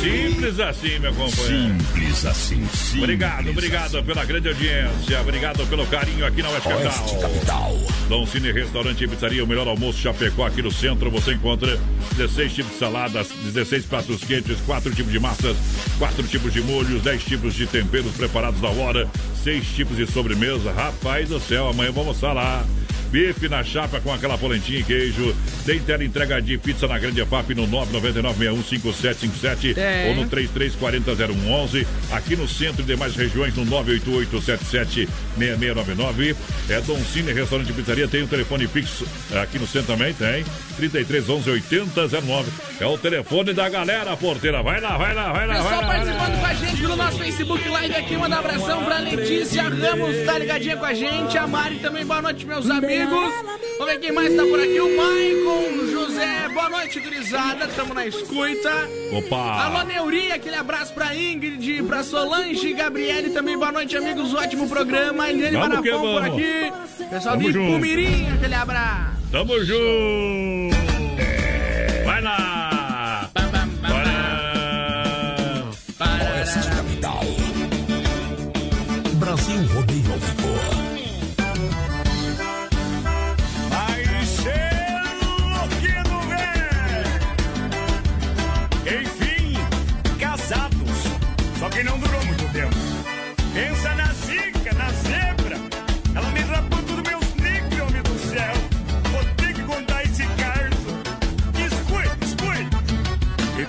Simples 0.00 0.60
assim, 0.60 0.98
meu 1.00 1.12
companheiro. 1.12 1.74
Simples 1.80 2.24
assim, 2.24 2.64
simples 2.72 3.02
Obrigado, 3.02 3.50
obrigado 3.50 4.04
pela 4.04 4.24
grande 4.24 4.48
audiência. 4.48 5.20
Obrigado 5.20 5.66
pelo 5.66 5.84
carinho 5.86 6.24
aqui 6.24 6.40
na 6.40 6.48
Oeste 6.50 6.68
Oeste 6.68 7.16
Capital. 7.16 7.20
Capital. 7.20 7.76
Dom 8.08 8.26
Cine 8.26 8.52
Restaurante 8.52 9.02
e 9.02 9.08
Pizzaria, 9.08 9.42
o 9.42 9.46
melhor 9.46 9.66
almoço 9.66 9.98
Chapecó 9.98 10.46
aqui 10.46 10.62
no 10.62 10.70
centro. 10.70 11.10
Você 11.10 11.32
encontra 11.32 11.78
16 12.16 12.52
tipos 12.52 12.72
de 12.72 12.78
saladas, 12.78 13.28
16 13.44 13.86
pratos 13.86 14.22
quentes, 14.22 14.60
4 14.60 14.94
tipos 14.94 15.10
de 15.10 15.18
massas, 15.18 15.56
4 15.98 16.22
tipos 16.28 16.52
de 16.52 16.60
molhos, 16.60 17.02
10 17.02 17.24
tipos 17.24 17.54
de 17.54 17.66
temperos 17.66 18.12
preparados 18.12 18.60
na 18.60 18.68
hora, 18.68 19.08
6 19.42 19.66
tipos 19.74 19.96
de 19.96 20.06
sobremesa. 20.06 20.72
Rapaz 20.72 21.28
do 21.28 21.40
céu, 21.40 21.68
amanhã 21.68 21.90
vamos 21.90 22.22
almoçar 22.22 22.32
lá. 22.32 22.64
Bife 23.10 23.48
na 23.48 23.64
chapa 23.64 24.00
com 24.00 24.12
aquela 24.12 24.38
polentinha 24.38 24.78
e 24.78 24.84
queijo. 24.84 25.34
Tem 25.66 25.80
tela 25.80 26.04
entrega 26.04 26.40
de 26.40 26.56
pizza 26.58 26.86
na 26.86 26.96
Grande 26.98 27.24
FAP 27.26 27.50
no 27.54 27.66
999-615757 27.68 29.76
É. 29.76 30.06
ou 30.08 30.14
no 30.14 30.26
3340-0111. 30.30 31.84
Aqui 32.12 32.36
no 32.36 32.46
centro 32.48 32.82
e 32.82 32.84
demais 32.84 33.14
regiões 33.16 33.54
no 33.56 33.66
988-77-6699. 33.66 36.36
É 36.68 36.80
Dom 36.80 36.98
Cine 37.12 37.32
Restaurante 37.32 37.70
e 37.70 37.72
Pizzaria. 37.72 38.06
Tem 38.08 38.22
o 38.22 38.26
telefone 38.28 38.66
fixo 38.68 39.04
aqui 39.42 39.58
no 39.58 39.66
centro 39.66 39.88
também, 39.96 40.14
tem. 40.14 40.44
3311 40.76 41.50
8009. 41.50 42.50
É 42.80 42.86
o 42.86 42.96
telefone 42.96 43.52
da 43.52 43.68
galera, 43.68 44.16
porteira. 44.16 44.62
Vai 44.62 44.80
lá, 44.80 44.96
vai 44.96 45.12
lá, 45.14 45.32
vai 45.32 45.46
lá. 45.46 45.54
Pessoal 45.56 45.70
vai 45.70 45.82
lá, 45.82 45.88
vai 45.88 45.98
lá. 45.98 46.04
participando 46.04 46.40
com 46.40 46.46
a 46.46 46.54
gente 46.54 46.80
pelo 46.80 46.96
nosso 46.96 47.18
Facebook 47.18 47.68
Live 47.68 47.94
aqui, 47.96 48.16
manda 48.16 48.36
um 48.36 48.38
abração 48.38 48.84
pra 48.84 48.98
Letícia 49.00 49.64
Ramos, 49.64 50.16
tá 50.24 50.38
ligadinha 50.38 50.76
com 50.76 50.84
a 50.84 50.94
gente. 50.94 51.36
A 51.36 51.46
Mari 51.46 51.76
também, 51.80 52.06
boa 52.06 52.22
noite, 52.22 52.46
meus 52.46 52.70
amigos. 52.70 52.99
Vamos 53.06 53.86
ver 53.86 53.98
quem 54.00 54.12
mais 54.12 54.34
tá 54.34 54.42
por 54.44 54.60
aqui. 54.60 54.80
O 54.80 54.96
Maicon 54.96 55.86
José, 55.90 56.48
boa 56.52 56.68
noite, 56.68 57.00
gurizada. 57.00 57.66
Tamo 57.68 57.94
na 57.94 58.06
escuta. 58.06 58.88
Opa! 59.12 59.64
Alô, 59.64 59.84
Neurinha, 59.84 60.34
aquele 60.34 60.56
abraço 60.56 60.92
pra 60.92 61.14
Ingrid, 61.14 61.82
pra 61.84 62.02
Solange, 62.02 62.72
Gabriele 62.72 63.30
também, 63.30 63.56
boa 63.56 63.72
noite, 63.72 63.96
amigos. 63.96 64.34
Ótimo 64.34 64.68
programa. 64.68 65.30
Eliane 65.30 65.56
Marafon 65.56 66.00
por 66.00 66.24
aqui. 66.24 66.72
Pessoal 67.10 67.36
Tamo 67.36 67.46
de 67.46 67.52
junto. 67.52 67.72
Pumirim, 67.72 68.28
aquele 68.34 68.54
abraço. 68.54 69.10
Tamo 69.32 69.64
junto! 69.64 70.76
Vai 72.04 72.20
lá! 72.22 72.59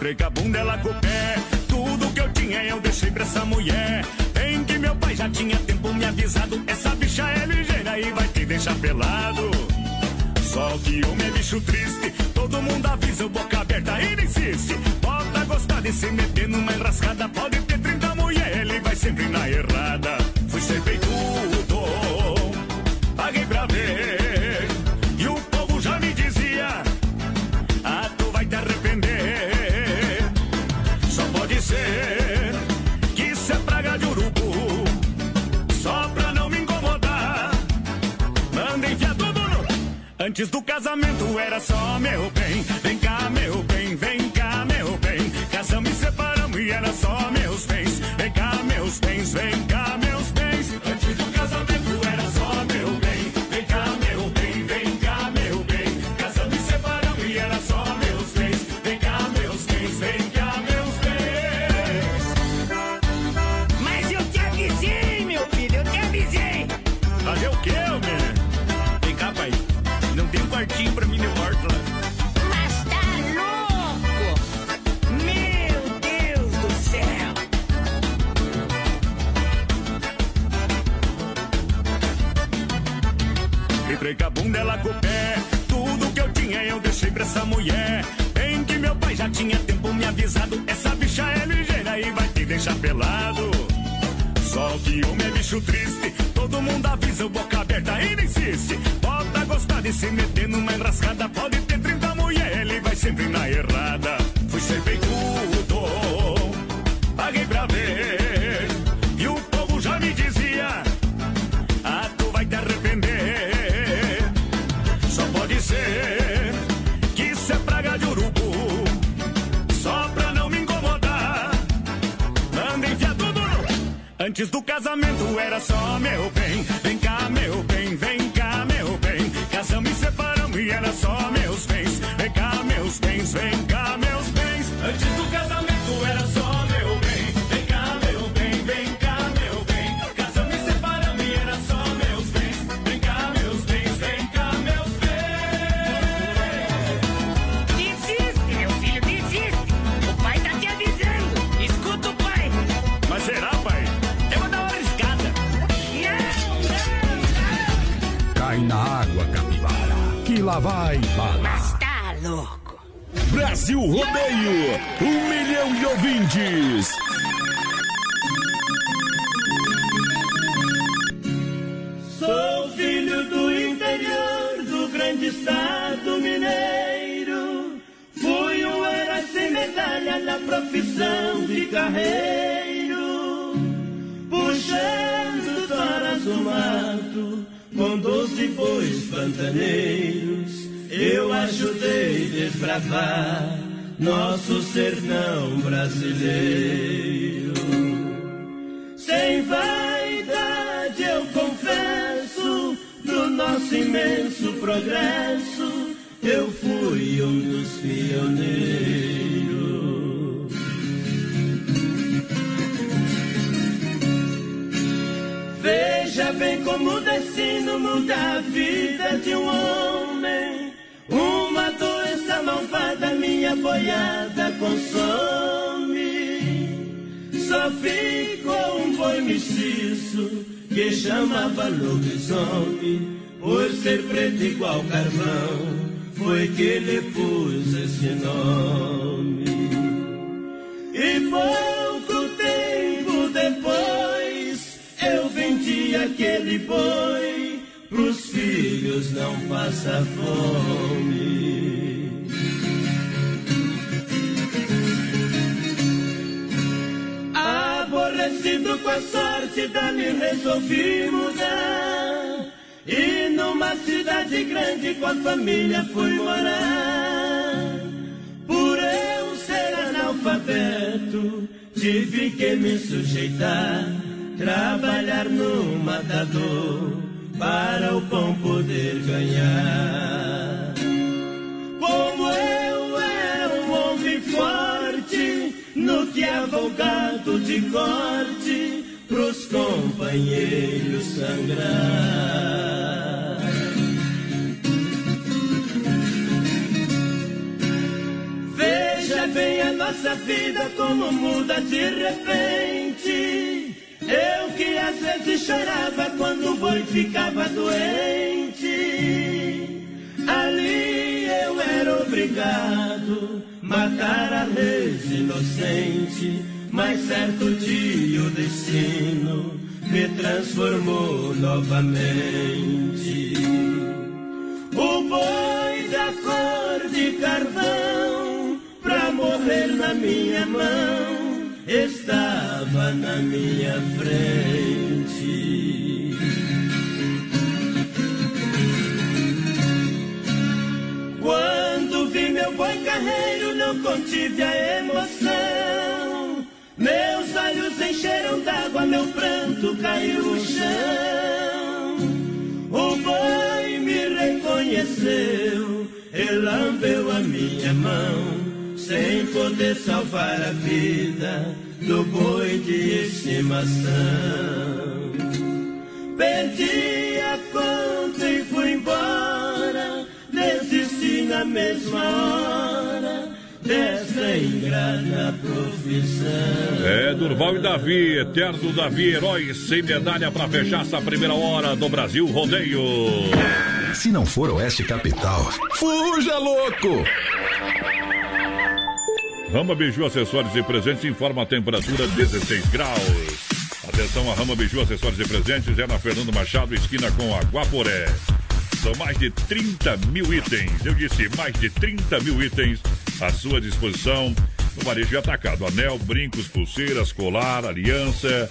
Com 0.02 0.26
a 0.26 0.30
bunda, 0.32 0.58
ela 0.58 0.78
com 0.80 0.90
o 0.90 0.94
pé. 0.96 1.36
Tudo 1.68 2.12
que 2.12 2.20
eu 2.20 2.34
tinha 2.34 2.64
eu 2.64 2.82
deixei 2.82 3.12
pra 3.12 3.24
essa 3.24 3.46
mulher. 3.46 4.04
Bem 4.34 4.64
que 4.64 4.80
meu 4.80 4.96
pai 4.96 5.16
já 5.16 5.30
tinha 5.30 5.56
tempo 5.58 5.94
me 5.94 6.04
avisado. 6.04 6.60
Essa 6.66 6.90
bicha 6.96 7.24
é 7.30 7.46
ligeira 7.46 8.00
e 8.00 8.12
vai 8.12 8.28
te 8.30 8.46
deixar 8.46 8.76
pelado. 8.76 9.52
Só 10.42 10.76
que 10.84 11.06
homem 11.06 11.28
é 11.28 11.32
bicho 11.32 11.62
triste. 11.62 12.12
Todo 12.34 12.62
mundo 12.64 12.86
avisa, 12.88 13.30
boca 13.30 13.60
aberta 13.60 14.02
ele 14.02 14.24
insiste. 14.24 14.74
Bota 15.02 15.46
gostar 15.46 15.82
de 15.82 15.94
se 15.94 16.08
meter 16.08 16.50
numa 16.50 16.74
enrascada. 16.74 17.30
Pode 17.30 17.60
ter 17.62 17.80
30 17.80 18.16
mulher, 18.16 18.58
ele 18.58 18.80
vai 18.80 18.96
sempre 18.96 19.28
na 19.28 19.48
errada. 19.48 20.18
Fui 20.50 20.62
ser 20.62 20.82
tudo, 20.82 21.61
Antes 40.32 40.50
do 40.50 40.62
casamento 40.62 41.38
era 41.38 41.60
só 41.60 42.00
meu 42.00 42.32
bem. 42.32 42.64
Vem 42.84 42.98
cá, 43.00 43.30
meu 43.32 43.62
bem, 43.64 43.98
vem 43.98 44.30
cá, 44.30 44.64
meu 44.64 44.98
bem. 45.00 45.30
Casamos 45.52 45.90
e 45.90 45.94
separamos 45.96 46.58
e 46.58 46.72
era 46.72 46.94
só 46.94 47.30
meus 47.32 47.66
bens. 47.66 48.00
Vem 48.18 48.32
cá, 48.32 48.64
meus 48.64 48.98
bens, 49.00 49.34
vem 49.34 49.64
cá, 49.64 49.71
pra 87.22 87.26
essa 87.26 87.46
mulher. 87.46 88.06
Bem 88.34 88.64
que 88.64 88.78
meu 88.78 88.96
pai 88.96 89.16
já 89.16 89.30
tinha 89.30 89.58
tempo 89.60 89.94
me 89.94 90.06
avisado. 90.06 90.62
Essa 90.68 90.90
bicha 90.96 91.24
é 91.24 91.46
ligeira 91.46 92.00
e 92.00 92.12
vai 92.12 92.28
te 92.30 92.46
deixar 92.46 92.76
pelado. 92.76 93.52
Só 94.44 94.78
que 94.84 95.06
homem 95.06 95.28
é 95.28 95.32
bicho 95.32 95.62
triste. 95.62 96.14
Todo 96.34 96.62
mundo 96.62 96.86
avisa, 96.88 97.30
boca 97.30 97.60
aberta 97.60 97.94
ainda 97.94 98.24
insiste. 98.24 98.76
Bota 99.02 99.46
gostar 99.46 99.82
de 99.82 99.94
se 99.94 100.08
meter 100.08 100.48
numa 100.48 100.74
enrascada. 100.74 101.30
Pode 101.30 101.62
ter 101.62 101.80
30 101.80 102.16
mulher, 102.16 102.62
ele 102.62 102.80
vai 102.82 102.96
sempre 102.96 103.28
na 103.30 103.50
errada. 103.50 103.71
Antes 124.32 124.50
do 124.50 124.64
casamento 124.64 125.38
era 125.38 125.60
só 125.60 126.00
meu 126.00 126.32
bem. 126.32 126.71
Lá 160.52 160.60
vai 160.60 160.98
bala. 161.16 161.40
Mas 161.42 161.80
tá 161.80 162.14
louco. 162.22 162.78
Brasil 163.32 163.80
Rodeio, 163.80 164.82
um 165.02 165.30
milhão 165.30 165.74
de 165.76 165.86
ouvintes. 165.86 166.92
Sou 172.20 172.70
filho 172.76 173.30
do 173.30 173.50
interior 173.50 174.64
do 174.66 174.90
grande 174.92 175.28
estado 175.28 176.20
mineiro. 176.20 177.82
Fui 178.20 178.66
um 178.66 178.86
herói 178.86 179.24
sem 179.32 179.52
medalha 179.52 180.20
na 180.20 180.38
profissão 180.38 181.46
de 181.46 181.66
carreiro. 181.68 182.21
Com 187.82 187.98
doze 187.98 188.48
bois 188.50 189.06
pantaneiros. 189.06 190.70
Eu 190.92 191.34
ajudei 191.34 192.30
desbravar 192.30 193.60
nosso 193.98 194.62
sertão 194.62 195.58
brasileiro. 195.62 197.54
Sem 198.96 199.42
vaidade 199.44 201.02
eu 201.02 201.26
confesso 201.34 202.78
do 203.04 203.30
nosso 203.32 203.74
imenso 203.74 204.54
progresso, 204.60 205.96
eu 206.22 206.52
fui 206.52 207.20
um 207.24 207.40
dos 207.40 207.70
pioneiros. 207.80 209.11
Veja 216.22 216.34
bem 216.34 216.64
como 216.64 216.92
o 216.92 217.02
destino 217.02 217.80
muda 217.80 218.16
a 218.16 218.42
vida 218.42 219.18
de 219.24 219.34
um 219.34 219.48
homem. 219.48 220.72
Uma 221.10 221.72
doença 221.72 222.44
malvada 222.44 223.16
minha 223.16 223.56
boiada 223.56 224.52
consome. 224.60 225.98
Só 227.48 227.72
ficou 227.72 228.84
um 228.84 228.96
boi 228.96 229.22
mestiço 229.22 230.46
que 230.70 230.92
chamava 230.92 231.70
lobisomem. 231.70 233.18
Por 233.40 233.72
ser 233.72 234.04
preto 234.04 234.44
igual 234.44 234.84
carvão, 234.92 235.90
foi 236.14 236.48
que 236.50 236.78
lhe 236.78 237.02
pus 237.14 237.74
esse 237.74 238.10
nome. 238.24 239.46
E 240.94 241.20
pouco 241.32 242.30
tempo 242.38 243.28
depois, 243.34 244.11
vendi 245.92 245.96
aquele 245.96 246.60
boi 246.60 247.60
pros 247.90 248.28
filhos 248.28 249.12
não 249.12 249.40
passar 249.48 250.04
fome. 250.06 251.52
Aborrecido 257.34 258.78
com 258.80 258.90
a 258.90 259.02
sorte 259.02 259.68
dali 259.68 260.12
resolvi 260.12 261.10
mudar 261.12 262.54
E 262.86 263.30
numa 263.30 263.76
cidade 263.76 264.44
grande 264.46 264.96
com 264.96 265.08
a 265.08 265.16
família 265.16 265.84
fui 265.92 266.12
morar 266.14 267.80
Por 268.48 268.78
eu 268.78 269.36
ser 269.36 269.74
analfabeto 269.88 271.50
tive 271.76 272.32
que 272.32 272.56
me 272.56 272.78
sujeitar 272.78 274.12
Trabalhar 274.42 275.26
no 275.26 275.78
matador 275.84 276.98
para 277.38 277.96
o 277.96 278.02
pão 278.02 278.34
poder 278.42 278.96
ganhar 279.04 280.74
Como 281.80 282.28
eu 282.28 283.00
era 283.00 283.54
um 283.62 283.72
homem 283.72 284.20
forte 284.22 285.56
no 285.76 286.08
que 286.08 286.24
é 286.24 286.36
avogado 286.38 287.40
de 287.40 287.62
corte 287.70 288.84
pros 289.08 289.46
companheiros 289.46 291.04
sangrar. 291.04 291.62
Veja 298.56 299.28
bem 299.28 299.62
a 299.62 299.74
nossa 299.74 300.16
vida 300.16 300.72
como 300.78 301.12
muda 301.12 301.60
de 301.62 301.90
repente. 301.90 303.81
Eu 304.12 304.52
que 304.54 304.78
às 304.78 304.98
vezes 305.00 305.46
chorava 305.46 306.10
quando 306.18 306.52
o 306.52 306.58
boi 306.58 306.84
ficava 306.84 307.48
doente. 307.50 308.68
Ali 310.28 311.26
eu 311.26 311.62
era 311.62 312.02
obrigado 312.02 313.42
matar 313.72 314.34
a 314.34 314.44
res 314.44 315.10
inocente, 315.10 316.44
mas 316.72 317.00
certo 317.08 317.50
dia 317.52 318.22
o 318.22 318.30
destino 318.32 319.58
me 319.90 320.08
transformou 320.10 321.34
novamente. 321.36 323.34
O 324.74 325.04
boi 325.04 325.88
da 325.90 326.14
cor 326.22 326.90
de 326.90 327.12
carvão, 327.14 328.60
pra 328.82 329.12
morrer 329.12 329.68
na 329.68 329.94
minha 329.94 330.46
mão, 330.46 331.21
estava 331.68 332.92
na 332.92 333.18
minha 333.18 333.80
frente. 333.98 335.02
Quando 341.22 342.08
vi 342.10 342.30
meu 342.30 342.52
boi 342.54 342.78
carreiro, 342.84 343.56
não 343.56 343.80
contive 343.82 344.42
a 344.42 344.80
emoção. 344.80 346.46
Meus 346.78 347.36
olhos 347.36 347.80
encheram 347.80 348.40
d'água, 348.40 348.86
meu 348.86 349.06
pranto 349.08 349.78
caiu 349.78 350.24
no 350.24 350.44
chão. 350.44 351.98
O 352.72 352.96
boi 352.98 353.80
me 353.80 354.08
reconheceu, 354.18 355.88
ele 356.12 356.40
lambeu 356.40 357.12
a 357.12 357.20
minha 357.20 357.74
mão, 357.74 358.41
sem 358.92 359.26
poder 359.28 359.74
salvar 359.78 360.42
a 360.42 360.52
vida 360.52 361.56
do 361.80 362.04
boi 362.04 362.60
de 362.60 363.06
estimação. 363.06 363.72
Perdi 366.18 367.18
a 367.22 367.40
conta 367.54 368.30
e 368.30 368.44
fui 368.44 368.74
embora, 368.74 370.06
desisti 370.34 371.22
na 371.22 371.46
mesma 371.46 372.04
hora 372.04 373.30
desta 373.62 374.36
ingrata 374.36 375.36
profissão. 375.42 376.86
É, 376.86 377.14
Durval 377.14 377.56
e 377.56 377.60
Davi, 377.60 378.18
eterno 378.18 378.74
Davi, 378.74 379.14
herói 379.14 379.54
sem 379.54 379.82
medalha 379.84 380.30
para 380.30 380.50
fechar 380.50 380.82
essa 380.82 381.00
primeira 381.00 381.34
hora 381.34 381.78
do 381.78 381.88
Brasil 381.88 382.26
Rodeio. 382.28 382.82
Se 383.94 384.12
não 384.12 384.26
for 384.26 384.50
Oeste 384.50 384.84
Capital, 384.84 385.50
fuja 385.76 386.38
louco! 386.38 387.06
Rama 389.52 389.76
Biju 389.76 390.06
Acessórios 390.06 390.56
e 390.56 390.64
Presentes 390.64 391.04
informa 391.04 391.42
a 391.42 391.46
temperatura 391.46 392.08
16 392.08 392.68
graus. 392.68 393.00
Atenção, 393.86 394.32
a 394.32 394.34
Rama 394.34 394.56
Biju 394.56 394.80
Acessórios 394.80 395.20
e 395.20 395.28
Presentes 395.28 395.78
é 395.78 395.86
na 395.86 396.00
Fernando 396.00 396.34
Machado, 396.34 396.74
esquina 396.74 397.12
com 397.12 397.36
a 397.36 397.40
Guaporé. 397.42 398.06
São 398.82 398.94
mais 398.98 399.18
de 399.18 399.30
30 399.30 399.98
mil 400.08 400.34
itens. 400.34 400.86
Eu 400.86 400.94
disse 400.94 401.30
mais 401.36 401.54
de 401.60 401.70
30 401.70 402.22
mil 402.22 402.42
itens 402.42 402.80
à 403.20 403.30
sua 403.30 403.60
disposição 403.60 404.34
no 404.78 404.86
varejo 404.86 405.14
e 405.14 405.18
atacado. 405.18 405.66
Anel, 405.68 406.00
brincos, 406.00 406.48
pulseiras, 406.48 407.12
colar, 407.12 407.66
aliança, 407.66 408.48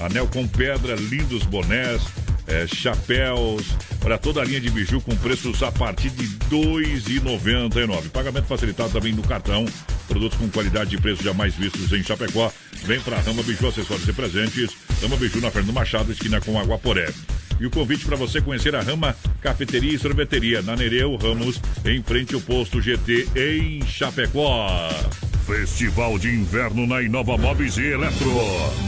anel 0.00 0.28
com 0.28 0.46
pedra, 0.46 0.94
lindos 0.94 1.42
bonés, 1.42 2.02
eh, 2.46 2.68
chapéus. 2.68 3.76
Olha, 4.04 4.16
toda 4.16 4.42
a 4.42 4.44
linha 4.44 4.60
de 4.60 4.70
biju 4.70 5.00
com 5.00 5.16
preços 5.16 5.60
a 5.64 5.72
partir 5.72 6.10
de 6.10 6.24
R$ 6.24 6.38
2,99. 6.48 8.10
Pagamento 8.10 8.46
facilitado 8.46 8.90
também 8.90 9.12
no 9.12 9.24
cartão. 9.24 9.66
Produtos 10.06 10.38
com 10.38 10.48
qualidade 10.48 10.94
e 10.94 11.00
preço 11.00 11.22
jamais 11.22 11.54
vistos 11.54 11.92
em 11.92 12.02
Chapecó. 12.02 12.52
Vem 12.84 13.00
para 13.00 13.20
Rama 13.20 13.42
Biju 13.42 13.68
Acessórios 13.68 14.08
e 14.08 14.12
Presentes. 14.12 14.70
Rama 15.02 15.16
Biju 15.16 15.40
na 15.40 15.50
Fernando 15.50 15.74
Machado, 15.74 16.12
esquina 16.12 16.40
com 16.40 16.58
Aguaporé. 16.58 17.12
E 17.58 17.66
o 17.66 17.70
convite 17.70 18.04
para 18.04 18.16
você 18.16 18.40
conhecer 18.40 18.74
a 18.74 18.82
Rama 18.82 19.16
Cafeteria 19.40 19.94
e 19.94 19.98
Sorveteria 19.98 20.62
na 20.62 20.76
Nereu 20.76 21.16
Ramos, 21.16 21.60
em 21.84 22.02
frente 22.02 22.34
ao 22.34 22.40
posto 22.40 22.80
GT 22.80 23.28
em 23.34 23.84
Chapecó. 23.86 24.90
Festival 25.46 26.18
de 26.18 26.28
Inverno 26.28 26.88
na 26.88 27.00
Inova 27.00 27.38
Móveis 27.38 27.78
e 27.78 27.86
Eletro. 27.86 28.32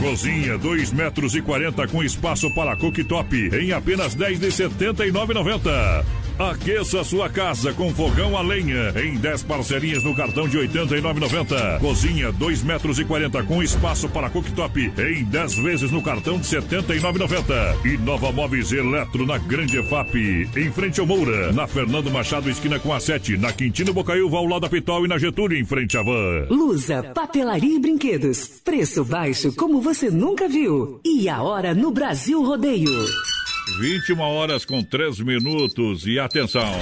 Cozinha 0.01 0.59
2 0.59 0.93
metros 0.93 1.37
e 1.37 1.41
40 1.41 1.87
com 1.87 2.03
espaço 2.03 2.53
para 2.53 2.77
cooktop 2.77 3.51
em 3.55 3.73
apenas 3.73 4.17
10 4.17 4.41
de 4.41 4.49
79,90. 4.49 6.05
Aqueça 6.39 7.03
sua 7.03 7.29
casa 7.29 7.73
com 7.73 7.93
fogão 7.93 8.39
a 8.39 8.43
lenha 8.43 8.95
em 9.03 9.17
10 9.17 9.43
parcelinhas 9.43 10.05
no 10.05 10.15
cartão 10.15 10.49
de 10.49 10.57
R$ 10.57 10.69
89,90. 10.69 11.81
Cozinha 11.81 12.31
2 12.31 12.63
metros 12.63 13.01
e 13.01 13.05
40 13.05 13.43
com 13.43 13.61
espaço 13.61 14.09
para 14.09 14.31
cooktop 14.31 14.93
em 14.97 15.25
10 15.25 15.55
vezes 15.57 15.91
no 15.91 16.01
cartão 16.01 16.39
de 16.39 16.49
R$ 16.55 16.63
79,90. 16.63 17.85
E 17.85 17.99
Nova 17.99 18.31
Móveis 18.31 18.71
Eletro 18.71 19.27
na 19.27 19.37
Grande 19.37 19.79
EFAP, 19.79 20.49
em 20.57 20.71
frente 20.71 21.01
ao 21.01 21.07
Moura, 21.07 21.51
na 21.51 21.67
Fernando 21.67 22.09
Machado 22.09 22.49
esquina 22.49 22.79
com 22.79 22.93
a 22.95 23.01
7, 23.01 23.37
na 23.37 23.53
Quintino 23.53 23.93
Bocaiúva 23.93 24.37
ao 24.37 24.47
lado 24.47 24.61
da 24.61 24.69
Pitol 24.69 25.07
e 25.07 25.09
na 25.09 25.19
Getúlio 25.19 25.59
em 25.59 25.65
frente 25.65 25.99
à 25.99 26.05
Van. 26.05 26.47
Lusa, 26.51 27.03
papelaria 27.03 27.75
e 27.75 27.81
brinquedos. 27.81 28.61
Preço 28.65 29.05
baixo 29.05 29.53
como 29.57 29.81
você 29.81 30.09
nunca 30.09 30.49
viu. 30.49 31.01
E 31.05 31.29
a 31.29 31.43
hora 31.43 31.75
no 31.75 31.91
Brasil 31.91 32.41
Rodeio. 32.45 33.09
21 33.77 34.21
horas 34.21 34.65
com 34.65 34.83
3 34.83 35.21
minutos 35.21 36.07
e 36.07 36.19
atenção. 36.19 36.73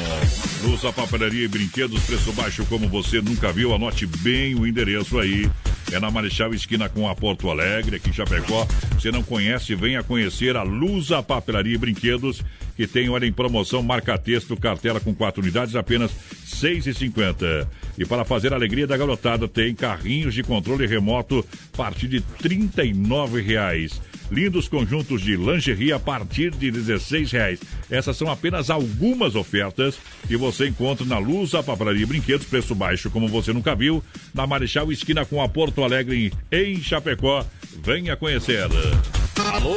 Lusa 0.63 0.93
Papelaria 0.93 1.45
e 1.45 1.49
Brinquedos, 1.49 2.05
preço 2.05 2.33
baixo 2.33 2.65
como 2.67 2.89
você 2.89 3.21
nunca 3.21 3.53
viu. 3.53 3.75
Anote 3.75 4.07
bem 4.07 4.55
o 4.55 4.67
endereço 4.67 5.19
aí. 5.19 5.51
É 5.93 6.01
na 6.01 6.11
Marechal 6.11 6.55
Esquina 6.55 6.89
com 6.89 7.09
a 7.09 7.15
Porto 7.15 7.51
Alegre, 7.51 7.97
aqui 7.97 8.11
em 8.11 8.13
Chapecó. 8.13 8.67
Você 8.95 9.11
não 9.11 9.23
conhece, 9.23 9.75
venha 9.75 10.03
conhecer 10.03 10.57
a 10.57 10.63
Lusa 10.63 11.23
Papelaria 11.23 11.75
e 11.75 11.79
Brinquedos, 11.79 12.43
que 12.77 12.87
tem, 12.87 13.09
olha, 13.09 13.27
em 13.27 13.33
promoção, 13.33 13.83
marca-texto, 13.83 14.57
cartela 14.57 14.99
com 14.99 15.15
quatro 15.15 15.43
unidades, 15.43 15.77
apenas 15.77 16.11
R$ 16.11 16.81
6,50. 16.81 17.67
E 17.99 18.05
para 18.05 18.25
fazer 18.25 18.53
a 18.53 18.57
alegria 18.57 18.87
da 18.87 18.97
garotada, 18.97 19.47
tem 19.47 19.75
carrinhos 19.75 20.35
de 20.35 20.43
controle 20.43 20.87
remoto 20.87 21.45
a 21.73 21.77
partir 21.77 22.09
de 22.09 22.21
39 22.21 23.41
reais. 23.41 24.01
Lindos 24.31 24.69
conjuntos 24.69 25.23
de 25.23 25.37
lingerie 25.37 25.93
a 25.93 25.99
partir 25.99 26.51
de 26.51 26.71
16 26.71 27.31
reais. 27.33 27.61
Essas 27.91 28.17
são 28.17 28.31
apenas 28.31 28.71
algumas 28.71 29.35
ofertas 29.35 29.99
que 30.27 30.37
você 30.37 30.69
encontra 30.69 31.07
na 31.07 31.19
Luz, 31.19 31.55
a 31.55 31.63
Papelaria 31.63 32.03
e 32.03 32.07
Brinquedos, 32.07 32.47
preço 32.47 32.75
baixo 32.75 33.11
como 33.11 33.29
você 33.29 33.53
nunca 33.53 33.75
viu, 33.75 34.03
na 34.35 34.47
Marechal 34.47 34.91
Esquina 34.91 35.25
com 35.25 35.43
a 35.43 35.49
Porto 35.49 35.85
Alegre 35.85 36.33
em 36.51 36.81
Chapecó. 36.81 37.45
Venha 37.85 38.17
conhecer. 38.17 38.69
Alô, 39.53 39.77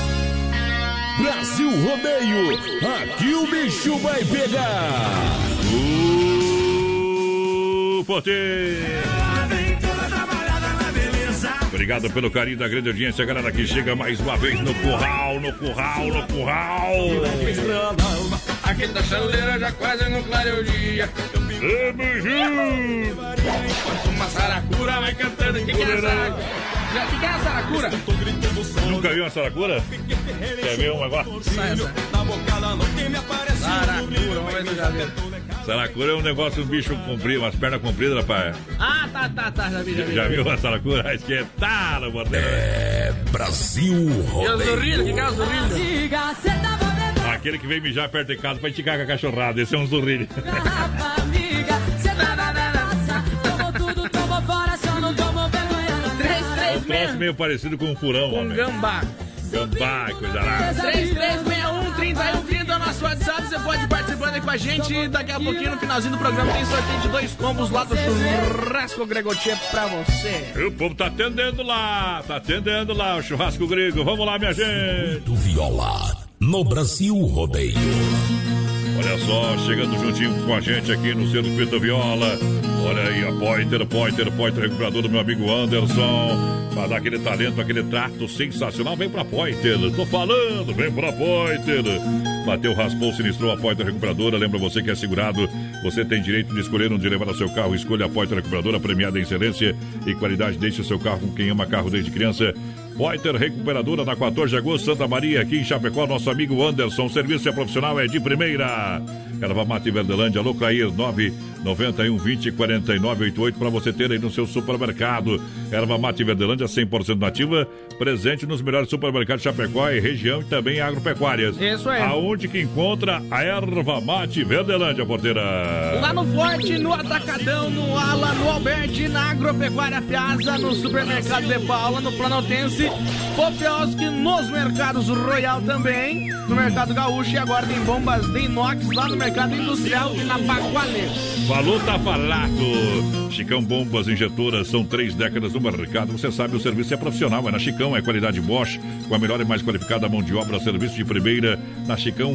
Brasil 1.21 1.69
Rodeio, 1.69 2.57
aqui 3.03 3.35
o 3.35 3.45
bicho 3.45 3.95
vai 3.99 4.23
pegar. 4.25 4.89
O 7.99 8.03
poder. 8.03 9.01
Obrigado 11.67 12.09
pelo 12.09 12.31
carinho 12.31 12.57
da 12.57 12.67
grande 12.67 12.89
audiência, 12.89 13.23
galera 13.23 13.51
que 13.51 13.67
chega 13.67 13.95
mais 13.95 14.19
uma 14.19 14.35
vez 14.37 14.59
no 14.59 14.73
curral, 14.73 15.39
no 15.39 15.53
curral, 15.53 16.07
no 16.07 16.27
curral. 16.27 16.95
Aqui 18.63 18.87
da 18.87 19.03
chaleira 19.03 19.59
já 19.59 19.71
quase 19.73 20.09
no 20.09 20.23
clareio 20.23 20.63
dia. 20.63 21.07
Tamo 21.31 21.51
junto. 22.19 23.21
Uma 24.09 24.27
saracura 24.27 24.99
vai 24.99 25.13
cantando. 25.13 25.59
O 25.59 25.65
que, 25.65 25.73
que 25.73 25.81
é? 25.81 26.80
Já- 26.93 27.05
que, 27.19 27.25
é 27.25 27.29
a 27.29 27.39
saracura? 27.39 27.89
Nunca 28.89 29.09
viu 29.09 29.23
uma 29.23 29.29
saracura? 29.29 29.83
Quer 30.61 30.77
ver 30.77 30.91
um 30.91 31.03
agora? 31.03 31.25
Saracura, 33.59 34.59
eu 34.65 34.75
já 34.75 34.89
vi. 34.89 35.11
Saracura 35.65 36.11
é 36.11 36.15
um 36.15 36.21
negócio, 36.21 36.63
um 36.63 36.65
bicho 36.65 36.95
comprido, 37.05 37.41
umas 37.41 37.55
pernas 37.55 37.81
compridas, 37.81 38.17
rapaz. 38.17 38.55
Ah, 38.79 39.07
tá, 39.13 39.29
tá, 39.29 39.51
tá, 39.51 39.69
já 39.69 39.83
vi, 39.83 39.95
já 39.95 40.03
vi. 40.05 40.15
Já 40.15 40.27
viu 40.27 40.41
uma 40.43 40.57
saracura? 40.57 41.13
Esquentada, 41.13 42.09
bordel. 42.09 42.41
É 42.43 43.13
Brasil 43.31 43.93
E 43.93 44.19
os 44.19 44.29
Rodeio. 44.29 44.57
zurridos, 44.71 45.01
o 45.01 45.05
que, 45.05 45.13
que 45.13 45.19
é 45.19 45.27
os 45.27 45.35
zurridos? 45.35 45.77
Aquele 47.31 47.57
que 47.59 47.67
vem 47.67 47.79
mijar 47.79 48.09
perto 48.09 48.27
de 48.29 48.37
casa 48.37 48.59
pra 48.59 48.69
esticar 48.69 48.97
com 48.97 49.03
a 49.03 49.05
cachorrada. 49.05 49.61
Esse 49.61 49.75
é 49.75 49.77
um 49.77 49.85
zurrilho. 49.87 50.27
Meio 57.21 57.35
parecido 57.35 57.77
com 57.77 57.85
um 57.85 57.95
furão, 57.95 58.31
Com 58.31 58.39
homem. 58.39 58.57
gambá. 58.57 59.01
Gambá, 59.51 60.09
coisa 60.17 60.41
lá. 60.41 60.73
3361-3130 60.73 62.69
é 62.69 62.75
o 62.75 62.79
nosso 62.79 63.03
WhatsApp. 63.03 63.43
Você 63.47 63.59
pode 63.59 63.87
participando 63.87 64.33
aí 64.33 64.41
com 64.41 64.49
a 64.49 64.57
gente. 64.57 64.93
E 64.93 65.07
daqui 65.07 65.31
a 65.31 65.39
pouquinho, 65.39 65.71
no 65.71 65.77
finalzinho 65.77 66.13
do 66.13 66.17
programa, 66.17 66.51
tem 66.53 66.65
sorteio 66.65 66.99
de 67.01 67.07
dois 67.09 67.31
combos 67.33 67.69
lá 67.69 67.83
do 67.83 67.95
Churrasco 67.95 69.05
Gregotia 69.05 69.55
pra 69.69 69.85
você. 69.87 70.53
E 70.55 70.63
o 70.63 70.71
povo 70.71 70.95
tá 70.95 71.07
atendendo 71.07 71.61
lá, 71.63 72.23
tá 72.25 72.37
atendendo 72.37 72.93
lá 72.93 73.17
o 73.17 73.21
churrasco 73.21 73.67
grego. 73.67 74.03
Vamos 74.03 74.25
lá, 74.25 74.39
minha 74.39 74.53
gente. 74.53 75.19
Do 75.25 75.35
Viola, 75.35 76.15
no 76.39 76.63
Brasil 76.63 77.15
Rodeio. 77.15 77.75
Olha 78.97 79.17
só, 79.19 79.57
chegando 79.65 79.99
juntinho 79.99 80.33
com 80.45 80.55
a 80.55 80.61
gente 80.61 80.91
aqui 80.91 81.13
no 81.13 81.29
Circuito 81.29 81.79
Viola. 81.79 82.37
Olha 82.87 83.03
aí, 83.03 83.27
a 83.27 83.31
Pointer, 83.33 83.85
Pointer, 83.85 84.31
Pointer, 84.31 84.63
recuperador 84.63 85.01
do 85.01 85.09
meu 85.09 85.19
amigo 85.19 85.51
Anderson. 85.51 86.60
Pra 86.73 86.87
dar 86.87 86.97
aquele 86.97 87.19
talento, 87.19 87.59
aquele 87.59 87.83
trato 87.83 88.27
sensacional, 88.29 88.95
vem 88.95 89.09
pra 89.09 89.25
Pointer. 89.25 89.77
Tô 89.93 90.05
falando, 90.05 90.73
vem 90.73 90.91
pra 90.91 91.11
Pointer. 91.11 91.83
Bateu, 92.45 92.73
raspou, 92.73 93.13
sinistrou 93.13 93.51
a 93.51 93.57
Pointer 93.57 93.85
Recuperadora. 93.85 94.37
Lembra 94.37 94.57
você 94.57 94.81
que 94.81 94.89
é 94.89 94.95
segurado, 94.95 95.49
você 95.83 96.05
tem 96.05 96.21
direito 96.21 96.53
de 96.53 96.61
escolher 96.61 96.91
onde 96.91 97.07
levar 97.09 97.27
o 97.27 97.35
seu 97.35 97.49
carro. 97.49 97.75
Escolha 97.75 98.05
a 98.05 98.09
Pointer 98.09 98.37
Recuperadora, 98.37 98.79
premiada 98.79 99.19
em 99.19 99.23
excelência 99.23 99.75
e 100.07 100.15
qualidade. 100.15 100.57
Deixe 100.57 100.79
o 100.81 100.85
seu 100.85 100.97
carro 100.97 101.19
com 101.19 101.33
quem 101.33 101.49
ama 101.49 101.65
carro 101.65 101.89
desde 101.89 102.09
criança. 102.09 102.53
Pointer 102.97 103.35
Recuperadora 103.35 104.05
na 104.05 104.15
14 104.15 104.51
de 104.51 104.57
agosto, 104.57 104.85
Santa 104.85 105.07
Maria, 105.07 105.41
aqui 105.41 105.57
em 105.57 105.63
Chapecó, 105.65 106.07
nosso 106.07 106.29
amigo 106.29 106.63
Anderson. 106.65 107.09
Serviço 107.09 107.49
é 107.49 107.51
profissional, 107.51 107.99
é 107.99 108.07
de 108.07 108.19
primeira. 108.19 109.01
Erva 109.41 109.65
Mate 109.65 109.89
Verdelândia, 109.89 110.39
alô 110.39 110.53
Clair 110.53 110.91
991 110.91 112.15
20 112.15 112.51
49 112.51 113.23
88 113.25 113.57
para 113.57 113.69
você 113.69 113.91
ter 113.91 114.11
aí 114.11 114.19
no 114.19 114.29
seu 114.29 114.45
supermercado. 114.45 115.41
Erva 115.71 115.97
Mate 115.97 116.23
Verdelândia 116.23 116.67
100% 116.67 117.17
nativa, 117.19 117.67
presente 117.97 118.45
nos 118.45 118.61
melhores 118.61 118.87
supermercados 118.87 119.41
Chapecó 119.43 119.89
e 119.89 119.99
região 119.99 120.41
e 120.41 120.45
também 120.45 120.79
agropecuárias. 120.79 121.59
Isso 121.59 121.89
aí. 121.89 122.03
Aonde 122.03 122.47
que 122.47 122.61
encontra 122.61 123.23
a 123.31 123.43
Erva 123.43 123.99
Mate 123.99 124.43
Verdelândia, 124.43 125.05
porteira? 125.07 125.41
Lá 125.99 126.13
no 126.13 126.23
Forte, 126.27 126.77
no 126.77 126.93
Atacadão, 126.93 127.71
no 127.71 127.97
Ala, 127.97 128.33
no 128.33 128.47
Alberti, 128.47 129.07
na 129.07 129.31
Agropecuária 129.31 130.01
Piazza, 130.03 130.59
no 130.59 130.75
Supermercado 130.75 131.47
de 131.47 131.59
Paula, 131.65 131.99
no 131.99 132.11
Planaltense, 132.11 132.91
Popioski, 133.35 134.05
nos 134.05 134.49
Mercados 134.51 135.07
Royal 135.07 135.61
também, 135.63 136.29
no 136.47 136.55
Mercado 136.55 136.93
Gaúcho 136.93 137.31
e 137.31 137.37
agora 137.39 137.65
tem 137.65 137.79
bombas 137.85 138.27
de 138.31 138.39
inox 138.41 138.85
lá 138.93 139.07
no 139.07 139.15
Mercado 139.15 139.30
Industrial 139.39 140.13
e 140.15 140.23
na 140.23 140.37
Bagualê. 140.37 141.07
Falou, 141.47 141.79
tá 141.79 141.97
falado. 141.99 143.31
Chicão 143.31 143.63
Bombas 143.63 144.07
Injetoras 144.07 144.67
são 144.67 144.83
três 144.83 145.15
décadas 145.15 145.53
no 145.53 145.61
mercado. 145.61 146.11
Você 146.11 146.31
sabe, 146.31 146.55
o 146.55 146.59
serviço 146.59 146.93
é 146.93 146.97
profissional. 146.97 147.47
É 147.47 147.51
na 147.51 147.57
Chicão, 147.57 147.95
é 147.95 148.01
qualidade 148.01 148.41
Bosch, 148.41 148.79
com 149.07 149.15
a 149.15 149.19
melhor 149.19 149.39
e 149.39 149.45
mais 149.45 149.61
qualificada 149.61 150.09
mão 150.09 150.21
de 150.21 150.35
obra, 150.35 150.59
serviço 150.59 150.95
de 150.95 151.05
primeira. 151.05 151.57
Na 151.87 151.95
Chicão 151.95 152.33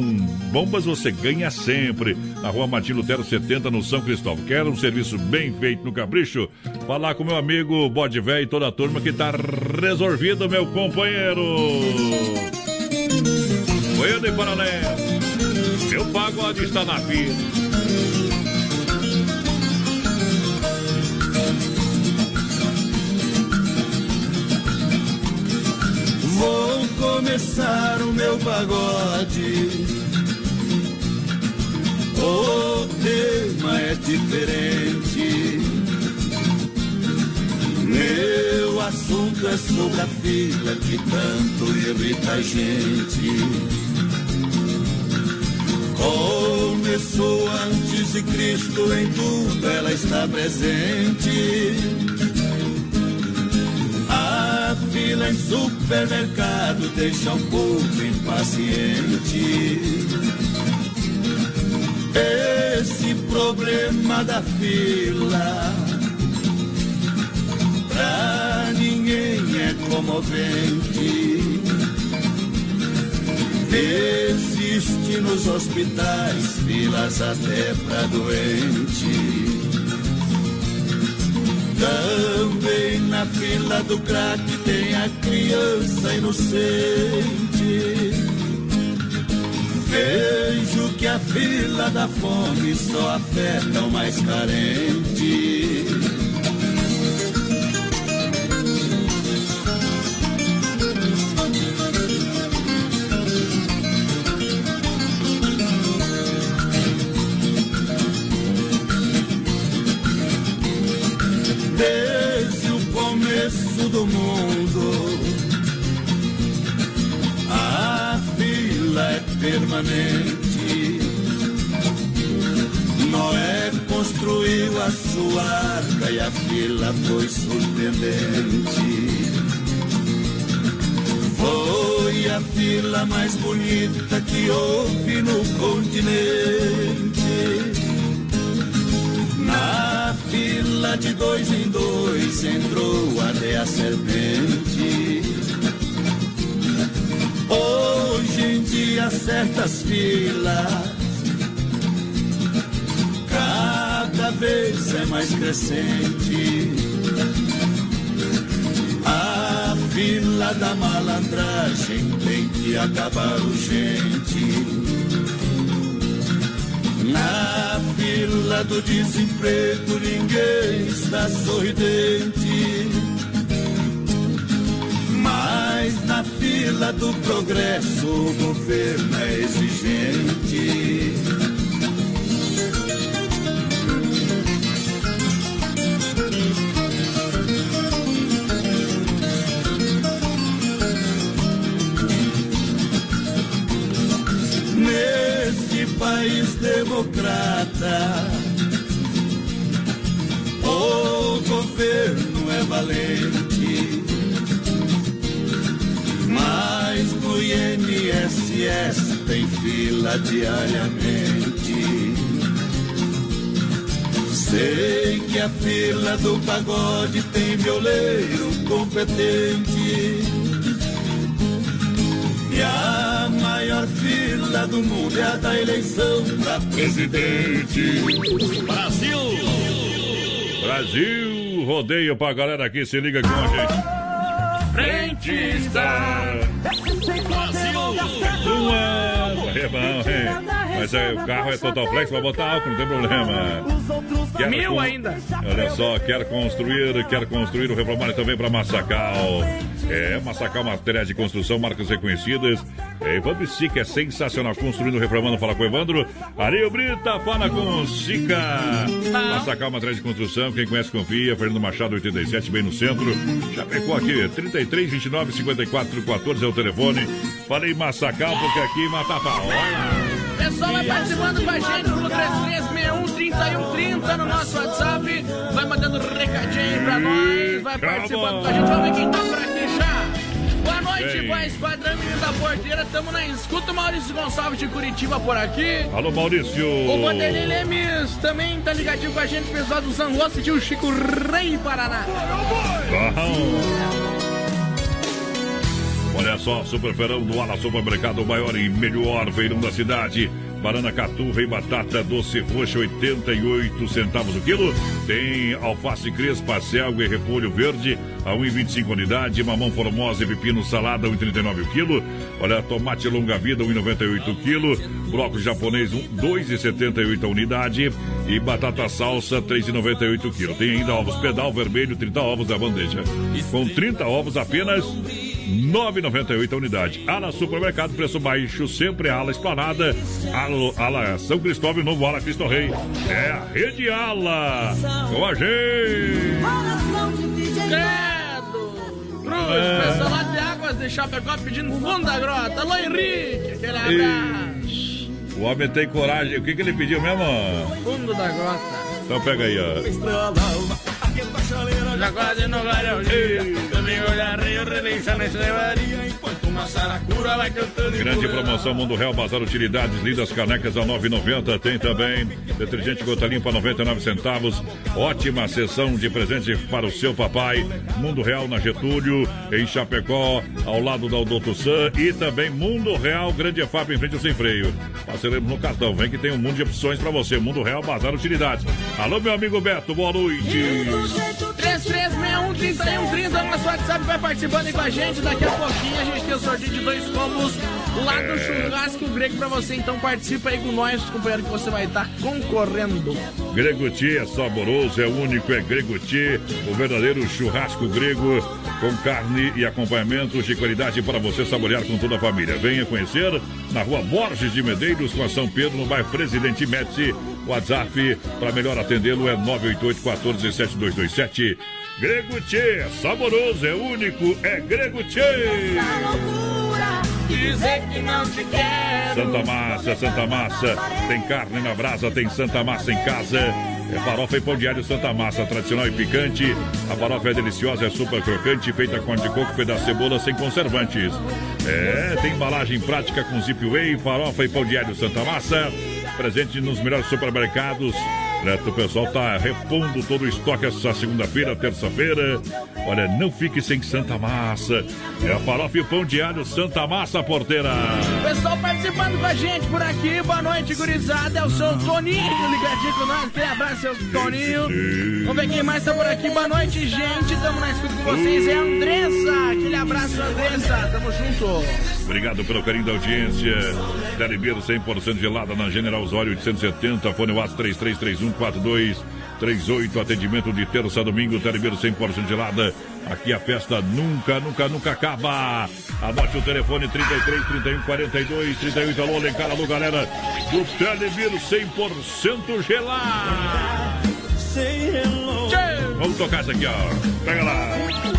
Bombas 0.51 0.85
você 0.85 1.11
ganha 1.11 1.51
sempre. 1.51 2.17
Na 2.41 2.49
rua 2.49 2.67
Martim 2.67 2.93
Lutero 2.93 3.23
70, 3.23 3.69
no 3.69 3.83
São 3.83 4.01
Cristóvão. 4.01 4.43
Quer 4.45 4.63
um 4.63 4.75
serviço 4.75 5.17
bem 5.17 5.53
feito 5.53 5.83
no 5.83 5.93
capricho? 5.93 6.49
Falar 6.85 7.15
com 7.15 7.23
meu 7.23 7.35
amigo 7.35 7.87
Bode 7.89 8.19
e 8.19 8.45
toda 8.47 8.67
a 8.67 8.71
turma 8.71 8.99
que 8.99 9.13
tá 9.13 9.31
resolvido, 9.81 10.49
meu 10.49 10.65
companheiro. 10.67 11.41
Goiânia 13.97 14.29
e 14.29 14.31
Paraná. 14.31 15.16
Meu 15.97 16.05
pagode 16.09 16.63
está 16.63 16.85
na 16.85 16.99
vida. 16.99 17.33
Vou 26.35 26.87
começar 26.99 27.99
o 28.03 28.13
meu 28.13 28.37
pagode. 28.37 29.87
O 32.19 32.87
tema 33.01 33.81
é 33.81 33.95
diferente. 33.95 35.59
Meu 37.85 38.81
assunto 38.81 39.47
é 39.47 39.57
sobre 39.57 40.01
a 40.01 40.05
filha 40.05 40.75
que 40.75 40.97
tanto 41.09 41.75
irrita 41.75 42.33
a 42.33 42.41
gente. 42.43 43.76
Com 45.97 46.67
começou 46.97 47.47
antes 47.49 48.13
de 48.13 48.23
Cristo, 48.23 48.91
em 48.93 49.11
tudo 49.11 49.69
ela 49.69 49.91
está 49.91 50.27
presente. 50.27 51.75
A 54.09 54.75
fila 54.91 55.29
em 55.29 55.37
supermercado 55.37 56.89
deixa 56.95 57.33
um 57.33 57.41
pouco 57.49 58.01
impaciente. 58.01 59.79
Esse 62.79 63.13
problema 63.29 64.23
da 64.23 64.41
fila 64.41 65.75
pra 67.89 68.71
ninguém 68.75 69.39
é 69.61 69.75
comovente. 69.87 71.56
Existe 73.77 75.21
nos 75.21 75.47
hospitais 75.47 76.59
filas 76.65 77.21
até 77.21 77.75
pra 77.85 78.01
doente. 78.07 79.57
Também 81.79 82.99
na 83.01 83.23
fila 83.27 83.83
do 83.83 83.99
crack 83.99 84.41
tem 84.65 84.95
a 84.95 85.07
criança 85.21 86.13
inocente. 86.15 86.57
Vejo 89.87 90.93
que 90.97 91.05
a 91.05 91.19
fila 91.19 91.91
da 91.91 92.07
fome 92.07 92.75
só 92.75 93.15
afeta 93.15 93.81
o 93.81 93.91
mais 93.91 94.19
carente. 94.21 95.85
Começo 113.47 113.89
do 113.89 114.05
mundo, 114.05 115.19
a 117.49 118.19
fila 118.35 119.11
é 119.11 119.23
permanente. 119.39 120.99
Noé 123.09 123.71
construiu 123.87 124.81
a 124.81 124.91
sua 124.91 125.43
arca 125.43 126.11
e 126.11 126.19
a 126.19 126.29
fila 126.29 126.93
foi 127.07 127.29
surpreendente. 127.29 129.07
Foi 131.37 132.29
a 132.29 132.41
fila 132.41 133.05
mais 133.05 133.33
bonita 133.35 134.19
que 134.21 134.49
houve 134.49 135.21
no 135.21 135.45
continente. 135.57 137.07
Na 139.45 139.96
fila 140.29 140.97
de 140.97 141.13
dois 141.13 141.51
em 141.51 141.69
dois 141.69 142.43
entrou 142.43 143.21
até 143.21 143.57
a 143.57 143.65
serpente. 143.65 145.21
Hoje 147.49 148.43
em 148.43 148.63
dia 148.63 149.09
certas 149.09 149.83
filas 149.83 150.97
cada 153.29 154.31
vez 154.31 154.93
é 154.95 155.05
mais 155.05 155.33
crescente. 155.33 156.71
A 159.05 159.75
fila 159.93 160.53
da 160.55 160.75
malandragem 160.75 162.09
tem 162.25 162.49
que 162.49 162.77
acabar 162.77 163.39
urgente. 163.41 164.86
Na 167.07 167.79
fila 167.95 168.63
do 168.65 168.81
desemprego 168.81 169.99
ninguém 169.99 170.87
está 170.87 171.29
sorridente. 171.29 172.89
Mas 175.11 176.05
na 176.05 176.23
fila 176.23 176.91
do 176.93 177.13
progresso 177.21 178.07
o 178.07 178.33
governo 178.33 179.17
é 179.19 179.39
exigente. 179.39 181.13
País 196.17 196.55
democrata, 196.55 198.27
o 200.63 201.39
governo 201.47 202.51
é 202.51 202.63
valente, 202.63 204.03
mas 206.27 207.13
no 207.21 207.39
INSS 207.39 209.19
tem 209.27 209.47
fila 209.47 210.17
diariamente. 210.19 211.77
Sei 214.33 215.19
que 215.19 215.39
a 215.39 215.49
fila 215.49 216.17
do 216.17 216.39
pagode 216.47 217.21
tem 217.31 217.57
violeiro 217.57 218.49
competente. 218.67 220.23
E 222.51 222.61
a 222.63 223.06
fila 223.87 224.67
do 224.67 224.83
mundo 224.83 225.19
é 225.19 225.23
a 225.23 225.35
da 225.35 225.59
eleição 225.59 226.23
pra 226.43 226.59
presidente. 226.73 228.01
Brasil! 228.65 229.17
Brasil! 230.63 231.63
Rodeio 231.65 232.15
pra 232.15 232.33
galera 232.33 232.65
aqui, 232.65 232.85
se 232.85 232.99
liga 232.99 233.21
com 233.21 233.27
a 233.29 233.47
gente. 233.47 233.73
Frentista! 234.73 235.83
Brasil! 237.27 237.79
Uma... 238.45 239.27
É 239.57 239.67
bom, 239.67 239.77
hein? 239.77 240.47
Mas 240.79 240.93
é, 240.93 241.13
o 241.13 241.25
carro 241.25 241.51
é 241.51 241.57
total 241.57 241.87
flex, 241.87 242.11
vai 242.11 242.21
botar 242.21 242.53
álcool, 242.53 242.69
não 242.69 242.77
tem 242.77 242.87
problema. 242.87 243.65
Quer 244.37 244.49
Mil 244.49 244.73
con- 244.73 244.79
ainda. 244.79 245.17
Olha 245.49 245.69
só, 245.71 245.97
quer 245.97 246.25
construir, 246.25 247.03
quer 247.07 247.25
construir 247.25 247.71
o 247.71 247.75
Reformar 247.75 248.13
também 248.13 248.37
para 248.37 248.49
Massacal. 248.49 249.41
É, 249.89 250.19
Massacal 250.19 250.63
Materiais 250.63 251.07
de 251.07 251.13
Construção, 251.13 251.59
marcas 251.59 251.89
reconhecidas. 251.89 252.63
É, 253.01 253.15
Evandro 253.15 253.47
Sica 253.47 253.81
é 253.81 253.83
sensacional. 253.83 254.55
Construindo, 254.55 254.97
reformando, 254.97 255.37
fala 255.37 255.55
com 255.55 255.63
o 255.63 255.65
Evandro. 255.65 256.05
Areio 256.37 256.69
Brita, 256.69 257.19
fala 257.19 257.49
com 257.49 257.81
o 257.81 257.87
Sica. 257.87 258.37
Massacal 259.11 259.71
Materiais 259.71 259.97
de 259.97 260.03
Construção, 260.03 260.51
quem 260.51 260.67
conhece, 260.67 260.91
confia. 260.91 261.35
Fernando 261.35 261.59
Machado, 261.59 261.95
87, 261.95 262.51
bem 262.51 262.63
no 262.63 262.71
centro. 262.71 263.05
Já 263.53 263.65
pegou 263.65 263.95
aqui, 263.95 264.27
33, 264.29 264.89
29, 264.89 265.31
54, 265.31 266.01
14 266.01 266.43
é 266.43 266.47
o 266.47 266.53
telefone. 266.53 267.05
Falei 267.47 267.73
Massacal, 267.73 268.37
porque 268.37 268.59
aqui 268.59 268.89
mata 268.89 269.19
pau. 269.19 269.47
Olha. 269.47 270.37
Pessoal 270.37 270.71
vai 270.71 270.85
participando 270.85 271.43
com 271.43 271.49
a 271.49 271.59
gente 271.59 271.83
pelo 271.83 272.09
3361-3130 272.09 274.17
no 274.17 274.25
nosso 274.25 274.57
WhatsApp. 274.57 275.25
Vai 275.53 275.65
mandando 275.65 275.99
recadinho 275.99 276.83
pra 276.83 276.99
nós. 276.99 277.61
Vai 277.63 277.77
participando 277.77 278.41
com 278.41 278.47
a 278.47 278.53
gente. 278.53 278.67
Vamos 278.67 278.83
ver 278.83 278.93
quem 278.95 279.11
tá 279.11 279.19
por 279.19 279.39
aqui 279.39 279.56
noite, 280.87 281.17
Bem. 281.19 281.27
voz 281.27 281.53
padrão 281.57 281.97
menino 281.97 282.19
da 282.19 282.33
porteira. 282.33 282.85
Tamo 282.91 283.11
na 283.11 283.25
escuta. 283.27 283.73
Maurício 283.73 284.15
Gonçalves 284.15 284.59
de 284.59 284.67
Curitiba 284.67 285.19
por 285.19 285.37
aqui. 285.37 285.85
Alô, 285.93 286.11
Maurício. 286.11 286.67
O 286.67 287.01
Vanderlei 287.01 287.45
Lemes 287.45 288.15
também 288.17 288.59
tá 288.61 288.73
ligadinho 288.73 289.11
com 289.11 289.19
a 289.19 289.25
gente, 289.25 289.49
pessoal 289.49 289.81
do 289.81 289.91
Zangosto 289.91 290.39
e 290.39 290.51
o 290.51 290.59
Chico 290.59 290.87
Rei 291.31 291.57
Paraná. 291.57 292.05
Olha 296.15 296.37
só, 296.39 296.63
Super 296.63 296.95
Feirão 296.95 297.21
do 297.21 297.39
Ala 297.39 297.57
Supermercado, 297.57 298.23
o 298.23 298.25
maior 298.25 298.55
e 298.55 298.67
melhor 298.67 299.31
feirão 299.31 299.59
da 299.59 299.71
cidade. 299.71 300.31
Banana 300.61 300.91
caturra 300.91 301.41
e 301.41 301.47
batata 301.47 302.03
doce 302.03 302.39
roxa, 302.39 302.79
88 302.79 303.87
centavos 303.87 304.35
o 304.35 304.41
quilo. 304.41 304.73
Tem 305.05 305.53
alface 305.53 306.11
crespa, 306.11 306.59
selga 306.59 307.03
e 307.03 307.07
repolho 307.07 307.51
verde, 307.51 307.97
a 308.25 308.33
1,25 308.33 308.89
unidade. 308.91 309.43
Mamão 309.43 309.71
formosa 309.71 310.23
e 310.23 310.27
pepino 310.27 310.63
salada, 310.63 311.07
1,39 311.07 311.61
o 311.61 311.71
quilo. 311.71 312.03
Olha, 312.41 312.61
tomate 312.61 313.07
longa 313.07 313.37
vida, 313.37 313.63
1,98 313.63 314.31
o 314.31 314.35
quilo. 314.35 314.77
Brócolis 315.09 315.43
japonês, 315.43 315.93
um- 315.93 316.07
2,78 316.15 317.23
a 317.23 317.27
unidade. 317.29 317.91
E 318.27 318.39
batata 318.39 318.89
salsa, 318.89 319.41
3,98 319.41 320.27
o 320.27 320.31
quilo. 320.31 320.55
Tem 320.55 320.71
ainda 320.71 320.93
ovos 320.93 321.15
pedal 321.17 321.53
vermelho, 321.53 321.95
30 321.95 322.19
ovos 322.21 322.47
da 322.47 322.57
bandeja. 322.57 323.01
Com 323.51 323.67
30 323.69 324.05
ovos 324.05 324.35
apenas 324.35 324.83
9,98 325.67 326.53
a 326.53 326.55
unidade. 326.55 327.03
Ala 327.07 327.31
Supermercado, 327.31 327.93
preço 327.93 328.19
baixo, 328.19 328.67
sempre 328.67 329.09
Ala 329.09 329.31
Esplanada. 329.31 329.95
Ala, 330.33 330.73
Ala 330.77 331.17
São 331.19 331.37
Cristóvão, 331.39 331.83
novo 331.83 332.05
Ala 332.05 332.21
Cristo 332.21 332.47
Rei. 332.47 332.71
É 333.09 333.31
a 333.31 333.45
Rede 333.53 333.89
Ala. 333.89 334.75
Com 335.13 335.25
a 335.25 335.33
gente. 335.33 336.37
Credo! 337.67 338.77
Cruz, 339.23 339.51
É. 339.51 339.81
pessoal 339.91 340.09
lá 340.09 340.23
de 340.23 340.37
Águas 340.39 340.77
de 340.79 340.89
Chapecó 340.89 341.37
pedindo 341.37 341.71
fundo 341.73 342.05
da 342.05 342.17
grota. 342.19 342.61
Alô, 342.61 342.75
Henrique, 342.77 343.51
aquele 343.55 343.77
abraço. 343.77 345.11
O 345.37 345.41
homem 345.41 345.67
tem 345.67 345.87
coragem. 345.89 346.37
O 346.37 346.43
que, 346.43 346.55
que 346.55 346.61
ele 346.61 346.73
pediu 346.73 347.01
mesmo? 347.01 347.23
Fundo 347.83 348.13
da 348.13 348.27
grota. 348.29 348.59
Então 349.05 349.21
pega 349.21 349.43
aí, 349.43 349.57
ó. 349.59 349.81
La 351.49 352.11
quase 352.11 352.45
no 352.47 352.61
galho 352.61 353.01
Domingo 353.71 354.15
da 354.17 354.35
Rio 354.35 354.65
levaria 354.65 356.07
Enquanto 356.07 356.47
uma 356.49 356.67
saracura 356.67 357.37
vai 357.37 357.49
cantando 357.49 357.97
Grande 357.97 358.27
promoção 358.27 358.73
Mundo 358.73 358.95
Real 358.95 359.13
Bazar 359.13 359.41
Utilidades, 359.41 360.01
lindas 360.03 360.31
canecas 360.31 360.75
a 360.75 360.81
9,90. 360.81 361.59
Tem 361.59 361.79
também 361.79 362.25
detergente 362.57 363.03
gota 363.03 363.27
limpa 363.27 363.51
99 363.51 364.01
centavos. 364.01 364.61
Ótima 364.95 365.47
sessão 365.47 365.95
de 365.95 366.09
presente 366.09 366.55
para 366.69 366.85
o 366.85 366.91
seu 366.91 367.13
papai. 367.13 367.65
Mundo 367.97 368.21
Real 368.21 368.47
na 368.47 368.59
Getúlio, 368.59 369.27
em 369.51 369.65
Chapecó, 369.65 370.43
ao 370.65 370.81
lado 370.81 371.07
da 371.07 371.17
Odonto 371.17 371.55
San. 371.55 371.91
E 371.97 372.11
também 372.11 372.49
Mundo 372.49 372.95
Real 372.95 373.31
Grande 373.31 373.61
EFAP 373.61 373.93
em 373.93 373.97
frente 373.97 374.15
ao 374.15 374.21
sem 374.21 374.33
freio. 374.33 374.73
Parcelemos 375.05 375.49
no 375.49 375.57
cartão. 375.57 375.95
Vem 375.95 376.09
que 376.09 376.17
tem 376.17 376.31
um 376.31 376.37
mundo 376.37 376.55
de 376.55 376.63
opções 376.63 376.99
para 376.99 377.11
você. 377.11 377.37
Mundo 377.37 377.63
Real 377.63 377.81
Bazar 377.81 378.13
Utilidades. 378.13 378.65
Alô, 378.97 379.19
meu 379.19 379.33
amigo 379.33 379.61
Beto, 379.61 379.95
boa 379.95 380.11
noite. 380.11 381.46
33613130 381.67 383.29
no 383.29 383.51
nosso 383.51 383.65
WhatsApp 383.65 384.05
vai 384.05 384.19
participando 384.19 384.67
aí 384.67 384.73
com 384.73 384.81
a 384.81 384.89
gente. 384.89 385.21
Daqui 385.21 385.45
a 385.45 385.51
pouquinho 385.51 385.99
a 385.99 386.05
gente 386.05 386.25
tem 386.25 386.33
o 386.33 386.39
sorteio 386.39 386.71
de 386.71 386.79
dois 386.79 387.03
combos 387.09 387.53
lá 388.03 388.21
do 388.21 388.39
churrasco 388.39 389.07
grego 389.09 389.37
pra 389.37 389.47
você. 389.47 389.75
Então 389.75 389.99
participa 389.99 390.49
aí 390.49 390.59
com 390.59 390.71
nós, 390.71 391.01
companheiro, 391.03 391.43
que 391.43 391.49
você 391.49 391.69
vai 391.69 391.85
estar 391.85 392.09
concorrendo. 392.21 393.15
Greguti 393.53 394.17
é 394.17 394.25
saboroso, 394.25 395.01
é 395.01 395.07
único, 395.07 395.51
é 395.51 395.61
Greguti, 395.61 396.39
o 396.69 396.73
verdadeiro 396.75 397.27
churrasco 397.27 397.87
grego 397.87 398.41
com 398.79 398.95
carne 398.97 399.51
e 399.55 399.65
acompanhamentos 399.65 400.45
de 400.45 400.55
qualidade 400.55 401.01
para 401.01 401.19
você 401.19 401.45
saborear 401.45 401.83
com 401.83 401.97
toda 401.97 402.17
a 402.17 402.19
família. 402.19 402.57
Venha 402.57 402.85
conhecer 402.85 403.41
na 403.71 403.81
rua 403.83 404.01
Borges 404.01 404.53
de 404.53 404.61
Medeiros, 404.61 405.13
com 405.13 405.23
a 405.23 405.29
São 405.29 405.47
Pedro, 405.47 405.77
no 405.77 405.85
bairro 405.85 406.09
Presidente 406.09 406.65
Médici. 406.65 407.13
WhatsApp 407.47 408.17
para 408.39 408.51
melhor 408.51 408.77
atendê-lo 408.77 409.27
é 409.27 409.35
988 409.35 410.01
14 410.01 410.53
7227. 410.53 411.57
Greguti 411.99 412.57
é 412.57 412.87
saboroso, 413.01 413.65
é 413.65 413.73
único, 413.73 414.37
é 414.43 414.59
Greguti. 414.61 415.19
Dizer 417.27 417.81
que 417.91 417.99
não 418.01 418.23
te 418.29 418.43
quero. 418.45 419.15
Santa 419.15 419.45
Massa, 419.45 419.95
Santa 419.95 420.27
Massa. 420.27 420.75
Tem 421.07 421.21
carne 421.23 421.59
na 421.59 421.73
brasa, 421.73 422.11
tem 422.11 422.29
Santa 422.29 422.63
Massa 422.63 422.91
em 422.91 423.03
casa. 423.03 423.39
É 423.39 423.99
farofa 424.05 424.37
e 424.37 424.41
pão 424.41 424.53
alho 424.53 424.83
Santa 424.83 425.13
Massa, 425.13 425.45
tradicional 425.45 425.87
e 425.87 425.91
picante. 425.91 426.55
A 426.91 426.95
farofa 426.95 427.29
é 427.29 427.33
deliciosa, 427.33 427.87
é 427.87 427.89
super 427.89 428.21
crocante, 428.21 428.71
feita 428.73 428.99
com 428.99 429.15
de 429.15 429.29
coco, 429.29 429.55
pedaço 429.55 429.79
de 429.79 429.85
cebola, 429.87 430.19
sem 430.19 430.35
conservantes. 430.35 431.13
É, 431.65 432.15
tem 432.21 432.33
embalagem 432.33 432.79
prática 432.79 433.23
com 433.23 433.41
zip 433.41 433.65
whey, 433.65 433.97
farofa 433.97 434.45
e 434.45 434.49
pão 434.49 434.63
alho 434.63 434.95
Santa 434.95 435.23
Massa. 435.23 435.71
Presente 436.17 436.59
nos 436.59 436.81
melhores 436.81 437.05
supermercados. 437.05 437.93
Certo, 438.43 438.69
o 438.69 438.73
pessoal 438.73 439.07
tá 439.11 439.37
repondo 439.37 440.01
todo 440.03 440.21
o 440.21 440.27
estoque 440.27 440.65
essa 440.65 440.93
segunda-feira, 440.93 441.55
terça-feira. 441.55 442.39
Olha, 442.87 443.07
não 443.07 443.29
fique 443.29 443.61
sem 443.61 443.81
Santa 443.81 444.17
Massa. 444.17 444.85
É 445.21 445.33
a 445.33 445.39
farofa 445.39 445.77
e 445.77 445.81
o 445.81 445.85
pão 445.85 446.05
de 446.05 446.21
alho 446.21 446.45
Santa 446.45 446.87
Massa, 446.87 447.21
porteira. 447.21 447.73
Pessoal 448.23 448.57
participando 448.57 449.19
com 449.19 449.25
a 449.25 449.33
gente 449.33 449.67
por 449.67 449.81
aqui. 449.81 450.21
Boa 450.21 450.41
noite, 450.41 450.75
gurizada. 450.75 451.39
É 451.39 451.43
o 451.43 451.49
seu 451.49 451.77
Toninho 451.79 452.49
ligadinho 452.49 452.93
com 452.93 453.05
nós. 453.05 453.25
Aquele 453.25 453.45
abraço, 453.45 453.81
seu 453.81 453.95
Toninho. 454.11 455.25
Vamos 455.25 455.35
ver 455.35 455.49
quem 455.49 455.63
mais 455.63 455.83
tá 455.83 455.93
por 455.93 456.05
aqui. 456.05 456.29
Boa 456.29 456.47
noite, 456.47 456.87
gente. 456.87 457.35
Tamo 457.41 457.59
na 457.59 457.71
escuta 457.71 457.93
com 457.95 458.03
vocês. 458.03 458.47
É 458.47 458.53
a 458.53 458.61
Andressa. 458.61 459.51
Aquele 459.51 459.75
abraço, 459.75 460.21
Andressa. 460.21 460.89
Tamo 460.93 461.11
junto. 461.11 461.65
Obrigado 462.05 462.45
pelo 462.45 462.63
carinho 462.63 462.85
da 462.85 462.93
audiência. 462.93 463.53
Telebeiro 464.17 464.61
100% 464.61 465.19
gelada 465.19 465.53
na 465.53 465.69
General 465.69 466.01
Osório 466.01 466.31
870, 466.31 467.13
fone 467.13 467.33
WhatsApp 468.39 469.17
33314238, 469.39 470.01
atendimento 470.01 470.51
de 470.51 470.65
terça 470.65 471.01
a 471.01 471.03
domingo, 471.03 471.39
Telebeiro 471.39 471.77
100% 471.77 472.27
gelada. 472.27 472.73
Aqui 473.09 473.31
a 473.31 473.39
festa 473.39 473.81
nunca, 473.81 474.39
nunca, 474.39 474.67
nunca 474.67 474.91
acaba. 474.91 475.69
Anote 476.01 476.37
o 476.37 476.41
telefone 476.41 476.87
33 476.87 477.45
31 477.45 477.81
42 477.83 478.57
38. 478.57 479.01
Alô, 479.01 479.17
Alencar, 479.17 479.51
alô, 479.51 479.65
galera 479.67 480.05
do 480.51 480.65
Telebeiro 480.77 481.37
100% 481.37 482.61
gelada. 482.63 484.07
Vamos 485.97 486.17
tocar 486.17 486.41
essa 486.41 486.51
aqui, 486.51 486.65
ó. 486.65 487.23
Pega 487.23 487.43
lá. 487.43 488.16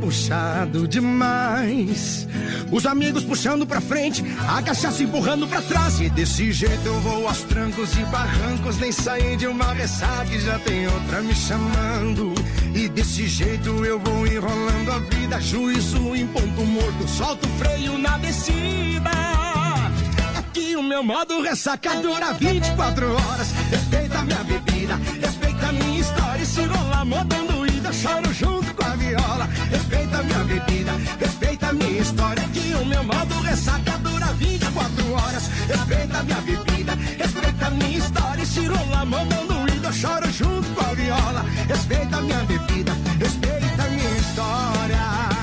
Puxado 0.00 0.88
demais. 0.88 2.26
Os 2.70 2.86
amigos 2.86 3.24
puxando 3.24 3.66
pra 3.66 3.80
frente, 3.80 4.24
a 4.48 4.62
cachaça 4.62 5.02
empurrando 5.02 5.46
pra 5.46 5.60
trás. 5.62 6.00
E 6.00 6.08
desse 6.08 6.52
jeito 6.52 6.86
eu 6.86 7.00
vou 7.00 7.28
aos 7.28 7.42
trancos 7.42 7.96
e 7.96 8.04
barrancos. 8.04 8.78
Nem 8.78 8.92
saí 8.92 9.36
de 9.36 9.46
uma 9.46 9.72
ressaca 9.72 10.32
e 10.32 10.40
já 10.40 10.58
tem 10.58 10.86
outra 10.86 11.20
me 11.22 11.34
chamando. 11.34 12.34
E 12.74 12.88
desse 12.88 13.26
jeito 13.26 13.84
eu 13.84 13.98
vou 13.98 14.26
enrolando 14.26 14.92
a 14.92 14.98
vida. 14.98 15.40
Juízo 15.40 16.14
em 16.14 16.26
ponto 16.26 16.64
morto, 16.64 17.08
solto 17.08 17.46
o 17.46 17.58
freio 17.58 17.98
na 17.98 18.18
descida. 18.18 19.10
Aqui 20.38 20.76
o 20.76 20.82
meu 20.82 21.02
modo 21.02 21.42
ressaca 21.42 21.96
dura 21.96 22.32
24 22.32 23.12
horas. 23.12 23.52
Respeita 23.70 24.22
minha 24.22 24.44
bebida, 24.44 24.96
respeita 25.20 25.72
minha 25.72 26.00
história. 26.00 26.42
E 26.42 26.46
se 26.46 26.62
rolar 26.62 27.04
modando 27.04 27.46
ida, 27.46 27.55
choro 27.96 28.32
junto 28.34 28.74
com 28.74 28.84
a 28.84 28.96
viola. 28.96 29.48
Respeita 29.70 30.22
minha 30.22 30.44
bebida, 30.44 30.92
respeita 31.18 31.72
minha 31.72 32.00
história. 32.00 32.42
Que 32.52 32.74
o 32.74 32.84
meu 32.84 33.02
modo 33.02 33.34
ressaca 33.40 33.98
dura 33.98 34.26
24 34.34 35.12
horas. 35.12 35.48
Respeita 35.66 36.22
minha 36.22 36.40
bebida, 36.42 36.94
respeita 37.18 37.70
minha 37.70 37.98
história. 37.98 38.42
E 38.42 38.46
se 38.46 38.66
rolar 38.66 39.06
modando 39.06 39.54
ida, 39.74 39.92
choro 39.92 40.30
junto 40.30 40.68
com 40.74 40.90
a 40.90 40.94
viola. 40.94 41.42
Respeita 41.68 42.20
minha 42.20 42.44
bebida, 42.44 42.92
respeita 43.18 43.82
minha 43.88 44.16
história. 44.18 45.35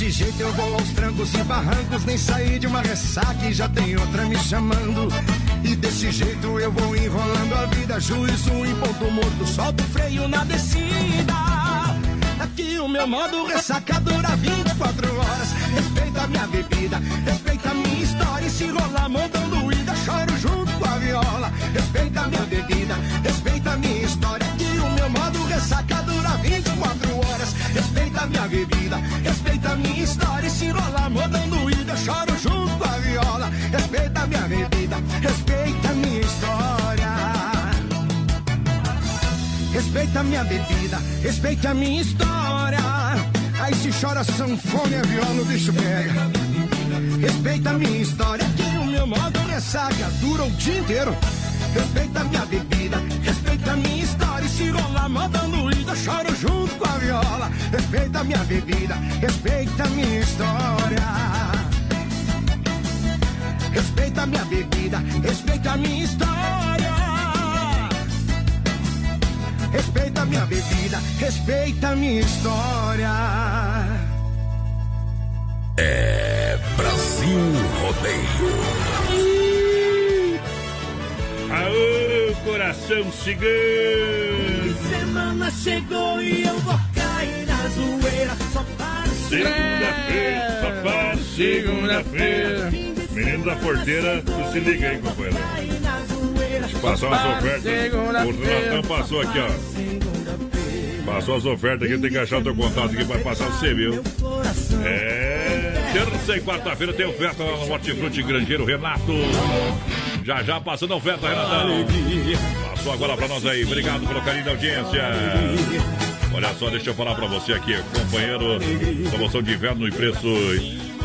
Desse 0.00 0.24
jeito 0.24 0.40
eu 0.40 0.50
vou 0.54 0.74
aos 0.76 0.88
trancos 0.92 1.34
e 1.34 1.42
barrancos, 1.42 2.04
nem 2.06 2.16
saí 2.16 2.58
de 2.58 2.66
uma 2.66 2.80
ressaca 2.80 3.46
e 3.46 3.52
já 3.52 3.68
tem 3.68 3.94
outra 3.98 4.24
me 4.24 4.36
chamando. 4.38 5.08
E 5.62 5.76
desse 5.76 6.10
jeito 6.10 6.58
eu 6.58 6.72
vou 6.72 6.96
enrolando 6.96 7.54
a 7.54 7.66
vida, 7.66 8.00
juízo 8.00 8.50
em 8.64 8.74
ponto 8.76 9.10
morto, 9.10 9.46
solto 9.46 9.82
o 9.82 9.86
freio 9.88 10.26
na 10.26 10.42
descida. 10.44 11.34
Aqui 12.40 12.78
o 12.78 12.88
meu 12.88 13.06
modo 13.06 13.44
ressaca 13.46 14.00
dura 14.00 14.36
24 14.36 15.16
horas. 15.18 15.52
Respeita 15.74 16.22
a 16.22 16.26
minha 16.28 16.46
bebida, 16.46 16.98
respeita 17.26 17.70
a 17.70 17.74
minha 17.74 18.02
história. 18.02 18.46
E 18.46 18.50
se 18.50 18.66
rolar 18.68 19.08
montando 19.10 19.72
ida, 19.72 19.94
choro 19.96 20.38
junto 20.38 20.72
com 20.78 20.84
a 20.86 20.96
viola. 20.96 21.52
Respeita 21.74 22.20
a 22.22 22.26
minha 22.26 22.42
bebida, 22.46 22.94
respeita 23.22 23.72
a 23.72 23.76
minha 23.76 24.02
história. 24.06 24.46
Aqui 24.46 24.78
o 24.78 24.90
meu 24.92 25.10
modo 25.10 25.44
ressaca 25.44 25.96
dura 25.96 26.30
24 26.38 27.16
horas. 27.16 27.52
Respeita 27.74 27.99
a 28.20 28.26
minha 28.26 28.48
bebida, 28.48 28.96
respeita 29.24 29.76
minha 29.76 30.04
história. 30.04 30.46
E 30.46 30.50
se 30.50 30.68
rolar 30.68 31.10
montando 31.10 31.70
ida, 31.70 31.96
choro 31.96 32.38
junto 32.38 32.76
com 32.78 32.84
a 32.84 32.98
viola. 32.98 33.50
Respeita 33.72 34.26
minha 34.26 34.42
bebida, 34.42 34.96
respeita 35.20 35.88
minha 35.94 36.20
história. 36.20 37.10
Respeita 39.72 40.22
minha 40.22 40.44
bebida, 40.44 40.98
respeita 41.22 41.74
minha 41.74 42.02
história. 42.02 42.78
Aí 43.60 43.74
se 43.74 43.90
chora 43.92 44.24
sanfone, 44.24 44.96
a 44.96 45.02
viola, 45.02 45.42
o 45.42 45.44
bicho 45.44 45.72
pega. 45.72 46.12
Respeita 47.20 47.72
minha 47.74 48.02
história, 48.02 48.44
que 48.56 48.78
o 48.78 48.84
meu 48.84 49.06
modo 49.06 49.38
ressaca 49.48 50.10
dura 50.20 50.44
o 50.44 50.50
dia 50.52 50.78
inteiro. 50.78 51.16
Respeita 51.74 52.24
minha 52.24 52.46
bebida, 52.46 52.98
respeita 53.22 53.76
minha 53.76 54.04
história. 54.04 54.44
E 54.44 54.48
se 54.48 54.68
rolar 54.70 55.08
modando 55.08 55.70
ida, 55.70 55.94
choro 55.96 56.34
junto 56.36 56.74
com 56.76 56.84
a 56.84 56.98
viola. 56.98 57.50
Respeita 57.72 58.24
minha 58.24 58.44
bebida, 58.44 58.94
respeita 59.20 59.86
minha 59.88 60.20
história. 60.20 61.00
Respeita 63.72 64.26
minha 64.26 64.44
bebida, 64.44 64.98
respeita 65.22 65.76
minha 65.76 66.04
história. 66.04 66.90
Respeita 69.72 70.24
minha 70.24 70.46
bebida, 70.46 70.98
respeita 71.18 71.96
minha 71.96 72.20
história. 72.20 73.10
É 75.76 76.58
Brasil 76.76 77.38
Rodeio. 77.80 79.39
Aô, 81.50 82.34
coração 82.44 83.10
cigano! 83.12 83.50
Semana 84.88 85.50
chegou 85.50 86.22
e 86.22 86.44
eu 86.44 86.56
vou 86.60 86.78
cair 86.94 87.44
na 87.46 87.68
zoeira. 87.68 88.36
Só 88.52 88.64
para 88.78 89.10
Segunda-feira, 89.28 90.60
só 90.60 90.70
para 90.82 91.16
segunda-feira. 91.36 92.70
Menino 93.10 93.44
da 93.44 93.56
porteira, 93.56 94.22
tu 94.22 94.52
se 94.52 94.60
liga 94.60 94.90
aí, 94.90 94.98
companheiro. 94.98 95.38
Passar 96.80 97.08
umas 97.08 97.38
ofertas. 97.38 97.64
O 98.26 98.42
Renatão 98.42 98.82
passou 98.82 99.20
aqui, 99.20 99.38
ó. 99.38 101.10
Passou 101.12 101.36
as 101.36 101.44
ofertas 101.44 101.90
aqui, 101.90 102.00
tem 102.00 102.10
que 102.10 102.18
achar 102.18 102.38
o 102.38 102.42
teu 102.42 102.54
contato 102.54 102.94
aqui 102.94 103.04
pra 103.04 103.18
passar 103.18 103.46
você, 103.46 103.74
viu? 103.74 104.02
É. 104.84 105.90
Terça 105.92 106.36
e 106.36 106.40
quarta-feira 106.40 106.92
tem 106.92 107.06
oferta 107.06 107.42
lá 107.42 107.56
no 107.56 107.72
Hortifruti 107.72 108.22
Grangeiro 108.22 108.64
Renato. 108.64 109.12
Já 110.24 110.42
já 110.42 110.60
passando 110.60 110.94
a 110.94 110.96
oferta, 110.96 111.28
Renatão. 111.28 111.86
Passou 112.70 112.92
agora 112.92 113.16
pra 113.16 113.28
nós 113.28 113.44
aí. 113.46 113.64
Obrigado 113.64 114.06
pelo 114.06 114.22
carinho 114.22 114.44
da 114.44 114.50
audiência. 114.52 115.02
Olha 116.32 116.54
só, 116.54 116.70
deixa 116.70 116.90
eu 116.90 116.94
falar 116.94 117.14
pra 117.14 117.26
você 117.26 117.52
aqui, 117.52 117.74
companheiro. 117.94 118.58
Promoção 119.10 119.42
de 119.42 119.52
inverno 119.52 119.88
e 119.88 119.90
preço 119.90 120.26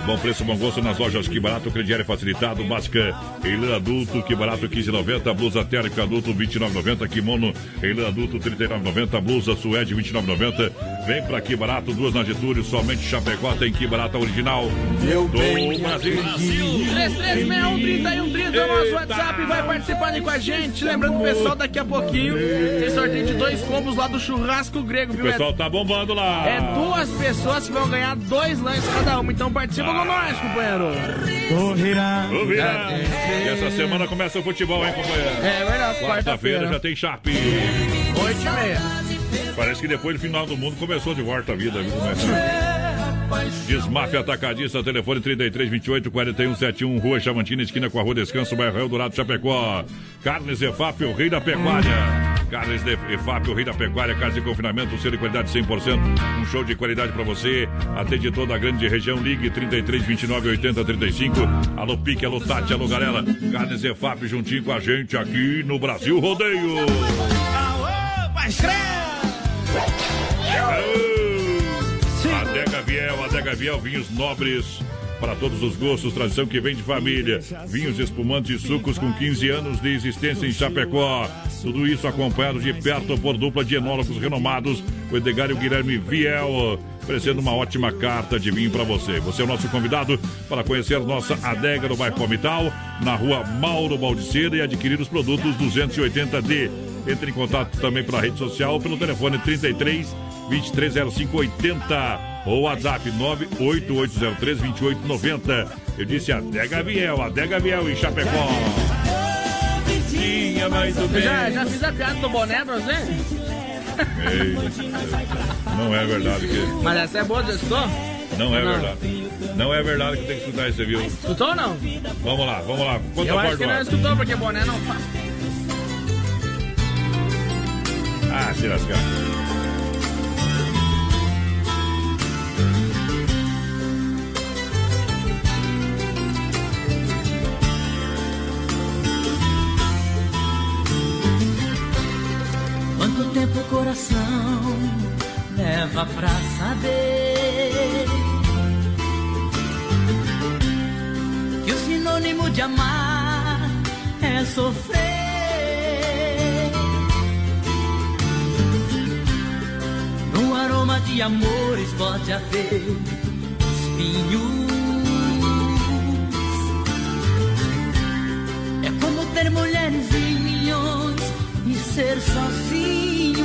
Bom 0.06 0.18
preço, 0.20 0.44
bom 0.44 0.56
gosto 0.56 0.84
nas 0.84 1.00
lojas 1.00 1.28
Que 1.28 1.40
Barato, 1.40 1.72
crediário 1.72 2.06
facilitado, 2.06 2.64
básica 2.64 3.16
em 3.44 3.74
adulto, 3.74 4.22
Que 4.22 4.36
Barato 4.36 4.70
15,90, 4.70 5.34
blusa 5.34 5.66
térmica 5.66 6.04
adulto 6.04 6.32
29,90, 6.32 7.08
kimono 7.10 7.52
em 7.84 8.06
adulto 8.06 8.38
39,90, 8.40 9.20
blusa 9.20 9.56
suede 9.56 9.96
29,90. 9.96 10.72
Vem 11.08 11.24
pra 11.24 11.42
Que 11.42 11.56
Barato, 11.56 11.92
duas 11.92 12.14
na 12.14 12.24
Getúlio, 12.24 12.64
somente 12.64 13.02
Chapecó 13.02 13.54
tem 13.54 13.74
Que 13.74 13.88
Barato 13.88 14.20
original 14.20 14.70
Meu 15.02 15.28
do 15.28 15.40
bem, 15.40 15.80
Brasil. 15.80 16.14
3361 16.14 18.56
é 18.56 18.64
o 18.64 18.68
nosso 18.78 18.94
WhatsApp, 18.94 19.44
vai 19.46 19.64
participando 19.64 20.22
com 20.22 20.30
a 20.30 20.38
gente. 20.38 20.86
Lembrando, 20.86 21.20
pessoal, 21.24 21.56
daqui 21.56 21.80
a 21.80 21.86
pouquinho 21.86 22.36
tem 22.80 22.92
sorteio 22.92 23.26
de 23.26 23.34
dois 23.34 23.60
combos 23.62 23.96
lá 23.96 24.08
do 24.08 24.20
churrasco 24.20 24.84
grego, 24.84 25.14
O 25.14 25.16
viu? 25.16 25.26
pessoal 25.26 25.52
tá 25.54 25.68
bombando 25.68 26.14
lá. 26.14 26.48
É 26.48 26.62
duas 26.76 27.10
pessoas 27.10 27.66
que 27.66 27.74
vão 27.74 27.90
ganhar 27.90 28.16
dois 28.16 28.62
lanches 28.62 28.86
cada 28.94 29.20
uma, 29.20 29.32
então 29.32 29.52
participa 29.52 29.95
com 29.96 30.06
nós, 30.06 30.38
companheiro. 30.40 30.92
Ouvirá. 31.60 32.28
E 32.32 33.48
essa 33.50 33.72
semana 33.72 34.08
começa 34.08 34.40
o 34.40 34.44
futebol, 34.44 34.86
hein, 34.86 34.94
companheiro? 34.94 35.30
É 35.44 35.66
verdade, 35.66 36.00
Quarta-feira 36.00 36.08
quarta-feira. 36.08 36.68
já 36.68 36.80
tem 36.80 36.96
Chape. 36.96 37.32
Oito 38.24 38.42
e 38.42 38.50
meia. 38.50 38.82
Parece 39.56 39.82
que 39.82 39.88
depois 39.88 40.16
do 40.16 40.22
final 40.22 40.46
do 40.46 40.58
mundo 40.58 40.76
começou 40.78 41.14
de 41.16 41.22
volta 41.22 41.54
a 41.54 41.56
vida, 41.56 41.82
viu? 41.82 41.94
Mas, 43.30 43.54
Desmafia 43.68 44.20
Atacadista, 44.20 44.84
telefone 44.84 45.20
33 45.20 45.70
28 45.70 46.12
41 46.12 46.56
71, 46.56 46.98
Rua 47.00 47.20
Chavantina, 47.20 47.64
esquina 47.64 47.90
com 47.90 48.00
a 48.00 48.04
Rua 48.04 48.16
Descanso, 48.16 48.56
bairro 48.56 48.80
Eldorado, 48.80 49.16
Chapecó. 49.16 49.84
Carnes 50.24 50.62
Efap, 50.62 51.04
o 51.04 51.14
rei 51.14 51.30
da 51.30 51.42
pecuária. 51.42 51.92
Carnes 52.50 52.82
Efap, 52.86 53.50
o 53.50 53.54
rei 53.54 53.66
da 53.66 53.74
pecuária, 53.74 54.16
casa 54.16 54.34
de 54.34 54.42
confinamento, 54.42 54.98
selo 54.98 55.12
de 55.12 55.18
qualidade 55.18 55.52
100%. 55.52 56.00
Um 56.42 56.46
show 56.46 56.64
de 56.64 56.76
qualidade 56.76 57.12
pra 57.12 57.24
você. 57.24 57.68
Atende 57.96 58.32
toda 58.32 58.56
a 58.56 58.58
grande 58.58 58.88
região, 58.88 59.18
ligue 59.18 59.50
33 59.50 60.04
29 60.04 60.50
80 60.50 60.86
35. 60.86 61.36
Alô 61.78 61.98
Pique, 61.98 62.26
alô 62.26 62.40
Tati, 62.40 62.74
alô 62.74 62.88
Garela. 62.88 63.24
Carnes 63.52 63.84
Efap 63.84 64.26
juntinho 64.28 64.64
com 64.64 64.72
a 64.72 64.80
gente 64.80 65.18
aqui 65.18 65.64
no 65.64 65.80
Brasil 65.80 66.20
Rodeio. 66.20 66.86
Adega 72.56 72.82
Viel, 72.84 73.24
Adega 73.26 73.54
Viel, 73.54 73.80
vinhos 73.82 74.10
nobres 74.12 74.80
para 75.20 75.36
todos 75.36 75.62
os 75.62 75.76
gostos, 75.76 76.14
tradição 76.14 76.46
que 76.46 76.62
vem 76.62 76.74
de 76.74 76.82
família. 76.82 77.42
Vinhos 77.68 78.00
espumantes 78.00 78.64
e 78.64 78.66
sucos 78.66 78.98
com 78.98 79.12
15 79.12 79.50
anos 79.50 79.82
de 79.82 79.94
existência 79.94 80.48
em 80.48 80.54
Chapecó. 80.54 81.30
Tudo 81.62 81.86
isso 81.86 82.08
acompanhado 82.08 82.62
de 82.62 82.74
perto 82.74 83.18
por 83.18 83.38
dupla 83.38 83.66
de 83.66 83.76
enólogos 83.76 84.18
renomados, 84.18 84.82
o 85.12 85.18
Edgar 85.18 85.50
e 85.50 85.54
o 85.54 85.58
Guilherme 85.58 85.98
Viel, 85.98 86.80
oferecendo 87.04 87.42
uma 87.42 87.54
ótima 87.54 87.92
carta 87.92 88.40
de 88.40 88.50
vinho 88.52 88.72
para 88.72 88.86
você. 88.86 89.20
Você 89.20 89.42
é 89.42 89.46
o 89.46 89.48
nosso 89.50 89.68
convidado 89.68 90.18
para 90.48 90.64
conhecer 90.64 90.98
nossa 91.02 91.38
adega 91.44 91.90
no 91.90 91.98
bairro 91.98 92.16
Palmital, 92.16 92.72
na 93.04 93.16
rua 93.16 93.44
Mauro 93.44 93.98
Baldiceira 93.98 94.56
e 94.56 94.62
adquirir 94.62 95.02
os 95.02 95.10
produtos 95.10 95.58
280D. 95.58 96.72
Entre 97.06 97.32
em 97.32 97.34
contato 97.34 97.78
também 97.82 98.04
pela 98.04 98.22
rede 98.22 98.38
social 98.38 98.80
pelo 98.80 98.98
telefone 98.98 99.38
33 99.40 100.16
230580 100.50 102.20
ou 102.46 102.62
WhatsApp 102.62 103.10
98803 103.12 104.60
2890. 104.60 105.68
Eu 105.98 106.06
disse 106.06 106.32
Adega 106.32 106.84
Viel, 106.84 107.22
Adega 107.22 107.60
Viel 107.60 107.90
em 107.90 107.96
Chapecó. 107.96 108.50
Tinha 110.10 110.70
mais 110.70 110.98
ou 110.98 111.06
Eu 111.06 111.22
já, 111.22 111.50
já 111.52 111.66
fiz 111.66 111.84
a 111.84 111.92
piada 111.92 112.14
do 112.16 112.30
boné 112.30 112.64
pra 112.64 112.76
você? 112.76 112.92
Ei, 114.30 114.56
Não 115.78 115.96
é 115.96 116.06
verdade 116.06 116.48
que. 116.48 116.60
Mas 116.84 116.98
essa 116.98 117.20
é 117.20 117.24
boa, 117.24 117.44
já 117.44 117.54
escutou? 117.54 117.88
Não 118.38 118.56
é 118.56 118.62
verdade. 118.62 119.30
Não 119.56 119.74
é 119.74 119.84
verdade 119.84 120.18
que 120.18 120.26
tem 120.26 120.38
que 120.38 120.46
escutar 120.46 120.70
isso, 120.70 120.86
viu? 120.86 121.02
Escutou 121.06 121.48
ou 121.50 121.56
não? 121.56 121.78
Vamos 122.24 122.46
lá, 122.46 122.62
vamos 122.62 122.86
lá. 122.86 123.00
Conta 123.14 123.30
Eu 123.30 123.40
a 123.40 123.44
acho 123.44 123.58
que 123.58 123.66
não 123.66 123.82
escutou, 123.82 124.16
porque 124.18 124.36
boné 124.36 124.66
não 124.66 124.78
faz. 124.82 125.02
Ah, 128.34 128.54
se 128.54 128.68
lascar. 128.68 128.98
Leva 145.86 146.06
pra 146.06 146.30
saber 146.58 148.06
que 151.64 151.72
o 151.72 151.80
sinônimo 151.86 152.50
de 152.50 152.62
amar 152.62 153.70
é 154.22 154.44
sofrer? 154.46 154.96
No 160.34 160.56
aroma 160.56 161.00
de 161.02 161.22
amores 161.22 161.94
pode 161.98 162.34
haver 162.34 162.82
espinhos. 163.76 164.66
É 168.84 168.90
como 169.02 169.26
ter 169.34 169.52
mulheres 169.52 170.14
em 170.16 170.40
milhões 170.40 171.22
e 171.68 171.76
ser 171.76 172.20
sozinho. 172.22 173.45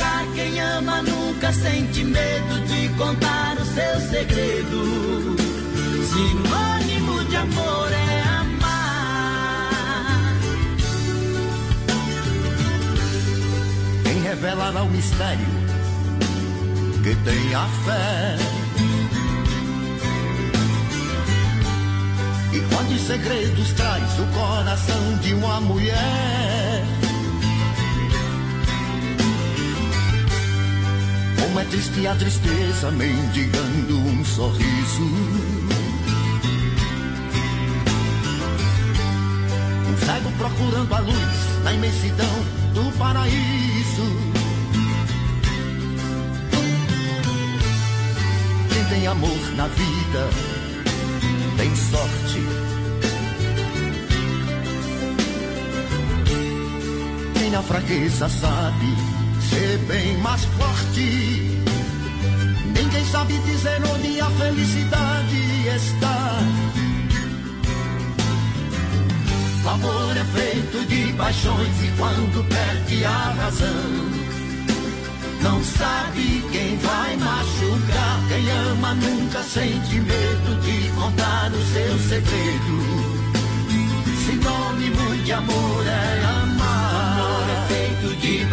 Quem 0.33 0.59
ama 0.61 1.01
nunca 1.01 1.51
sente 1.51 2.03
medo 2.03 2.59
de 2.65 2.89
contar 2.97 3.57
o 3.57 3.65
seu 3.65 3.99
segredo. 4.09 5.35
Sinônimo 6.11 7.25
de 7.25 7.35
amor 7.35 7.91
é 7.91 8.21
amar. 8.39 9.71
Quem 14.03 14.21
revelará 14.21 14.83
o 14.83 14.89
mistério 14.89 15.45
que 17.03 17.15
tem 17.15 17.55
a 17.55 17.67
fé? 17.85 18.37
E 22.53 22.59
quantos 22.73 23.01
segredos 23.01 23.73
traz 23.73 24.19
o 24.19 24.25
coração 24.27 25.17
de 25.21 25.33
uma 25.33 25.61
mulher? 25.61 27.00
Como 31.51 31.59
é 31.59 31.65
triste 31.65 32.07
a 32.07 32.15
tristeza 32.15 32.89
mendigando 32.91 33.97
um 33.97 34.23
sorriso. 34.23 35.03
Um 39.85 39.97
cego 40.05 40.31
procurando 40.37 40.95
a 40.95 40.99
luz 40.99 41.63
na 41.65 41.73
imensidão 41.73 42.45
do 42.73 42.97
paraíso. 42.97 44.07
Quem 48.71 48.85
tem 48.85 49.07
amor 49.07 49.51
na 49.57 49.67
vida 49.67 50.29
tem 51.57 51.75
sorte. 51.75 52.39
Quem 57.33 57.49
na 57.51 57.61
fraqueza 57.61 58.29
sabe 58.29 59.10
ser 59.51 59.77
bem 59.79 60.17
mais 60.19 60.43
forte. 60.45 61.61
Ninguém 62.73 63.05
sabe 63.11 63.37
dizer 63.39 63.81
onde 63.93 64.21
a 64.21 64.29
felicidade 64.31 65.67
está. 65.75 66.39
O 69.63 69.69
amor 69.69 70.17
é 70.17 70.25
feito 70.37 70.85
de 70.87 71.13
paixões 71.13 71.83
e 71.83 71.91
quando 71.97 72.47
perde 72.47 73.05
a 73.05 73.33
razão. 73.41 74.21
Não 75.41 75.63
sabe 75.63 76.43
quem 76.51 76.77
vai 76.77 77.17
machucar. 77.17 78.19
Quem 78.29 78.49
ama 78.51 78.93
nunca 78.95 79.43
sente 79.43 79.99
medo 79.99 80.61
de 80.61 80.89
contar 80.91 81.51
o 81.51 81.61
seu 81.73 81.99
segredo. 82.09 82.75
Sinônimo 84.25 85.23
de 85.23 85.33
amor 85.33 85.85
é 85.87 86.25
amar. 86.25 86.60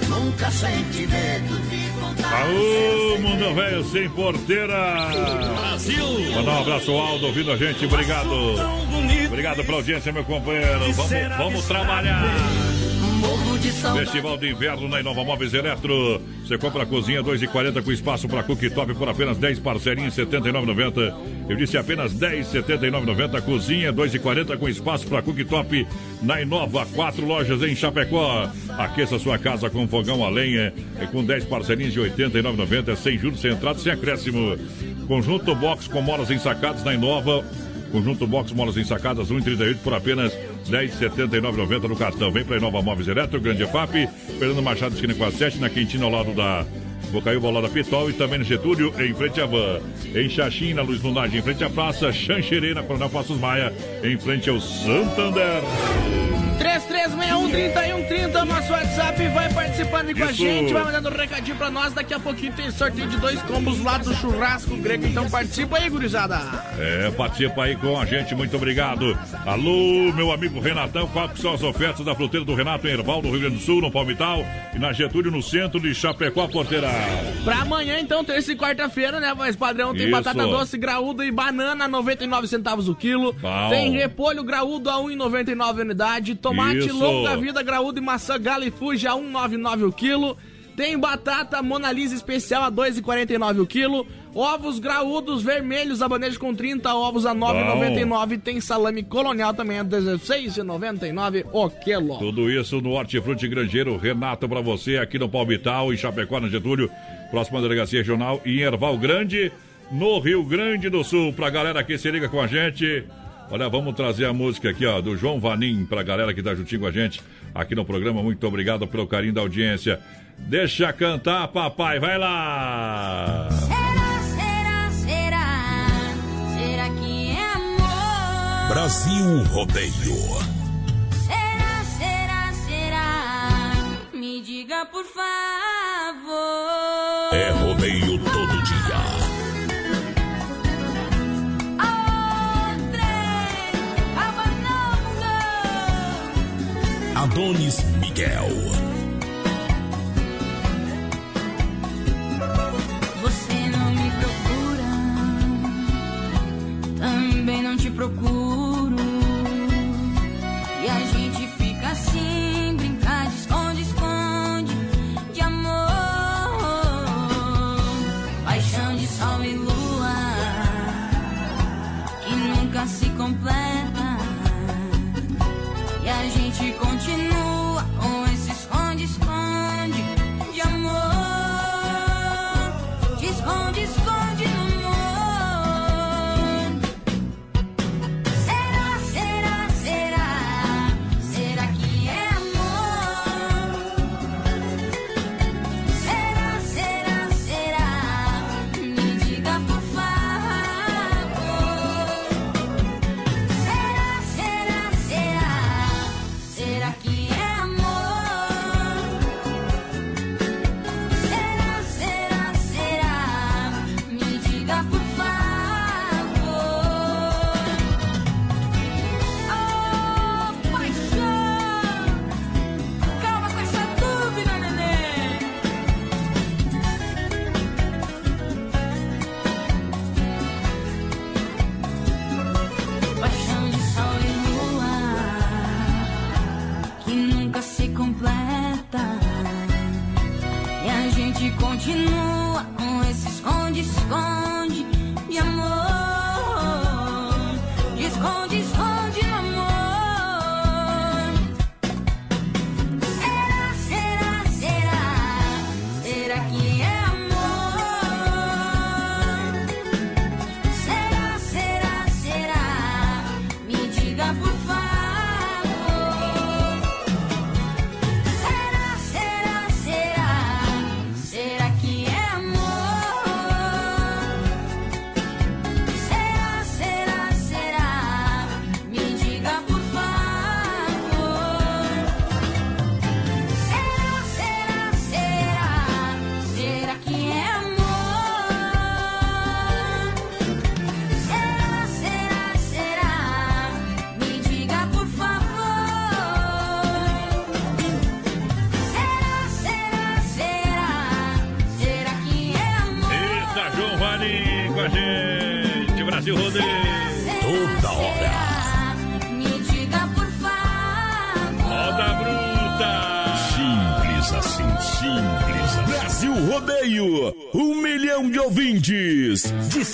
nunca 0.00 0.50
sente 0.50 1.06
medo 1.06 1.58
de 1.68 1.90
contar. 2.00 2.42
Aô, 2.42 3.18
mundo 3.18 3.54
velho 3.54 3.84
sem 3.84 4.08
porteira! 4.10 5.08
Brasil! 5.60 6.06
Mandar 6.34 6.52
um 6.52 6.60
abraço 6.62 6.90
ao 6.90 6.98
Aldo 6.98 7.26
ouvindo 7.26 7.52
a 7.52 7.56
gente, 7.56 7.84
obrigado! 7.84 8.30
Obrigado 9.26 9.64
pela 9.64 9.78
audiência, 9.78 10.12
meu 10.12 10.24
companheiro. 10.24 10.92
Vamos, 10.92 11.36
vamos 11.38 11.64
trabalhar! 11.66 12.65
Festival 13.58 14.36
de 14.36 14.50
Inverno 14.50 14.86
na 14.88 15.00
Inova 15.00 15.24
Móveis 15.24 15.54
Eletro. 15.54 16.20
Você 16.44 16.58
compra 16.58 16.82
a 16.82 16.86
cozinha 16.86 17.22
2,40 17.22 17.82
com 17.82 17.90
espaço 17.90 18.28
para 18.28 18.42
cooktop 18.42 18.94
por 18.94 19.08
apenas 19.08 19.38
10 19.38 19.60
parcelinhas, 19.60 20.16
R$ 20.16 20.26
79,90. 20.26 21.14
Eu 21.48 21.56
disse 21.56 21.78
apenas 21.78 22.12
10, 22.12 22.52
R$ 22.52 22.62
79,90. 22.62 23.42
Cozinha 23.42 23.92
2,40 23.92 24.58
com 24.58 24.68
espaço 24.68 25.06
para 25.06 25.22
cooktop 25.22 25.86
na 26.22 26.42
Inova. 26.42 26.84
Quatro 26.86 27.24
lojas 27.26 27.62
em 27.62 27.74
Chapecó. 27.74 28.50
Aqueça 28.76 29.18
sua 29.18 29.38
casa 29.38 29.70
com 29.70 29.88
fogão 29.88 30.22
a 30.22 30.28
lenha 30.28 30.72
é 31.00 31.06
com 31.06 31.24
10 31.24 31.46
parcelinhas 31.46 31.94
de 31.94 32.00
R$ 32.00 32.10
89,90. 32.10 32.96
Sem 32.96 33.18
juros, 33.18 33.40
sem 33.40 33.52
entrada, 33.52 33.78
sem 33.78 33.90
acréscimo. 33.90 34.56
Conjunto 35.08 35.54
box 35.54 35.88
com 35.88 36.02
molas 36.02 36.30
ensacadas 36.30 36.84
na 36.84 36.92
Inova. 36.92 37.42
Conjunto 37.92 38.26
box 38.26 38.52
molas 38.52 38.76
ensacadas 38.76 39.30
1,38 39.30 39.76
por 39.82 39.94
apenas 39.94 40.32
R$ 40.68 40.88
10,79,90 40.88 41.88
no 41.88 41.96
cartão. 41.96 42.30
Vem 42.30 42.44
para 42.44 42.56
Inova 42.56 42.82
Móveis 42.82 43.08
Eletro, 43.08 43.40
Grande 43.40 43.66
FAP, 43.66 44.08
Fernando 44.38 44.62
Machado, 44.62 44.94
esquina 44.94 45.14
com 45.14 45.24
a 45.24 45.30
7, 45.30 45.58
na 45.58 45.70
Quintina, 45.70 46.04
ao 46.04 46.10
lado 46.10 46.34
da 46.34 46.64
Bocaiúva, 47.10 47.46
ao 47.46 47.52
lado 47.52 47.68
da 47.68 47.72
Pitol 47.72 48.10
e 48.10 48.12
também 48.12 48.38
no 48.38 48.44
Getúlio, 48.44 48.92
em 49.00 49.14
frente 49.14 49.40
à 49.40 49.46
Van. 49.46 49.80
Em 50.14 50.28
Xaxim, 50.28 50.74
na 50.74 50.82
Luz 50.82 51.02
Lunardi, 51.02 51.38
em 51.38 51.42
frente 51.42 51.64
à 51.64 51.70
Praça 51.70 52.12
Xanxerê, 52.12 52.74
na 52.74 52.82
Coronel 52.82 53.10
Passos 53.10 53.38
Maia, 53.38 53.72
em 54.02 54.18
frente 54.18 54.50
ao 54.50 54.60
Santander. 54.60 55.62
3361-3130, 56.56 58.44
nosso 58.44 58.72
WhatsApp, 58.72 59.28
vai 59.28 59.52
participando 59.52 60.08
aí 60.08 60.14
com 60.14 60.24
a 60.24 60.30
Isso. 60.30 60.34
gente, 60.34 60.72
vai 60.72 60.84
mandando 60.84 61.08
um 61.08 61.12
recadinho 61.12 61.56
pra 61.56 61.70
nós. 61.70 61.92
Daqui 61.92 62.14
a 62.14 62.18
pouquinho 62.18 62.52
tem 62.52 62.70
sorteio 62.70 63.06
de 63.08 63.16
dois 63.18 63.40
combos 63.42 63.82
lá 63.82 63.98
do 63.98 64.14
churrasco 64.14 64.74
grego, 64.76 65.06
então 65.06 65.28
participa 65.28 65.78
aí, 65.78 65.88
gurizada. 65.88 66.40
É, 66.78 67.10
participa 67.10 67.64
aí 67.64 67.76
com 67.76 67.98
a 67.98 68.06
gente, 68.06 68.34
muito 68.34 68.56
obrigado. 68.56 69.18
Alô, 69.44 70.12
meu 70.14 70.32
amigo 70.32 70.58
Renatão, 70.60 71.06
quais 71.08 71.32
que 71.32 71.40
são 71.40 71.52
as 71.52 71.62
ofertas 71.62 72.04
da 72.04 72.14
fruteira 72.14 72.44
do 72.44 72.54
Renato 72.54 72.86
em 72.86 72.92
Erval, 72.92 73.20
no 73.20 73.30
Rio 73.30 73.40
Grande 73.40 73.56
do 73.56 73.62
Sul, 73.62 73.80
no 73.80 73.90
Palmital 73.90 74.44
e 74.74 74.78
na 74.78 74.92
Getúlio, 74.92 75.30
no 75.30 75.42
centro 75.42 75.78
de 75.78 75.94
Chapecó, 75.94 76.48
Porteira. 76.48 76.88
Pra 77.44 77.62
amanhã, 77.62 77.98
então, 78.00 78.24
terça 78.24 78.52
e 78.52 78.56
quarta-feira, 78.56 79.20
né, 79.20 79.34
voz 79.34 79.56
padrão? 79.56 79.92
Tem 79.92 80.02
Isso. 80.02 80.10
batata 80.10 80.46
doce 80.46 80.78
graúda 80.78 81.24
e 81.24 81.30
banana, 81.30 81.86
99 81.86 82.46
centavos 82.46 82.88
o 82.88 82.94
quilo. 82.94 83.32
Bom. 83.34 83.68
Tem 83.68 83.90
repolho 83.90 84.42
graúdo 84.42 84.88
a 84.88 84.94
1,99 84.94 85.78
a 85.78 85.82
unidade. 85.82 86.32
Tomate 86.46 86.78
Isso. 86.78 86.96
longa 86.96 87.36
vida 87.36 87.60
graúdo 87.60 87.98
e 87.98 88.00
maçã 88.00 88.38
galifuge 88.38 89.04
a 89.04 89.14
1,99 89.14 89.88
o 89.88 89.92
quilo. 89.92 90.36
Tem 90.76 90.96
batata 90.96 91.60
Mona 91.60 91.90
Lisa 91.90 92.14
especial 92.14 92.62
a 92.62 92.70
2,49 92.70 93.62
o 93.62 93.66
quilo. 93.66 94.06
Ovos 94.32 94.78
graúdos 94.78 95.42
vermelhos 95.42 96.00
abanejos 96.00 96.38
com 96.38 96.54
30 96.54 96.94
ovos 96.94 97.26
a 97.26 97.34
9,99. 97.34 98.40
Tem 98.40 98.60
salame 98.60 99.02
colonial 99.02 99.54
também 99.54 99.80
a 99.80 99.84
16,99 99.84 101.46
o 101.52 101.68
quilo. 101.68 102.16
Tudo 102.18 102.48
isso 102.48 102.80
no 102.80 102.92
Hortifruti 102.92 103.48
Grangeiro 103.48 103.96
Renato 103.96 104.48
pra 104.48 104.60
você 104.60 104.98
aqui 104.98 105.18
no 105.18 105.28
Palmital, 105.28 105.92
em 105.92 105.96
Chapecó, 105.96 106.38
na 106.38 106.48
Getúlio, 106.48 106.88
próxima 107.28 107.60
delegacia 107.60 107.98
regional 107.98 108.40
e 108.46 108.60
em 108.60 108.62
Erval 108.62 108.96
Grande, 108.96 109.50
no 109.90 110.20
Rio 110.20 110.44
Grande 110.44 110.88
do 110.88 111.02
Sul. 111.02 111.32
Pra 111.32 111.50
galera 111.50 111.82
que 111.82 111.98
se 111.98 112.08
liga 112.08 112.28
com 112.28 112.40
a 112.40 112.46
gente. 112.46 113.04
Olha, 113.50 113.68
vamos 113.68 113.94
trazer 113.94 114.24
a 114.24 114.32
música 114.32 114.70
aqui, 114.70 114.84
ó, 114.84 115.00
do 115.00 115.16
João 115.16 115.38
Vanim, 115.38 115.86
pra 115.86 116.02
galera 116.02 116.34
que 116.34 116.42
tá 116.42 116.54
juntinho 116.54 116.80
com 116.80 116.86
a 116.86 116.90
gente 116.90 117.22
aqui 117.54 117.74
no 117.74 117.84
programa. 117.84 118.22
Muito 118.22 118.44
obrigado 118.46 118.86
pelo 118.88 119.06
carinho 119.06 119.32
da 119.32 119.40
audiência. 119.40 120.00
Deixa 120.38 120.92
cantar, 120.92 121.48
papai, 121.48 121.98
vai 121.98 122.18
lá! 122.18 123.48
Será, 123.50 124.20
será, 124.34 124.90
será? 124.90 126.56
Será 126.58 126.90
que 126.90 127.30
é 127.30 127.54
amor? 127.54 128.68
Brasil 128.68 129.44
Rodeio. 129.44 129.92
Será, 131.24 131.84
será, 131.98 132.52
será? 132.52 134.10
Me 134.12 134.40
diga 134.42 134.84
por 134.86 135.04
favor. 135.04 135.45
Adonis 147.36 147.84
Miguel. 148.00 148.65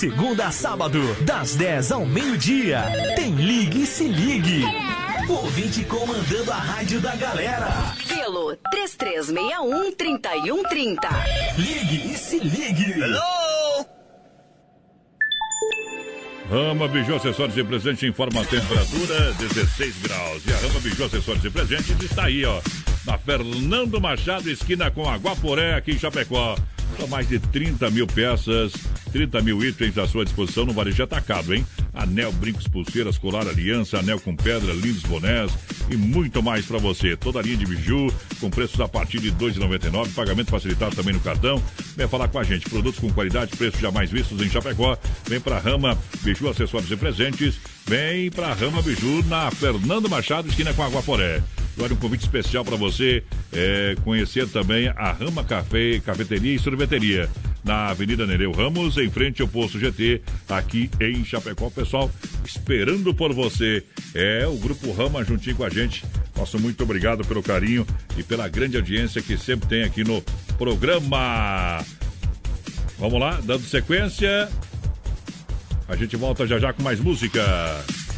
Segunda 0.03 0.47
a 0.47 0.51
sábado, 0.51 0.99
das 1.21 1.55
10 1.55 1.93
ao 1.93 2.05
meio-dia. 2.05 2.83
Tem 3.15 3.33
Ligue 3.35 3.83
e 3.83 3.85
Se 3.85 4.05
Ligue. 4.05 4.65
Ouvinte 5.29 5.85
comandando 5.85 6.51
a 6.51 6.57
rádio 6.57 6.99
da 6.99 7.15
galera. 7.15 7.69
Pelo 8.05 8.53
3361-3130. 8.75 10.97
Ligue 11.57 12.11
e 12.11 12.17
Se 12.17 12.37
Ligue. 12.39 12.95
Rama 16.49 16.89
Biju 16.89 17.15
Acessórios 17.15 17.57
e 17.57 17.63
Presentes 17.63 18.03
informa 18.03 18.41
a 18.41 18.45
temperatura 18.45 19.31
16 19.39 19.99
graus. 19.99 20.45
E 20.45 20.51
a 20.51 20.57
Rama 20.57 20.81
Biju 20.81 21.05
Acessórios 21.05 21.45
e 21.45 21.49
Presentes 21.49 21.97
está 22.01 22.25
aí, 22.25 22.43
ó. 22.43 22.59
Na 23.05 23.17
Fernando 23.17 24.01
Machado, 24.01 24.49
esquina 24.49 24.91
com 24.91 25.09
Aguaporé, 25.09 25.75
aqui 25.75 25.93
em 25.93 25.99
Chapecó. 25.99 26.57
São 26.97 27.07
mais 27.07 27.27
de 27.27 27.39
30 27.39 27.89
mil 27.89 28.07
peças, 28.07 28.73
30 29.11 29.41
mil 29.41 29.63
itens 29.63 29.97
à 29.97 30.07
sua 30.07 30.23
disposição 30.23 30.65
no 30.65 30.73
varejo 30.73 31.03
atacado, 31.03 31.53
hein? 31.53 31.65
Anel, 31.93 32.31
brincos, 32.31 32.67
pulseiras, 32.67 33.17
colar, 33.17 33.47
aliança, 33.47 33.99
anel 33.99 34.19
com 34.19 34.35
pedra, 34.35 34.73
lindos 34.73 35.03
bonés 35.03 35.51
e 35.89 35.95
muito 35.95 36.41
mais 36.41 36.65
para 36.65 36.79
você. 36.79 37.15
Toda 37.15 37.39
a 37.39 37.41
linha 37.41 37.57
de 37.57 37.65
biju 37.65 38.13
com 38.39 38.49
preços 38.49 38.79
a 38.79 38.87
partir 38.87 39.19
de 39.19 39.29
R$ 39.29 39.35
2,99, 39.35 40.13
pagamento 40.13 40.51
facilitado 40.51 40.95
também 40.95 41.13
no 41.13 41.19
cartão. 41.19 41.61
Vem 41.95 42.07
falar 42.07 42.27
com 42.27 42.39
a 42.39 42.43
gente. 42.43 42.69
Produtos 42.69 42.99
com 42.99 43.11
qualidade, 43.11 43.55
preços 43.55 43.79
jamais 43.79 44.09
vistos 44.09 44.41
em 44.41 44.49
Chapecó. 44.49 44.97
Vem 45.27 45.39
para 45.39 45.59
Rama 45.59 45.97
Biju 46.21 46.49
Acessórios 46.49 46.91
e 46.91 46.95
Presentes. 46.95 47.55
Vem 47.85 48.31
para 48.31 48.53
Rama 48.53 48.81
Biju 48.81 49.23
na 49.27 49.51
Fernando 49.51 50.09
Machado, 50.09 50.47
esquina 50.47 50.73
com 50.73 50.83
Aguaporé. 50.83 51.43
Agora 51.75 51.93
um 51.93 51.97
convite 51.97 52.21
especial 52.21 52.63
para 52.63 52.75
você 52.75 53.23
é, 53.51 53.95
conhecer 54.03 54.47
também 54.47 54.87
a 54.89 55.11
Rama 55.11 55.43
Café, 55.43 55.99
Cafeteria 55.99 56.55
e 56.55 56.59
Sorveteria. 56.59 57.29
Na 57.63 57.87
Avenida 57.87 58.27
Nereu 58.27 58.51
Ramos, 58.51 58.97
em 58.97 59.09
frente 59.09 59.41
ao 59.41 59.47
Posto 59.47 59.79
GT, 59.79 60.21
aqui 60.49 60.89
em 60.99 61.23
Chapecó. 61.23 61.69
Pessoal, 61.69 62.11
esperando 62.45 63.13
por 63.13 63.33
você. 63.33 63.83
É 64.13 64.45
o 64.45 64.57
Grupo 64.57 64.91
Rama 64.91 65.23
juntinho 65.23 65.55
com 65.55 65.63
a 65.63 65.69
gente. 65.69 66.03
Nosso 66.35 66.59
muito 66.59 66.83
obrigado 66.83 67.25
pelo 67.25 67.41
carinho 67.41 67.87
e 68.17 68.23
pela 68.23 68.49
grande 68.49 68.75
audiência 68.75 69.21
que 69.21 69.37
sempre 69.37 69.69
tem 69.69 69.83
aqui 69.83 70.03
no 70.03 70.21
programa. 70.57 71.83
Vamos 72.99 73.19
lá, 73.19 73.39
dando 73.43 73.63
sequência. 73.63 74.49
A 75.87 75.95
gente 75.95 76.17
volta 76.17 76.45
já 76.45 76.59
já 76.59 76.73
com 76.73 76.83
mais 76.83 76.99
música. 76.99 77.41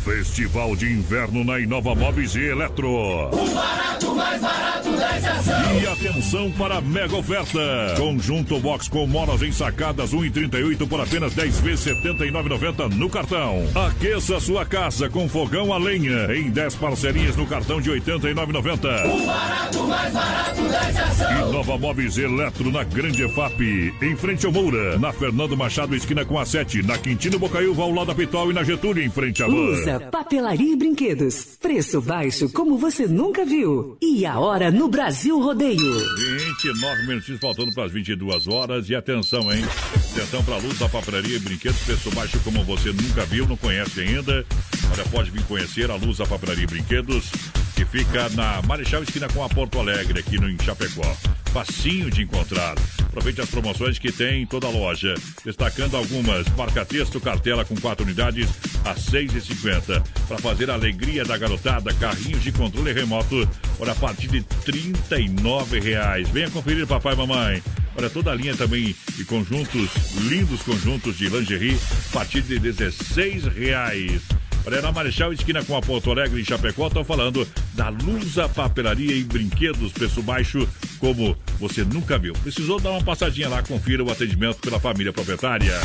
Festival 0.05 0.75
de 0.75 0.85
Inverno 0.85 1.43
na 1.43 1.59
Inova 1.59 1.95
Móveis 1.95 2.35
e 2.35 2.43
Eletro. 2.43 2.87
O 2.87 3.49
barato, 3.55 4.13
mais 4.13 4.39
barato 4.39 4.91
da 4.91 5.17
estação. 5.17 5.79
E 5.81 5.87
atenção 5.87 6.51
para 6.51 6.77
a 6.77 6.81
mega 6.81 7.15
oferta. 7.15 7.59
Conjunto 7.97 8.59
box 8.59 8.87
com 8.87 9.07
molas 9.07 9.41
ensacadas 9.41 10.11
1,38 10.11 10.87
por 10.87 11.01
apenas 11.01 11.33
10 11.33 11.59
vezes 11.59 11.85
79,90 12.03 12.93
no 12.93 13.09
cartão. 13.09 13.63
Aqueça 13.73 14.39
sua 14.39 14.63
casa 14.63 15.09
com 15.09 15.27
fogão 15.27 15.73
a 15.73 15.79
lenha 15.79 16.31
em 16.35 16.51
10 16.51 16.75
parcelinhas 16.75 17.35
no 17.35 17.47
cartão 17.47 17.81
de 17.81 17.89
89,90. 17.89 19.11
O 19.11 19.25
barato, 19.25 19.87
mais 19.87 20.13
barato 20.13 20.61
da 20.69 20.89
estação. 20.89 21.49
E 21.49 21.51
Nova 21.51 21.79
Móveis 21.79 22.15
Eletro 22.19 22.71
na 22.71 22.83
Grande 22.83 23.23
EFAP, 23.23 23.91
em 24.03 24.15
frente 24.15 24.45
ao 24.45 24.51
Moura, 24.51 24.99
na 24.99 25.11
Fernando 25.11 25.57
Machado, 25.57 25.95
esquina 25.95 26.23
com 26.23 26.37
a 26.37 26.45
7, 26.45 26.83
na 26.83 26.95
Quintino 26.95 27.39
Bocaiúva, 27.39 27.81
ao 27.81 27.91
lado 27.91 28.07
da 28.07 28.13
Pitol 28.15 28.51
e 28.51 28.53
na 28.53 28.63
Getúlio, 28.63 29.03
em 29.03 29.09
frente 29.09 29.41
à 29.41 29.47
Van. 29.47 29.94
Papelaria 29.99 30.73
e 30.73 30.75
brinquedos. 30.75 31.57
Preço 31.61 32.01
baixo 32.01 32.49
como 32.49 32.77
você 32.77 33.07
nunca 33.07 33.45
viu. 33.45 33.97
E 34.01 34.25
a 34.25 34.39
hora 34.39 34.71
no 34.71 34.87
Brasil 34.87 35.39
Rodeio. 35.39 36.15
29 36.15 37.07
minutinhos 37.07 37.39
faltando 37.39 37.73
para 37.73 37.85
as 37.85 37.91
22 37.91 38.47
horas. 38.47 38.89
E 38.89 38.95
atenção, 38.95 39.51
hein? 39.51 39.63
Atenção 40.11 40.43
para 40.43 40.55
a 40.55 40.59
luz 40.59 40.77
da 40.79 40.89
papelaria 40.89 41.37
e 41.37 41.39
brinquedos. 41.39 41.79
Preço 41.79 42.11
baixo 42.11 42.39
como 42.43 42.63
você 42.63 42.91
nunca 42.91 43.25
viu, 43.25 43.47
não 43.47 43.57
conhece 43.57 44.01
ainda. 44.01 44.45
Olha, 44.91 45.03
pode 45.11 45.31
vir 45.31 45.43
conhecer 45.43 45.89
a 45.91 45.95
luz 45.95 46.17
da 46.17 46.25
papelaria 46.25 46.63
e 46.63 46.67
brinquedos, 46.67 47.31
que 47.75 47.85
fica 47.85 48.29
na 48.29 48.61
Marechal 48.61 49.03
Esquina 49.03 49.27
com 49.27 49.43
a 49.43 49.49
Porto 49.49 49.79
Alegre, 49.79 50.19
aqui 50.19 50.39
no 50.39 50.63
Chapecó. 50.63 51.15
Facinho 51.51 52.09
de 52.09 52.23
encontrar. 52.23 52.75
Aproveite 53.01 53.41
as 53.41 53.49
promoções 53.49 53.99
que 53.99 54.11
tem 54.11 54.43
em 54.43 54.45
toda 54.45 54.67
a 54.67 54.69
loja. 54.69 55.13
Destacando 55.43 55.95
algumas. 55.97 56.47
Marca-texto, 56.55 57.19
cartela 57.19 57.65
com 57.65 57.75
quatro 57.75 58.05
unidades 58.05 58.49
a 58.85 58.93
R$ 58.93 58.99
6,50. 58.99 60.01
Para 60.27 60.37
fazer 60.37 60.69
a 60.69 60.73
alegria 60.73 61.25
da 61.25 61.37
garotada, 61.37 61.93
carrinhos 61.93 62.43
de 62.43 62.51
controle 62.51 62.93
remoto, 62.93 63.47
olha, 63.79 63.91
a 63.91 63.95
partir 63.95 64.27
de 64.27 64.41
39 64.41 65.79
reais. 65.79 66.29
Venha 66.29 66.49
conferir, 66.49 66.87
papai 66.87 67.13
e 67.13 67.17
mamãe. 67.17 67.63
Olha, 67.97 68.09
toda 68.09 68.31
a 68.31 68.35
linha 68.35 68.55
também 68.55 68.95
de 69.15 69.25
conjuntos, 69.25 69.89
lindos 70.27 70.61
conjuntos 70.61 71.17
de 71.17 71.29
lingerie, 71.29 71.77
a 72.09 72.13
partir 72.13 72.41
de 72.41 72.59
16 72.59 73.45
reais. 73.45 74.21
Olha, 74.67 74.81
na 74.81 74.91
Marechal, 74.91 75.31
esquina 75.31 75.63
com 75.63 75.77
a 75.77 75.81
Porto 75.81 76.09
Alegre, 76.09 76.41
em 76.41 76.43
Chapecó, 76.43 76.87
estão 76.87 77.03
falando 77.05 77.47
da 77.73 77.89
Lusa 77.89 78.49
Papelaria 78.49 79.15
e 79.15 79.23
Brinquedos, 79.23 79.91
preço 79.91 80.23
baixo, 80.23 80.67
como 80.99 81.37
você 81.59 81.83
nunca 81.83 82.17
viu. 82.17 82.33
Precisou 82.33 82.79
dar 82.79 82.91
uma 82.91 83.03
passadinha 83.03 83.47
lá, 83.47 83.61
confira 83.61 84.03
o 84.03 84.11
atendimento 84.11 84.57
pela 84.57 84.79
família 84.79 85.13
proprietária. 85.13 85.79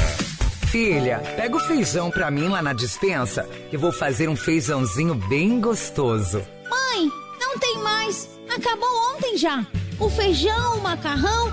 Filha, 0.70 1.18
pega 1.36 1.56
o 1.56 1.60
feijão 1.60 2.10
pra 2.10 2.30
mim 2.30 2.48
lá 2.48 2.62
na 2.62 2.72
dispensa, 2.72 3.46
que 3.68 3.76
eu 3.76 3.80
vou 3.80 3.92
fazer 3.92 4.28
um 4.28 4.36
feijãozinho 4.36 5.14
bem 5.14 5.60
gostoso. 5.60 6.42
Mãe, 6.70 7.10
não 7.38 7.58
tem 7.58 7.76
mais. 7.82 8.30
Acabou 8.48 8.88
ontem 9.14 9.36
já. 9.36 9.66
O 9.98 10.08
feijão, 10.08 10.78
o 10.78 10.82
macarrão, 10.82 11.52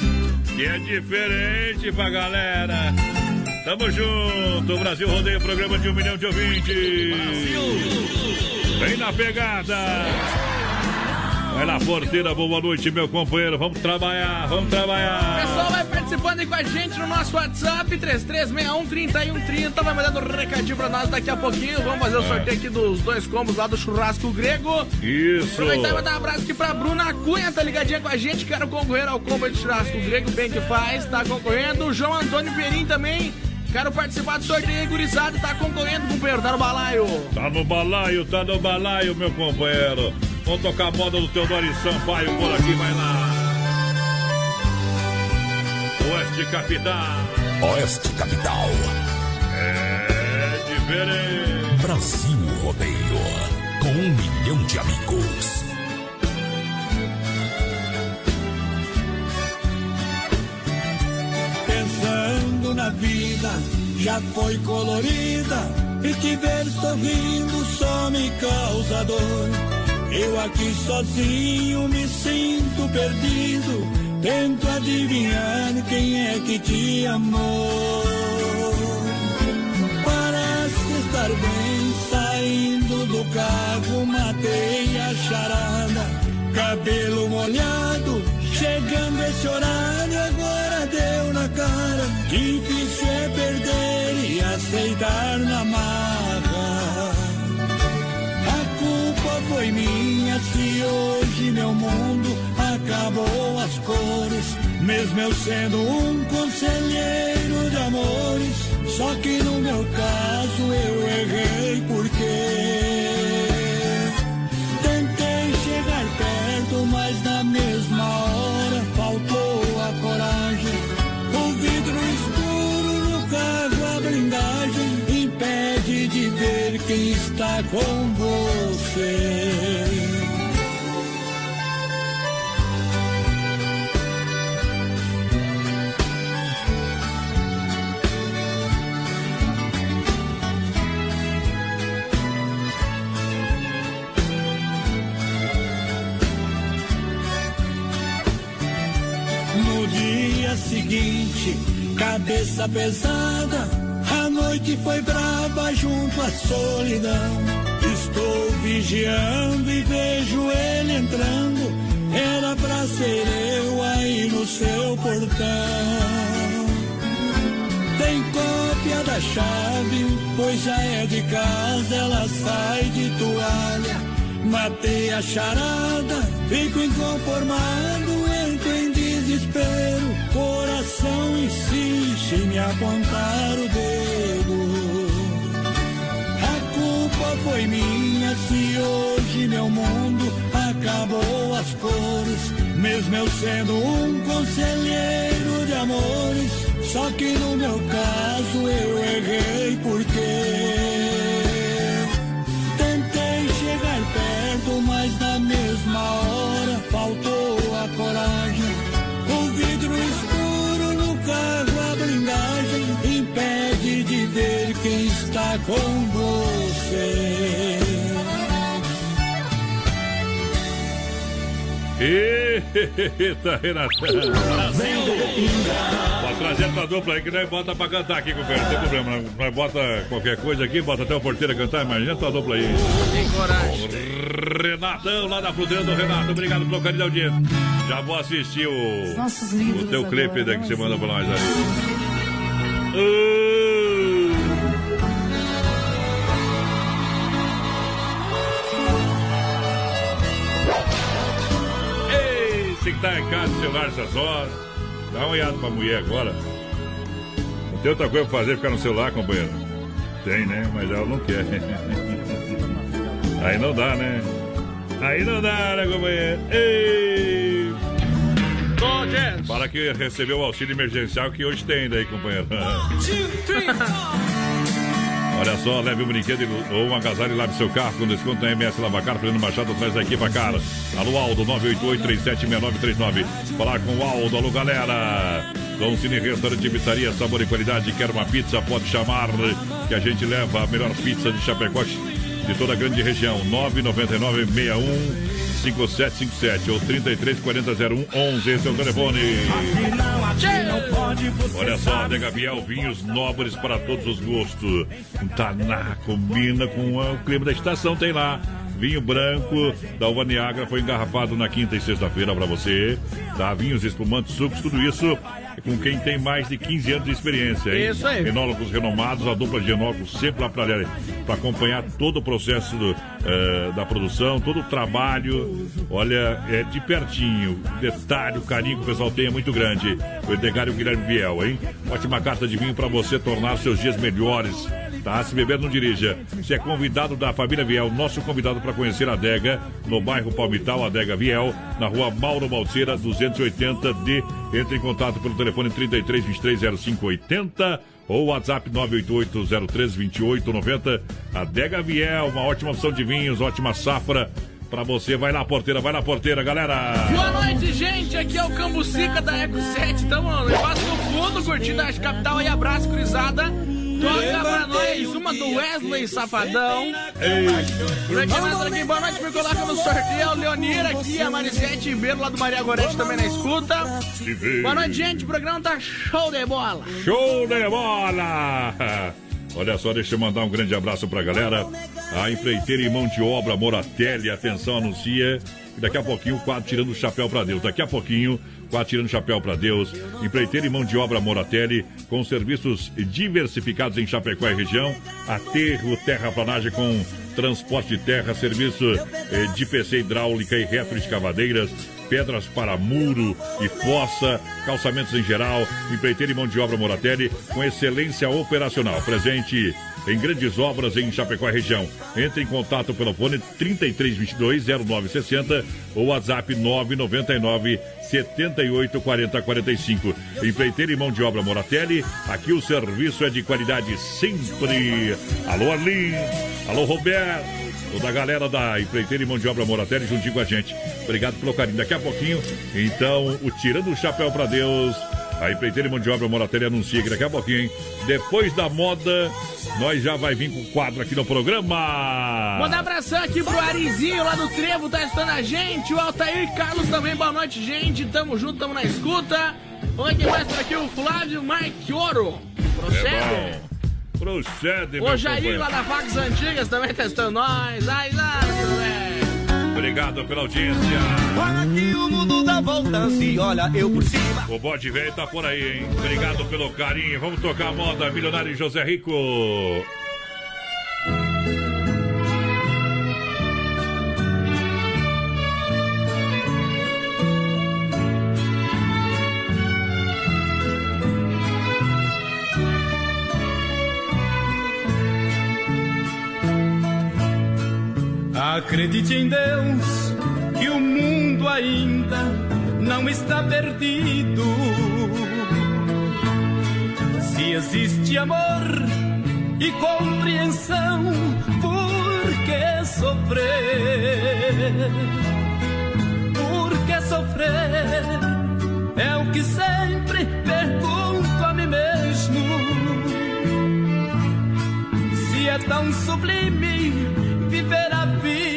que 0.55 0.65
é 0.65 0.77
diferente 0.79 1.91
pra 1.91 2.09
galera. 2.09 2.93
Tamo 3.63 3.91
junto, 3.91 4.77
Brasil 4.79 5.07
Rodeio, 5.07 5.39
programa 5.39 5.77
de 5.77 5.89
um 5.89 5.93
milhão 5.93 6.17
de 6.17 6.25
ouvintes. 6.25 6.75
Vem 8.79 8.97
na 8.97 9.13
pegada. 9.13 9.77
Vai 11.53 11.65
lá, 11.65 11.79
porteira, 11.79 12.33
boa 12.33 12.59
noite, 12.61 12.89
meu 12.89 13.07
companheiro. 13.07 13.57
Vamos 13.57 13.79
trabalhar, 13.79 14.47
vamos 14.47 14.65
O 14.67 14.69
trabalhar. 14.69 15.41
pessoal 15.41 15.69
vai 15.71 15.83
participando 15.85 16.39
aí 16.39 16.45
com 16.47 16.55
a 16.55 16.63
gente 16.63 16.97
no 16.97 17.05
nosso 17.07 17.35
WhatsApp, 17.35 17.97
3361-3130. 17.97 19.83
Vai 19.83 19.93
mandando 19.93 20.19
um 20.19 20.35
recadinho 20.35 20.75
pra 20.75 20.89
nós 20.89 21.09
daqui 21.09 21.29
a 21.29 21.35
pouquinho. 21.37 21.81
Vamos 21.83 21.99
fazer 21.99 22.17
o 22.17 22.23
É. 22.23 22.27
sorteio 22.27 22.57
aqui 22.57 22.69
dos 22.69 23.01
dois 23.01 23.27
combos 23.27 23.55
lá 23.57 23.67
do 23.67 23.77
churrasco 23.77 24.31
grego. 24.31 24.87
Isso. 25.03 25.51
Aproveitar 25.53 25.89
e 25.89 25.93
mandar 25.93 26.13
um 26.13 26.17
abraço 26.17 26.41
aqui 26.41 26.53
pra 26.53 26.73
Bruna 26.73 27.13
Cunha, 27.13 27.51
tá 27.51 27.61
ligadinha 27.61 27.99
com 27.99 28.07
a 28.07 28.17
gente. 28.17 28.45
Quero 28.45 28.67
concorrer 28.67 29.07
ao 29.07 29.19
combo 29.19 29.47
de 29.49 29.57
churrasco 29.57 29.97
grego, 29.99 30.31
bem 30.31 30.49
que 30.49 30.61
faz, 30.61 31.05
tá 31.05 31.23
concorrendo. 31.25 31.85
O 31.85 31.93
João 31.93 32.13
Antônio 32.15 32.51
Perim 32.55 32.85
também. 32.85 33.31
Quero 33.71 33.91
participar 33.91 34.37
do 34.37 34.43
sorteio 34.43 34.89
gurizada, 34.89 35.37
tá 35.39 35.53
concorrendo, 35.55 36.05
companheiro, 36.07 36.41
tá 36.41 36.51
no 36.51 36.57
balaio. 36.57 37.05
Tá 37.33 37.49
no 37.49 37.63
balaio, 37.63 38.25
tá 38.25 38.43
no 38.43 38.59
balaio, 38.59 39.15
meu 39.15 39.31
companheiro. 39.31 40.13
Vamos 40.45 40.61
tocar 40.61 40.87
a 40.87 40.91
moda 40.91 41.19
do 41.19 41.27
Teodoro 41.29 41.65
e 41.65 41.73
Sampaio 41.75 42.35
por 42.37 42.53
aqui, 42.53 42.73
vai 42.73 42.93
lá. 42.93 43.41
Oeste 46.13 46.45
Capital. 46.51 47.17
Oeste 47.61 48.09
Capital. 48.13 48.69
É 49.55 50.63
diferente. 50.67 51.81
Brasil 51.81 52.37
Rodeio. 52.63 53.01
Com 53.81 53.89
um 53.89 54.15
milhão 54.15 54.65
de 54.65 54.79
amigos. 54.79 55.63
Pensando 61.67 62.75
na 62.75 62.89
vida, 62.89 63.49
já 63.97 64.19
foi 64.33 64.57
colorida. 64.59 65.91
E 66.03 66.13
te 66.15 66.35
ver 66.35 66.65
sorrindo 66.65 67.65
só 67.77 68.09
me 68.09 68.31
causa 68.31 69.03
dor. 69.05 69.80
Eu 70.11 70.37
aqui 70.41 70.73
sozinho 70.73 71.87
me 71.87 72.05
sinto 72.05 72.89
perdido. 72.91 73.87
Tento 74.21 74.67
adivinhar 74.67 75.73
quem 75.87 76.27
é 76.27 76.39
que 76.39 76.59
te 76.59 77.07
amou. 77.07 78.03
Parece 80.03 80.91
estar 81.05 81.29
bem 81.29 81.93
saindo 82.09 83.05
do 83.05 83.23
carro, 83.33 84.05
matei 84.05 84.99
a 84.99 85.15
charada. 85.15 86.21
Cabelo 86.53 87.29
molhado, 87.29 88.21
chegando 88.53 89.23
esse 89.23 89.47
horário, 89.47 90.19
agora 90.19 90.87
deu 90.87 91.33
na 91.33 91.47
cara. 91.47 92.05
Difícil 92.27 93.07
é 93.07 93.29
perder 93.29 94.29
e 94.29 94.41
aceitar 94.41 95.39
na 95.39 95.63
marra. 95.63 96.20
Foi 99.51 99.71
minha 99.71 100.39
se 100.39 100.83
hoje 100.83 101.51
meu 101.51 101.73
mundo 101.73 102.29
acabou 102.73 103.59
as 103.59 103.77
cores. 103.79 104.47
Mesmo 104.81 105.19
eu 105.19 105.33
sendo 105.33 105.77
um 105.77 106.23
conselheiro 106.25 107.69
de 107.69 107.77
amores, 107.77 108.55
só 108.97 109.13
que 109.15 109.43
no 109.43 109.55
meu 109.59 109.85
caso 109.85 110.63
eu 110.87 111.07
errei 111.19 111.83
porque 111.87 112.33
tentei 114.81 115.53
chegar 115.65 116.05
perto, 116.17 116.85
mas 116.87 117.23
na 117.23 117.43
mesma 117.43 118.03
hora 118.03 118.81
faltou 118.95 119.61
a 119.81 119.91
coragem. 120.01 120.79
O 121.33 121.53
vidro 121.53 121.99
escuro 122.17 122.93
no 123.09 123.27
carro, 123.27 123.97
a 123.97 123.99
blindagem 123.99 125.23
impede 125.23 126.07
de 126.07 126.29
ver 126.29 126.79
quem 126.87 127.11
está 127.11 127.61
com 127.69 128.13
você. 128.15 128.70
No 128.93 129.07
dia 149.87 150.57
seguinte, 150.57 151.57
cabeça 151.97 152.67
pesada, 152.67 153.69
a 154.11 154.29
noite 154.29 154.77
foi 154.83 155.01
brava 155.01 155.73
junto 155.75 156.21
à 156.21 156.29
solidão. 156.29 157.60
Estou 157.93 158.51
vigiando 158.63 159.69
e 159.71 159.81
vejo 159.83 160.49
ele 160.49 160.93
entrando. 160.93 161.71
Era 162.13 162.55
pra 162.55 162.87
ser 162.87 163.27
eu 163.57 163.83
aí 163.83 164.29
no 164.31 164.45
seu 164.45 164.97
portão. 164.97 166.65
Tem 167.97 168.23
cópia 168.31 169.03
da 169.03 169.19
chave, 169.19 170.05
pois 170.35 170.63
já 170.63 170.81
é 170.81 171.05
de 171.05 171.21
casa, 171.23 171.95
ela 171.95 172.27
sai 172.27 172.83
de 172.83 173.09
toalha. 173.17 174.11
Matei 174.45 175.11
a 175.11 175.21
charada, 175.21 176.21
fico 176.49 176.79
inconformado, 176.79 178.11
entro 178.49 178.75
em 178.75 178.91
desespero. 178.91 180.11
Coração 180.33 181.37
insiste 181.37 182.35
em 182.35 182.47
me 182.47 182.59
apontar 182.59 183.53
o 183.53 183.69
dedo. 183.69 184.70
Foi 187.43 187.65
minha 187.65 188.35
se 188.35 188.77
hoje 188.77 189.47
meu 189.47 189.69
mundo 189.69 190.31
acabou 190.53 191.55
as 191.55 191.73
cores. 191.75 192.51
Mesmo 192.75 193.15
eu 193.15 193.27
sendo 193.29 193.73
um 193.75 194.19
conselheiro 194.21 195.65
de 195.65 195.73
amores, 195.73 196.51
só 196.91 197.09
que 197.11 197.33
no 197.33 197.57
meu 197.57 197.79
caso 197.89 198.57
eu 198.67 198.97
errei 199.03 199.77
porque 199.81 200.29
tentei 202.77 203.49
chegar 203.59 204.01
perto, 204.13 204.81
mas 204.85 205.19
na 205.19 205.39
mesma 205.39 205.99
hora 205.99 206.79
faltou 206.91 207.57
a 207.75 207.87
coragem. 207.97 208.75
O 209.29 209.51
vidro 209.51 209.95
escuro 209.95 210.93
no 210.93 211.17
carro, 211.25 211.91
a 211.91 211.95
blindagem 211.95 213.17
impede 213.17 214.03
de 214.03 214.25
ver 214.27 214.75
quem 214.81 215.07
está 215.07 215.57
com 215.65 216.07
você. 216.13 216.60
Eita, 222.01 223.59
Renatão. 223.61 223.89
Pode 226.21 226.35
trazer 226.39 226.73
tua 226.73 226.87
dupla 226.87 227.13
aí 227.13 227.21
que 227.21 227.29
nós 227.29 227.47
bota 227.47 227.75
pra 227.75 227.87
cantar 227.87 228.17
aqui, 228.17 228.33
companheiro. 228.33 228.63
Não 228.63 228.69
tem 228.69 228.79
problema. 228.79 229.11
Nós- 229.17 229.31
Nós 229.37 229.53
bota 229.53 230.05
qualquer 230.09 230.37
coisa 230.37 230.63
aqui, 230.65 230.81
bota 230.81 231.03
até 231.03 231.13
o 231.15 231.21
porteiro 231.21 231.53
a 231.53 231.55
cantar. 231.55 231.85
Imagina 231.85 232.15
tua 232.15 232.31
dupla 232.31 232.55
aí. 232.55 232.67
Tem 233.13 233.29
coragem. 233.29 233.89
Renatão, 234.63 235.27
lá 235.27 235.41
da 235.41 235.53
Fruteira 235.53 235.83
do 235.83 235.93
Renato. 235.93 236.31
Obrigado 236.31 236.65
pelo 236.65 236.81
carinho 236.81 236.97
da 236.99 237.05
audiência. 237.05 237.41
Já 237.87 238.01
vou 238.01 238.17
assistir 238.17 238.67
o, 238.67 238.71
o 238.71 239.85
teu 239.85 239.99
agora, 240.05 240.09
clipe 240.09 240.43
daí 240.43 240.55
que 240.57 240.61
né, 240.61 240.67
você 240.67 240.75
manda 240.75 240.97
pra 240.97 241.07
nós 241.07 241.27
aí. 241.29 241.37
Que 252.93 253.01
tá 253.01 253.19
em 253.19 253.29
casa, 253.29 253.53
celular 253.59 253.87
essas 253.87 254.15
horas. 254.15 254.51
Dá 255.13 255.19
uma 255.19 255.29
olhada 255.29 255.53
pra 255.53 255.69
mulher 255.69 255.99
agora. 255.99 256.33
Não 257.71 257.77
tem 257.81 257.91
outra 257.91 258.09
coisa 258.09 258.27
pra 258.27 258.39
fazer, 258.39 258.55
ficar 258.55 258.69
no 258.69 258.79
celular, 258.79 259.11
companheiro. 259.11 259.49
Tem, 260.23 260.45
né? 260.45 260.69
Mas 260.73 260.89
ela 260.89 261.05
não 261.05 261.19
quer. 261.19 261.45
Aí 263.43 263.57
não 263.57 263.73
dá, 263.73 263.95
né? 263.95 264.21
Aí 265.01 265.23
não 265.23 265.41
dá, 265.41 265.75
né, 265.75 265.87
companheiro? 265.87 266.41
Ei! 266.51 267.41
Fala 269.45 269.67
que 269.67 269.91
recebeu 269.93 270.39
o 270.39 270.43
auxílio 270.43 270.73
emergencial 270.73 271.31
que 271.31 271.43
hoje 271.43 271.63
tem 271.65 271.89
daí, 271.89 272.05
companheiro. 272.05 272.47
Olha 275.41 275.57
só, 275.57 275.81
leve 275.81 276.03
um 276.03 276.05
brinquedo 276.05 276.47
ou 276.71 276.85
um 276.85 276.93
agasalho 276.93 277.33
e 277.33 277.35
lave 277.35 277.57
seu 277.57 277.67
carro 277.67 277.97
com 277.97 278.05
desconto 278.05 278.45
na 278.45 278.51
MS 278.51 278.79
Lavacar, 278.79 279.17
Fernando 279.17 279.41
Machado 279.41 279.71
atrás 279.71 279.91
da 279.91 280.03
equipa 280.03 280.29
cara. 280.29 280.61
Alô 280.95 281.17
Aldo, 281.17 281.43
988-376939. 281.45 283.25
Falar 283.57 283.79
com 283.79 283.97
o 283.97 284.03
Aldo, 284.03 284.37
alô 284.37 284.51
galera. 284.51 285.51
Com 285.79 285.97
Cine 285.97 286.19
Restaurante 286.19 286.69
Pizzaria, 286.69 287.11
sabor 287.13 287.41
e 287.41 287.47
qualidade. 287.47 287.91
Quer 287.93 288.11
uma 288.11 288.23
pizza? 288.23 288.61
Pode 288.61 288.85
chamar 288.85 289.29
que 289.87 289.95
a 289.95 289.99
gente 289.99 290.23
leva 290.25 290.61
a 290.61 290.67
melhor 290.67 290.91
pizza 290.97 291.31
de 291.31 291.41
Chapecó 291.41 291.83
de 291.83 292.53
toda 292.59 292.73
a 292.73 292.75
grande 292.75 293.01
região. 293.01 293.43
999 293.45 294.45
61 294.45 295.40
5757 295.61 296.71
ou 296.71 296.79
334001 296.79 298.05
11. 298.13 298.49
Esse 298.49 298.67
é 298.67 298.71
o 298.71 298.73
telefone. 298.73 299.19
Olha 301.55 301.77
só, 301.77 302.07
De 302.07 302.17
Gabriel, 302.17 302.61
vinhos 302.63 303.03
nobres 303.03 303.55
para 303.55 303.77
todos 303.79 304.07
os 304.07 304.19
gostos. 304.19 304.87
Taná 305.35 305.95
combina 306.05 306.67
com 306.67 306.97
o 306.97 307.17
clima 307.19 307.45
da 307.45 307.51
estação, 307.51 307.95
tem 307.95 308.11
lá. 308.11 308.41
Vinho 308.77 308.99
branco 308.99 309.75
da 309.99 310.07
Uva 310.07 310.23
Niagara 310.23 310.65
foi 310.65 310.81
engarrafado 310.81 311.35
na 311.35 311.47
quinta 311.47 311.75
e 311.75 311.81
sexta-feira 311.81 312.33
para 312.33 312.47
você. 312.47 312.97
Tá? 313.37 313.53
Vinhos 313.53 313.83
espumantes, 313.83 314.33
sucos, 314.33 314.59
tudo 314.59 314.81
isso 314.81 315.15
com 315.63 315.77
quem 315.77 315.97
tem 315.99 316.17
mais 316.17 316.47
de 316.47 316.57
15 316.57 316.91
anos 316.93 317.05
de 317.05 317.11
experiência, 317.11 317.71
hein? 317.71 317.91
Isso 317.91 318.07
aí. 318.07 318.27
Enólogos 318.27 318.71
renomados, 318.71 319.27
a 319.27 319.33
dupla 319.33 319.59
de 319.59 319.71
enólogos 319.71 320.11
sempre 320.13 320.41
lá 320.41 320.49
para 320.49 320.85
acompanhar 321.33 321.83
todo 321.97 322.17
o 322.17 322.21
processo 322.21 322.75
do, 322.75 322.95
eh, 323.25 323.71
da 323.75 323.85
produção, 323.85 324.39
todo 324.39 324.59
o 324.59 324.63
trabalho. 324.63 325.69
Olha, 325.89 326.39
é 326.49 326.63
de 326.63 326.79
pertinho. 326.81 327.59
Detalhe, 327.79 328.37
o 328.37 328.41
carinho 328.41 328.77
que 328.77 328.83
o 328.83 328.85
pessoal 328.85 329.11
tem 329.11 329.27
é 329.27 329.29
muito 329.29 329.51
grande. 329.51 329.97
O 330.27 330.33
Edgar 330.33 330.67
e 330.67 330.71
o 330.71 330.73
Guilherme 330.73 331.05
Biel, 331.05 331.45
hein? 331.45 331.59
Ótima 331.89 332.21
carta 332.21 332.47
de 332.47 332.57
vinho 332.57 332.73
para 332.73 332.87
você 332.87 333.19
tornar 333.19 333.57
seus 333.57 333.79
dias 333.79 333.97
melhores. 333.97 334.67
Tá? 335.03 335.23
Se 335.23 335.33
beber, 335.33 335.57
não 335.59 335.69
dirija. 335.69 336.17
Se 336.43 336.53
é 336.53 336.59
convidado 336.59 337.15
da 337.15 337.33
família 337.33 337.65
Viel, 337.65 337.91
nosso 337.91 338.21
convidado 338.21 338.61
para 338.61 338.73
conhecer 338.73 339.09
a 339.09 339.13
adega 339.13 339.59
no 339.85 339.99
bairro 339.99 340.31
Palmital, 340.31 340.85
Adega 340.85 341.15
Viel, 341.15 341.55
na 341.79 341.87
rua 341.87 342.11
Mauro 342.11 342.47
Balseira, 342.47 342.95
280D. 342.97 344.23
Entre 344.53 344.77
em 344.77 344.79
contato 344.79 345.19
pelo 345.19 345.35
telefone 345.35 345.69
33 345.69 346.25
23 346.25 346.79
0580 346.79 347.79
ou 348.07 348.27
WhatsApp 348.27 348.69
988032890. 348.69 351.01
Adega 351.33 351.81
Viel, 351.81 352.27
uma 352.27 352.41
ótima 352.41 352.71
opção 352.71 352.91
de 352.91 353.03
vinhos, 353.03 353.41
ótima 353.41 353.73
safra 353.73 354.29
pra 354.69 354.83
você. 354.83 355.17
Vai 355.17 355.31
lá, 355.31 355.43
porteira, 355.43 355.81
vai 355.81 355.93
lá, 355.93 356.01
porteira, 356.01 356.43
galera. 356.43 357.07
Boa 357.11 357.31
noite, 357.31 357.73
gente. 357.73 358.15
Aqui 358.15 358.37
é 358.37 358.43
o 358.43 358.51
Cambucica 358.51 359.19
da 359.21 359.35
Eco 359.37 359.59
7. 359.59 360.05
Tamo 360.05 360.29
em 360.49 360.53
Passo 360.53 360.85
Fundo, 360.85 361.43
curtindo 361.43 361.81
a 361.81 361.91
capital 361.91 362.37
aí. 362.37 362.47
Abraço, 362.47 362.87
cruzada. 362.89 363.51
Toca 364.01 364.39
pra 364.39 364.67
nós 364.67 365.15
uma 365.15 365.33
do 365.33 365.55
Wesley 365.55 366.07
Safadão. 366.07 366.91
Reginaldo 368.09 368.63
aqui, 368.63 368.83
boa 368.83 368.99
noite, 368.99 369.23
me 369.23 369.31
coloca 369.31 369.65
no 369.65 369.75
sorteio. 369.75 370.29
O 370.29 370.35
Leonir 370.35 370.85
aqui, 370.85 371.21
a 371.21 371.29
Marisete 371.29 371.89
Ribeiro 371.89 372.19
lá 372.19 372.29
do 372.29 372.37
Maria 372.37 372.63
Gorete 372.63 372.97
também 372.97 373.17
na 373.17 373.25
escuta. 373.25 373.83
Boa 374.61 374.75
noite, 374.75 374.93
gente. 374.93 375.23
O 375.23 375.27
programa 375.27 375.61
tá 375.61 375.79
show 375.79 376.31
de 376.31 376.45
bola. 376.45 376.83
Show 377.03 377.47
de 377.47 377.69
bola! 377.69 378.73
Olha 379.55 379.77
só, 379.77 379.93
deixa 379.93 380.15
eu 380.15 380.19
mandar 380.19 380.43
um 380.45 380.49
grande 380.49 380.73
abraço 380.73 381.07
pra 381.07 381.21
galera. 381.21 381.67
A 382.13 382.31
empreiteira 382.31 382.81
e 382.81 382.89
mão 382.89 383.07
de 383.07 383.21
obra 383.21 383.55
Moratelli, 383.55 384.29
atenção, 384.29 384.77
anuncia. 384.77 385.39
Daqui 385.77 385.97
a 385.97 386.03
pouquinho 386.03 386.35
o 386.35 386.39
quadro 386.39 386.63
tirando 386.67 386.89
o 386.89 386.95
chapéu 386.95 387.29
pra 387.29 387.43
Deus. 387.43 387.61
Daqui 387.61 387.81
a 387.81 387.87
pouquinho 387.87 388.39
Quatro 388.71 388.89
tirando 388.89 389.09
chapéu 389.09 389.41
para 389.41 389.55
Deus. 389.55 389.93
Empreiteiro 390.23 390.65
e 390.65 390.69
mão 390.69 390.85
de 390.85 390.97
obra 390.97 391.19
Moratelli, 391.19 391.85
com 392.09 392.23
serviços 392.23 392.91
diversificados 392.95 393.97
em 393.97 394.07
Chapecó 394.07 394.49
e 394.49 394.55
região. 394.55 394.95
Aterro, 395.27 395.97
terraplanagem 396.05 396.71
com 396.71 397.05
transporte 397.35 397.89
de 397.89 397.97
terra, 397.99 398.33
serviço 398.33 398.85
eh, 398.93 399.47
de 399.55 399.65
PC 399.65 399.99
hidráulica 399.99 400.57
e 400.57 400.63
retroescavadeiras, 400.63 401.69
pedras 402.09 402.45
para 402.45 402.77
muro 402.77 403.35
e 403.61 403.69
fossa, 403.69 404.39
calçamentos 404.65 405.13
em 405.13 405.23
geral, 405.23 405.65
empreiteiro 405.93 406.31
e 406.31 406.35
mão 406.35 406.47
de 406.47 406.59
obra 406.59 406.77
Moratelli, 406.77 407.29
com 407.53 407.63
excelência 407.63 408.29
operacional. 408.29 409.01
Presente 409.01 409.73
em 410.07 410.17
grandes 410.17 410.57
obras 410.57 410.97
em 410.97 411.11
Chapecó 411.11 411.49
e 411.49 411.53
região. 411.53 411.87
Entre 412.15 412.43
em 412.43 412.45
contato 412.45 412.93
pelo 412.93 413.13
fone 413.13 413.39
3322 413.57 414.65
0960 414.85 415.65
ou 415.95 416.07
WhatsApp 416.07 416.55
999 416.55 417.79
78 418.01 418.99
40 418.99 419.41
45. 419.41 420.15
Empreiteiro 420.43 420.91
e 420.91 420.95
mão 420.95 421.11
de 421.11 421.23
obra 421.23 421.41
Moratelli, 421.41 422.03
aqui 422.27 422.51
o 422.51 422.61
serviço 422.61 423.23
é 423.23 423.29
de 423.29 423.43
qualidade 423.43 423.97
sempre. 423.97 425.15
Alô 425.47 425.71
Arlin, 425.71 426.13
alô 426.67 426.85
Roberto, 426.85 427.45
toda 427.91 428.09
a 428.09 428.11
galera 428.11 428.49
da 428.49 428.79
Empreiteira 428.79 429.23
e 429.23 429.27
Mão 429.27 429.37
de 429.37 429.47
Obra 429.47 429.65
Moratelli 429.65 430.07
juntinho 430.07 430.33
com 430.33 430.39
a 430.39 430.45
gente. 430.45 430.75
Obrigado 431.03 431.35
pelo 431.35 431.53
carinho. 431.53 431.77
Daqui 431.77 431.93
a 431.93 431.99
pouquinho, 431.99 432.41
então, 432.73 433.39
o 433.41 433.51
Tirando 433.51 433.91
o 433.91 433.95
Chapéu 433.95 434.31
para 434.31 434.45
Deus. 434.45 434.95
A 435.41 435.51
Empreiteira 435.51 435.87
e 435.87 435.91
Mão 435.91 435.99
de 435.99 436.07
Obra 436.09 436.27
Moratelli 436.27 436.65
anuncia 436.65 437.01
que 437.01 437.09
daqui 437.09 437.23
a 437.23 437.29
pouquinho, 437.29 437.61
hein? 437.61 437.71
depois 438.05 438.53
da 438.53 438.69
moda, 438.69 439.31
nós 439.79 440.03
já 440.03 440.15
vai 440.15 440.35
vir 440.35 440.51
com 440.51 440.61
o 440.61 440.65
quadro 440.71 441.01
aqui 441.01 441.15
no 441.15 441.25
programa. 441.25 442.57
Manda 442.59 442.77
abração 442.77 443.23
aqui 443.23 443.41
pro 443.41 443.59
Arizinho 443.59 444.23
lá 444.23 444.35
do 444.35 444.47
Trevo, 444.49 444.87
tá 444.87 445.03
estando 445.03 445.29
a 445.29 445.41
gente. 445.41 445.93
O 445.95 445.99
Altair 445.99 446.53
Carlos 446.55 446.87
também, 446.89 447.15
boa 447.15 447.31
noite, 447.31 447.63
gente. 447.65 448.05
Tamo 448.05 448.37
junto, 448.37 448.59
tamo 448.59 448.75
na 448.75 448.83
escuta. 448.83 449.55
Vamos 449.95 450.15
quem 450.15 450.27
mais 450.27 450.47
por 450.47 450.59
aqui, 450.59 450.75
o 450.75 450.87
Flávio 450.89 451.43
Marchioro. 451.43 452.37
Procede. 452.75 453.07
É 453.07 453.61
Procede, 454.21 455.01
meu 455.01 455.13
O 455.13 455.17
Jair 455.17 455.57
lá 455.57 455.67
da 455.67 455.83
Fax 455.83 456.15
Antigas 456.15 456.67
também 456.67 456.93
testando 456.93 457.31
nós. 457.31 457.89
Ai, 457.89 458.11
lá, 458.11 458.39
velho. 458.41 459.00
Obrigado 459.81 460.23
pela 460.25 460.41
audiência. 460.41 460.99
Olha 461.35 461.67
que 461.73 461.95
o 461.95 462.07
mundo 462.07 462.43
dá 462.43 462.61
voltas 462.61 463.13
e 463.19 463.39
olha 463.39 463.71
eu 463.73 463.89
por 463.89 464.03
cima. 464.03 464.45
O 464.47 464.59
bode 464.59 464.91
velho 464.91 465.11
tá 465.11 465.25
por 465.25 465.43
aí, 465.43 465.79
hein? 465.79 465.87
Obrigado 465.97 466.45
pelo 466.45 466.69
carinho. 466.69 467.19
Vamos 467.19 467.41
tocar 467.41 467.69
a 467.69 467.71
moda 467.71 468.11
Milionário 468.11 468.55
José 468.55 468.83
Rico. 468.83 469.11
Acredite 488.57 489.13
em 489.13 489.29
Deus 489.29 490.13
que 490.59 490.67
o 490.67 490.77
mundo 490.77 491.47
ainda 491.47 492.21
não 492.81 493.07
está 493.07 493.41
perdido. 493.43 494.43
Se 497.21 497.53
existe 497.53 498.17
amor 498.17 498.37
e 499.57 499.71
compreensão, 499.71 501.01
por 501.61 502.29
que 502.43 502.85
sofrer? 502.85 503.41
Por 506.35 506.77
que 506.85 507.01
sofrer? 507.07 508.03
É 508.97 509.15
o 509.15 509.31
que 509.31 509.43
sempre 509.43 510.25
pergunto 510.43 511.45
a 511.45 511.53
mim 511.53 511.67
mesmo. 511.67 512.41
Se 515.15 515.47
é 515.47 515.57
tão 515.57 515.93
sublime 515.93 517.20
viver 517.71 517.93
a 517.93 518.05
vida 518.05 518.50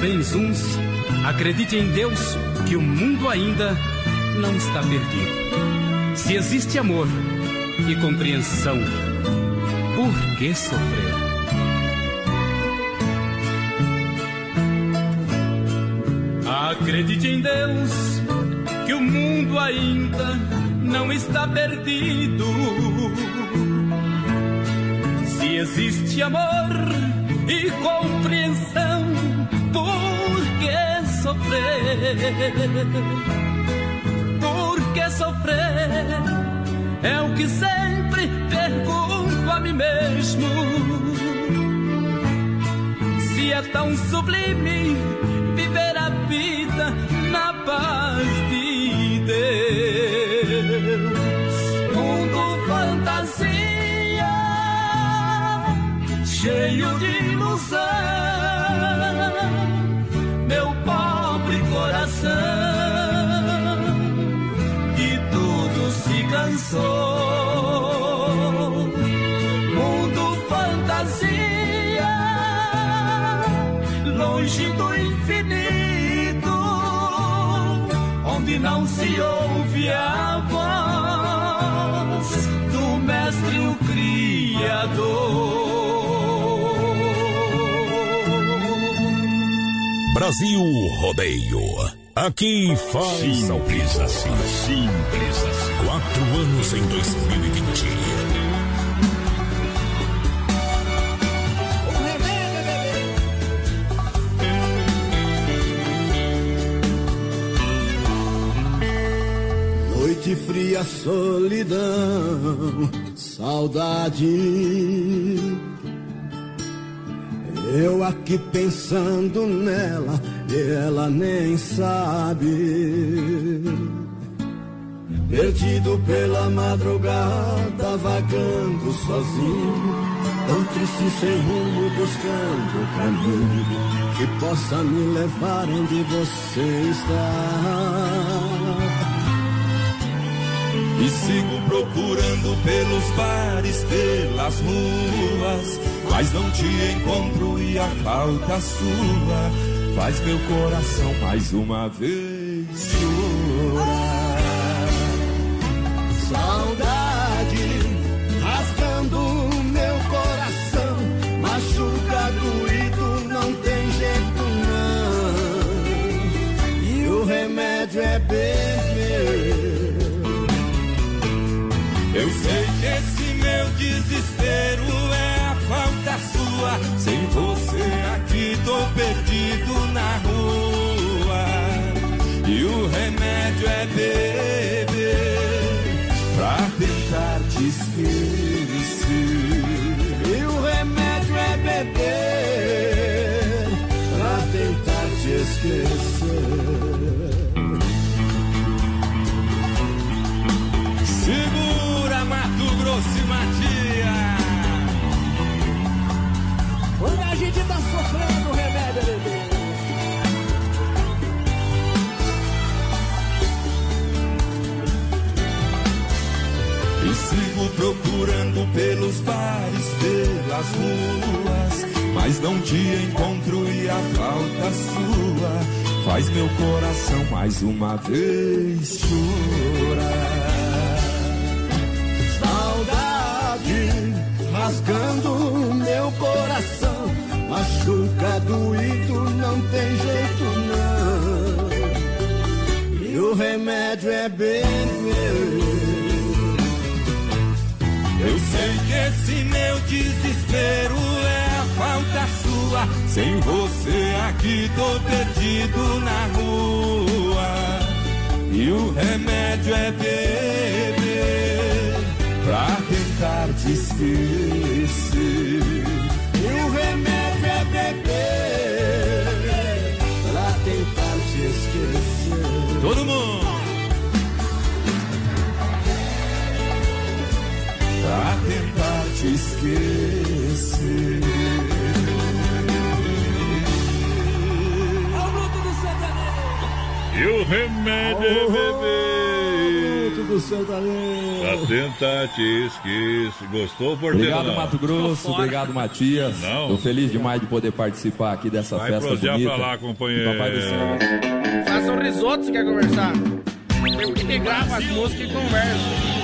Bem 0.00 0.18
uns, 0.18 0.78
acredite 1.26 1.76
em 1.76 1.90
Deus 1.92 2.36
que 2.68 2.76
o 2.76 2.82
mundo 2.82 3.28
ainda 3.28 3.76
não 4.40 4.54
está 4.56 4.82
perdido. 4.82 6.16
Se 6.16 6.34
existe 6.34 6.78
amor 6.78 7.08
e 7.88 7.96
compreensão, 7.96 8.76
por 9.94 10.36
que 10.38 10.54
sofrer? 10.54 11.26
Acredite 16.70 17.28
em 17.28 17.40
Deus 17.40 17.90
que 18.84 18.92
o 18.92 19.00
mundo 19.00 19.58
ainda 19.58 20.34
não 20.82 21.12
está 21.12 21.46
perdido. 21.48 22.46
Se 25.26 25.56
existe 25.56 26.22
amor 26.22 26.70
e 27.48 27.70
compreensão, 27.70 29.05
sofrer? 31.46 32.16
Por 34.40 34.92
que 34.92 35.10
sofrer? 35.10 36.06
É 37.02 37.20
o 37.20 37.34
que 37.34 37.48
sempre 37.48 38.28
pergunto 38.50 39.50
a 39.50 39.60
mim 39.60 39.72
mesmo. 39.72 40.48
Se 43.34 43.52
é 43.52 43.62
tão 43.62 43.96
sublime 43.96 44.96
viver 45.54 45.96
a 45.96 46.08
vida 46.28 46.92
na 47.30 47.52
paz 47.64 48.26
de 48.50 49.20
Deus. 49.20 50.15
Se 78.96 79.20
ouve 79.20 79.88
a 79.90 80.38
voz 80.48 82.28
do 82.72 82.98
mestre 83.04 83.58
o 83.58 83.74
criador. 83.84 84.96
Brasil 90.14 90.62
Rodeio. 91.00 91.60
Aqui 92.14 92.74
faz 92.90 93.36
Simples 93.36 93.98
assim, 94.00 94.30
simples 94.64 95.44
assim. 95.44 95.84
Quatro 95.84 96.22
anos 96.40 96.72
em 96.72 96.86
2020. 96.86 97.65
Fria, 110.76 110.84
solidão, 110.84 111.78
saudade. 113.14 114.26
Eu 117.78 118.04
aqui 118.04 118.38
pensando 118.52 119.46
nela, 119.46 120.20
e 120.50 120.72
ela 120.72 121.08
nem 121.08 121.56
sabe. 121.56 122.44
Perdido 125.30 125.98
pela 126.06 126.50
madrugada, 126.50 127.96
vagando 127.96 128.92
sozinho, 129.06 129.94
tão 130.46 130.64
triste 130.64 131.10
sem 131.20 131.38
rumo, 131.40 131.90
buscando 131.96 132.96
caminho 132.96 133.64
que 134.16 134.26
possa 134.40 134.82
me 134.82 135.14
levar 135.14 135.68
onde 135.68 136.02
você 136.02 136.90
está. 136.90 138.15
E 140.98 141.10
sigo 141.10 141.60
procurando 141.68 142.56
pelos 142.64 143.04
bares, 143.16 143.84
pelas 143.84 144.60
ruas, 144.60 145.80
mas 146.10 146.32
não 146.32 146.50
te 146.52 146.64
encontro 146.64 147.62
e 147.62 147.78
a 147.78 147.88
falta 148.02 148.60
sua 148.60 149.50
faz 149.96 150.20
meu 150.20 150.38
coração 150.40 151.12
mais 151.20 151.52
uma 151.52 151.88
vez 151.88 152.66
chorar. 152.90 153.86
Saudade 156.28 157.66
rasgando 158.42 159.18
meu 159.64 159.96
coração, 160.10 160.96
machuca 161.40 162.32
doído, 162.40 163.28
não 163.28 163.52
tem 163.62 163.90
jeito 163.92 164.42
não. 164.68 165.36
E 166.82 167.08
o 167.08 167.24
remédio 167.24 168.02
é 168.02 168.18
beber. 168.18 168.65
Desespero 174.46 175.12
é 175.12 175.40
a 175.40 175.54
falta 175.68 176.18
sua. 176.18 176.98
Sem 176.98 177.26
você 177.26 177.82
aqui 178.14 178.56
tô 178.64 178.86
perdido 178.94 179.92
na 179.92 180.18
rua. 180.18 181.46
E 182.46 182.64
o 182.64 182.86
remédio 182.88 183.68
é 183.68 183.86
beber 183.86 184.55
procurando 218.16 218.66
pelos 218.72 219.20
bares, 219.20 219.86
pelas 220.00 220.66
ruas, 220.74 221.86
mas 222.14 222.40
não 222.40 222.58
te 222.62 222.76
encontro 222.76 223.68
e 223.68 223.90
a 223.90 224.00
falta 224.14 224.72
sua 224.72 225.60
faz 226.04 226.30
meu 226.30 226.48
coração 226.48 227.24
mais 227.30 227.62
uma 227.62 227.96
vez 227.96 229.00
chorar. 229.00 230.06
Saudade 232.40 233.90
rasgando 234.52 235.74
meu 235.74 236.12
coração, 236.12 237.10
machuca 237.50 238.40
doído, 238.46 239.30
não 239.30 239.60
tem 239.68 239.96
jeito 239.98 240.44
não. 240.70 241.66
E 243.10 243.18
o 243.18 243.34
remédio 243.34 244.10
é 244.10 244.28
beber. 244.28 245.85
Eu 248.18 248.38
sei 248.38 248.78
que 248.86 248.92
esse 248.92 249.44
meu 249.44 249.78
desespero 249.80 250.96
é 250.96 251.46
a 251.58 251.64
falta 251.76 252.26
sua. 252.42 252.88
Sem 253.08 253.40
você 253.40 254.14
aqui 254.28 254.70
tô 254.74 254.98
perdido 255.00 256.00
na 256.00 256.26
rua. 256.34 257.76
E 258.50 258.70
o 258.70 258.92
remédio 258.92 259.74
é 259.74 259.90
beber 259.92 260.94
pra 262.44 262.66
tentar 262.88 263.48
te 263.60 263.72
esquecer. 263.72 265.16
E 266.34 266.46
o 266.62 266.70
remédio 266.70 267.46
é 267.46 267.64
beber 267.64 269.26
pra 270.32 270.52
tentar 270.64 271.16
te 271.32 271.40
esquecer. 271.46 272.80
Todo 272.80 273.04
mundo! 273.04 273.45
Pra 278.06 278.36
tentar 278.46 279.04
te 279.16 279.26
esquecer. 279.34 281.20
E 287.18 287.24
o 287.26 287.44
remédio 287.44 288.26
é 288.26 288.46
beber. 288.46 290.12
Fruto 290.14 290.32
do 290.32 290.40
seu 290.40 290.64
talento. 290.66 291.40
Pra 291.40 291.66
tentar 291.66 292.28
te 292.34 292.66
esquecer. 292.66 293.48
Gostou, 293.50 293.96
porteiro? 293.96 294.16
Obrigado, 294.36 294.46
não? 294.48 294.54
Mato 294.54 294.78
Grosso. 294.78 295.30
Obrigado, 295.32 295.72
Matias. 295.72 296.40
Não. 296.40 296.68
Tô 296.68 296.78
feliz 296.78 297.10
demais 297.10 297.40
de 297.40 297.46
poder 297.46 297.72
participar 297.72 298.34
aqui 298.34 298.50
dessa 298.50 298.76
Vai 298.76 298.92
festa 298.92 299.16
bonita. 299.16 299.48
pra 299.50 299.56
lá, 299.56 299.78
companheiro. 299.78 300.30
Papai 300.32 300.50
do 300.52 300.60
céu. 300.60 300.98
Faça 301.66 301.92
um 301.92 301.98
risoto 302.00 302.44
se 302.44 302.52
quer 302.52 302.64
conversar. 302.64 303.12
Tem 303.14 304.12
que 304.14 304.38
grava 304.38 304.76
as 304.76 304.84
músicas 304.86 305.30
e 305.30 305.32
conversa. 305.32 306.15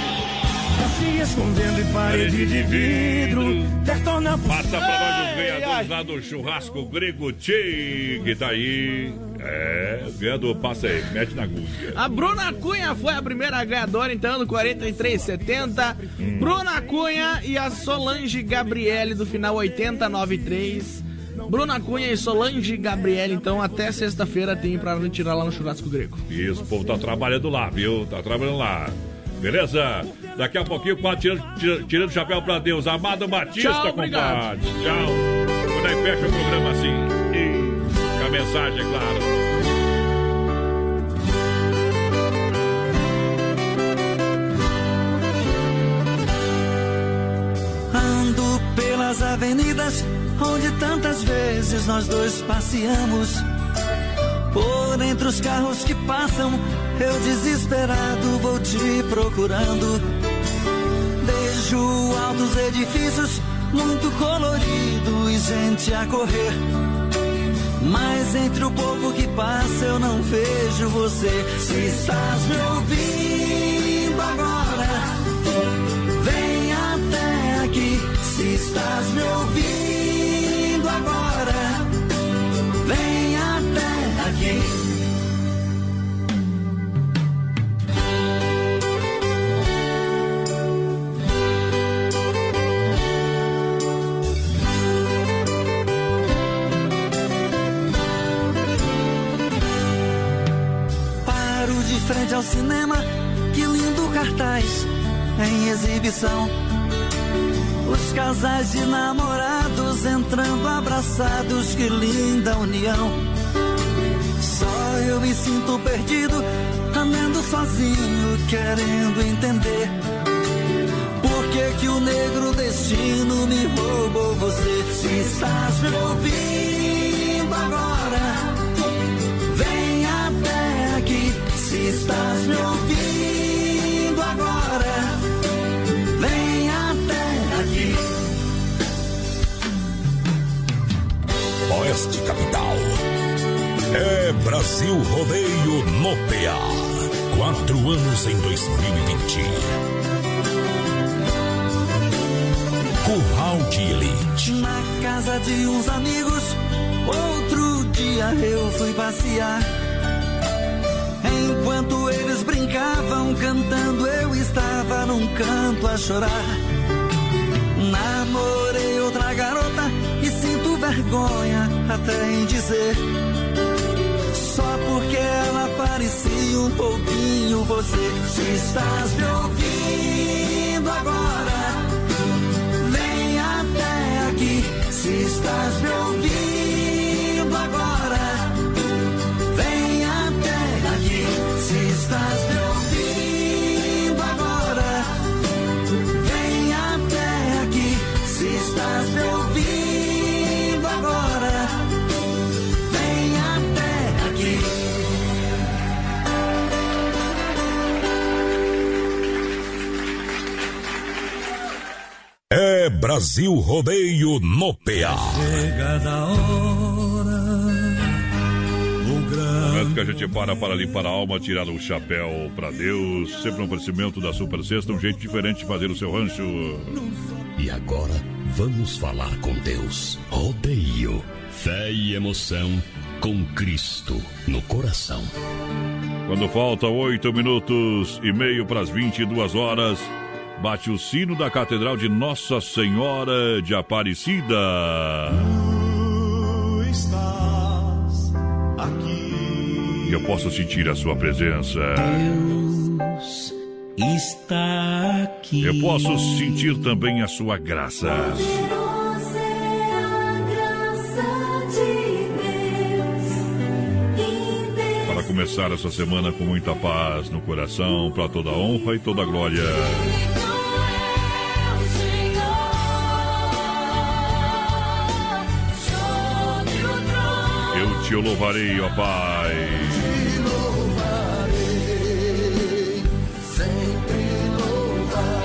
Se 1.03 1.19
escondendo 1.19 1.81
em 1.81 1.93
parede 1.93 2.47
de 2.47 2.63
vidro, 2.63 3.43
detona 3.85 4.39
Passa 4.39 4.79
pra 4.79 5.01
nós 5.01 5.31
os 5.31 5.37
ganhadores 5.37 5.89
lá 5.89 6.03
do 6.05 6.23
churrasco 6.23 6.87
grego 6.87 7.33
Tchê, 7.33 8.21
que 8.23 8.37
tá 8.37 8.51
aí. 8.51 9.13
É, 9.41 10.05
ganhador, 10.17 10.55
passa 10.57 10.87
aí, 10.87 11.03
mete 11.13 11.35
na 11.35 11.43
agulha. 11.43 11.67
A 11.97 12.09
Bruna 12.09 12.53
Cunha 12.53 12.95
foi 12.95 13.15
a 13.15 13.21
primeira 13.21 13.65
ganhadora, 13.65 14.13
então, 14.13 14.39
no 14.39 14.47
4370. 14.47 15.97
Bruna 16.39 16.81
Cunha 16.83 17.41
e 17.45 17.59
a 17.59 17.69
Solange 17.69 18.41
Gabriele 18.41 19.17
do 19.17 19.27
final 19.27 19.57
8093. 19.57 21.03
Bruna 21.51 21.81
Cunha 21.81 22.13
e 22.13 22.17
Solange 22.17 22.77
Gabriele, 22.77 23.35
então, 23.35 23.61
até 23.61 23.91
sexta-feira 23.91 24.55
tem 24.55 24.79
pra 24.79 24.97
retirar 24.97 25.35
lá 25.35 25.45
no 25.45 25.51
churrasco 25.51 25.91
grego. 25.91 26.17
Isso, 26.31 26.63
o 26.63 26.67
povo 26.67 26.85
tá 26.85 26.97
trabalhando 26.97 27.49
lá, 27.49 27.69
viu? 27.69 28.07
Tá 28.07 28.23
trabalhando 28.23 28.59
lá. 28.59 28.89
Beleza? 29.41 30.07
Daqui 30.37 30.59
a 30.59 30.65
pouquinho, 30.65 30.97
quatro 30.97 31.21
tirando, 31.21 31.55
tira- 31.59 31.83
tirando 31.85 32.09
o 32.09 32.13
chapéu 32.13 32.41
pra 32.43 32.59
Deus. 32.59 32.87
Amado 32.87 33.29
Batista, 33.29 33.71
Tchau, 33.71 33.93
compadre. 33.93 34.11
Tchau. 34.13 35.07
Quando 35.73 35.87
aí 35.87 36.03
fecha 36.03 36.27
o 36.27 36.33
programa 36.33 36.71
assim. 36.71 36.93
E 37.35 38.19
com 38.21 38.27
a 38.27 38.31
mensagem, 38.31 38.81
é 38.81 38.85
claro. 38.91 39.43
Ando 47.95 48.61
pelas 48.75 49.23
avenidas 49.23 50.05
onde 50.41 50.71
tantas 50.79 51.23
vezes 51.23 51.87
nós 51.87 52.07
dois 52.09 52.43
passeamos. 52.43 53.35
Por 54.53 55.01
entre 55.01 55.29
os 55.29 55.41
carros 55.41 55.83
que 55.85 55.95
passam, 56.07 56.53
eu 57.01 57.21
desesperado 57.21 58.39
vou 58.41 58.59
te 58.61 59.03
procurando. 59.09 60.01
Vejo 61.25 61.79
altos 62.27 62.57
edifícios, 62.69 63.41
muito 63.73 64.11
colorido 64.19 65.31
e 65.31 65.39
gente 65.39 65.95
a 65.95 66.07
correr. 66.07 66.53
Mas 67.83 68.35
entre 68.35 68.65
o 68.65 68.71
pouco 68.71 69.13
que 69.15 69.27
passa 69.29 69.85
eu 69.87 69.99
não 69.99 70.23
vejo 70.23 70.89
você. 70.91 71.31
Se 71.59 71.75
estás 71.87 72.43
me 72.47 72.57
ouvindo 72.77 74.21
agora, 74.21 74.89
vem 76.23 76.73
até 76.73 77.65
aqui. 77.65 78.01
Se 78.23 78.55
estás 78.55 79.07
me 79.15 79.23
ouvindo 79.23 79.82
de 102.33 102.35
frente 102.35 102.35
ao 102.35 102.43
cinema, 102.43 102.97
que 103.55 103.65
lindo 103.65 104.09
cartaz 104.13 104.87
em 105.39 105.69
exibição. 105.69 106.49
Os 107.91 108.13
casais 108.13 108.73
de 108.73 108.85
namorados 108.87 110.05
entrando 110.07 110.67
abraçados, 110.67 111.75
que 111.75 111.89
linda 111.89 112.57
união. 112.59 113.11
Só 114.41 114.99
eu 115.07 115.21
me 115.21 115.35
sinto 115.35 115.79
perdido, 115.81 116.43
andando 116.97 117.43
sozinho, 117.51 118.39
querendo 118.49 119.21
entender. 119.21 119.91
Por 121.21 121.45
que, 121.51 121.81
que 121.81 121.89
o 121.89 122.01
negro 122.01 122.53
destino 122.55 123.47
me 123.47 123.67
roubou 123.77 124.35
você? 124.37 124.85
Se 124.93 125.19
estás 125.21 125.79
me 125.81 125.97
ouvindo 125.97 127.55
agora, 127.55 127.92
estás 131.93 132.47
me 132.47 132.57
ouvindo 132.57 134.23
agora, 134.23 135.19
vem 136.21 136.71
até 136.71 137.25
aqui. 137.61 137.95
Oeste 141.81 142.19
Capital. 142.23 142.77
É 143.95 144.33
Brasil 144.45 144.95
Rodeio 145.03 145.85
no 146.01 146.17
PA. 146.29 146.61
Quatro 147.37 147.77
anos 147.91 148.27
em 148.27 148.41
2020. 148.41 149.41
Curral 153.05 153.59
de 153.69 153.83
Elite. 153.83 154.53
Na 154.53 154.83
casa 155.03 155.39
de 155.41 155.67
uns 155.67 155.89
amigos, 155.89 156.57
outro 157.07 157.85
dia 157.93 158.33
eu 158.35 158.71
fui 158.73 158.93
passear. 158.95 159.82
Brincavam 162.45 163.35
cantando, 163.35 164.07
eu 164.07 164.35
estava 164.35 165.07
num 165.07 165.27
canto 165.35 165.87
a 165.87 165.97
chorar. 165.97 166.45
Namorei 167.91 169.01
outra 169.01 169.33
garota 169.35 169.83
e 170.23 170.27
sinto 170.27 170.77
vergonha 170.77 171.69
até 171.89 172.33
em 172.33 172.47
dizer. 172.47 172.97
Só 174.35 174.79
porque 174.89 175.17
ela 175.17 175.69
parecia 175.77 176.59
um 176.59 176.71
pouquinho 176.73 177.65
você. 177.65 178.11
Se 178.29 178.43
estás 178.43 179.13
me 179.13 179.25
ouvindo 179.25 180.91
agora, 180.91 181.63
vem 182.91 183.39
até 183.39 184.29
aqui. 184.31 184.65
Se 184.91 185.09
estás 185.09 185.81
me 185.81 185.91
ouvindo 185.91 186.52
Brasil 213.13 213.55
Rodeio 213.57 214.41
no 214.41 214.73
PA. 214.73 215.15
Chegada 215.37 216.25
hora. 216.25 217.43
Momento 219.69 219.95
que 219.95 220.01
a 220.01 220.05
gente 220.05 220.29
para 220.29 220.57
para 220.57 220.75
limpar 220.75 221.05
a 221.05 221.11
alma, 221.11 221.39
tirar 221.39 221.69
o 221.69 221.79
chapéu 221.79 222.51
para 222.57 222.71
Deus. 222.71 223.43
Sempre 223.43 223.61
um 223.61 223.65
oferecimento 223.67 224.19
da 224.19 224.33
Super 224.33 224.65
Sexta, 224.65 224.95
um 224.95 224.99
jeito 224.99 225.19
diferente 225.19 225.59
de 225.59 225.67
fazer 225.67 225.91
o 225.91 225.95
seu 225.95 226.11
rancho. 226.11 226.43
E 227.59 227.71
agora 227.71 228.15
vamos 228.57 228.97
falar 228.97 229.39
com 229.41 229.53
Deus. 229.59 230.19
Rodeio, 230.31 231.23
fé 231.51 231.93
e 231.93 232.15
emoção 232.15 232.83
com 233.21 233.45
Cristo 233.55 234.19
no 234.49 234.63
coração. 234.63 235.23
Quando 236.29 236.49
falta 236.49 236.87
oito 236.87 237.31
minutos 237.31 238.19
e 238.23 238.33
meio 238.33 238.65
para 238.65 238.81
as 238.81 238.89
22 238.89 239.55
horas, 239.55 240.01
bate 240.63 240.93
o 240.93 240.99
sino 240.99 241.35
da 241.35 241.51
Catedral 241.51 241.97
de 241.97 242.09
Nossa 242.09 242.61
Senhora 242.61 243.61
de 243.61 243.75
Aparecida. 243.75 244.55
Tu 245.33 246.85
estás 246.89 248.33
aqui. 248.79 250.09
Eu 250.13 250.21
posso 250.23 250.49
sentir 250.53 250.89
a 250.89 250.95
sua 250.95 251.17
presença. 251.17 251.81
Deus 251.97 253.03
está 253.99 255.25
aqui. 255.25 255.65
Eu 255.65 255.81
posso 255.81 256.17
sentir 256.39 256.79
também 256.79 257.23
a 257.23 257.27
sua 257.27 257.59
graça. 257.59 258.09
Para 265.09 265.23
começar 265.25 265.73
essa 265.73 265.91
semana 265.91 266.31
com 266.31 266.45
muita 266.45 266.73
paz 266.77 267.29
no 267.31 267.41
coração, 267.41 268.13
para 268.13 268.29
toda 268.29 268.51
honra 268.51 268.95
e 268.95 269.01
toda 269.01 269.25
glória. 269.25 269.65
Te 278.13 278.17
louvarei, 278.17 278.79
ó 278.79 278.91
Pai. 278.91 279.57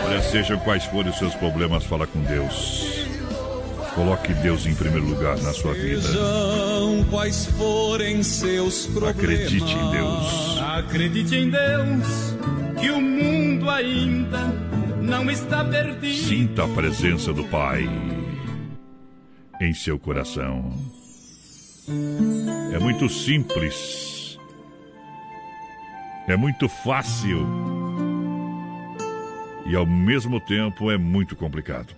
Olha, 0.06 0.22
sejam 0.22 0.60
quais 0.60 0.84
forem 0.84 1.10
os 1.10 1.18
seus 1.18 1.34
problemas, 1.36 1.86
fala 1.86 2.06
com 2.06 2.20
Deus. 2.24 3.08
Coloque 3.96 4.34
Deus 4.34 4.66
em 4.66 4.76
primeiro 4.76 5.08
lugar 5.08 5.38
na 5.38 5.54
sua 5.54 5.74
vida. 5.74 6.02
Sejam 6.02 7.06
quais 7.10 7.46
forem 7.46 8.22
seus 8.22 8.86
problemas. 8.88 9.16
Acredite 9.18 9.74
em 9.74 9.92
Deus. 9.92 10.60
Acredite 10.60 11.36
em 11.36 11.50
Deus, 11.50 12.36
que 12.82 12.90
o 12.92 13.02
mundo 13.02 13.70
ainda 13.70 14.40
não 15.02 15.32
está 15.32 15.64
perdido. 15.64 16.28
Sinta 16.28 16.66
a 16.66 16.68
presença 16.68 17.32
do 17.32 17.46
Pai 17.46 17.90
em 19.62 19.74
seu 19.74 19.98
coração. 19.98 20.97
É 22.74 22.80
muito 22.80 23.08
simples. 23.08 24.38
É 26.28 26.36
muito 26.36 26.68
fácil. 26.68 27.48
E 29.66 29.74
ao 29.74 29.86
mesmo 29.86 30.40
tempo 30.42 30.92
é 30.92 30.98
muito 30.98 31.36
complicado. 31.36 31.96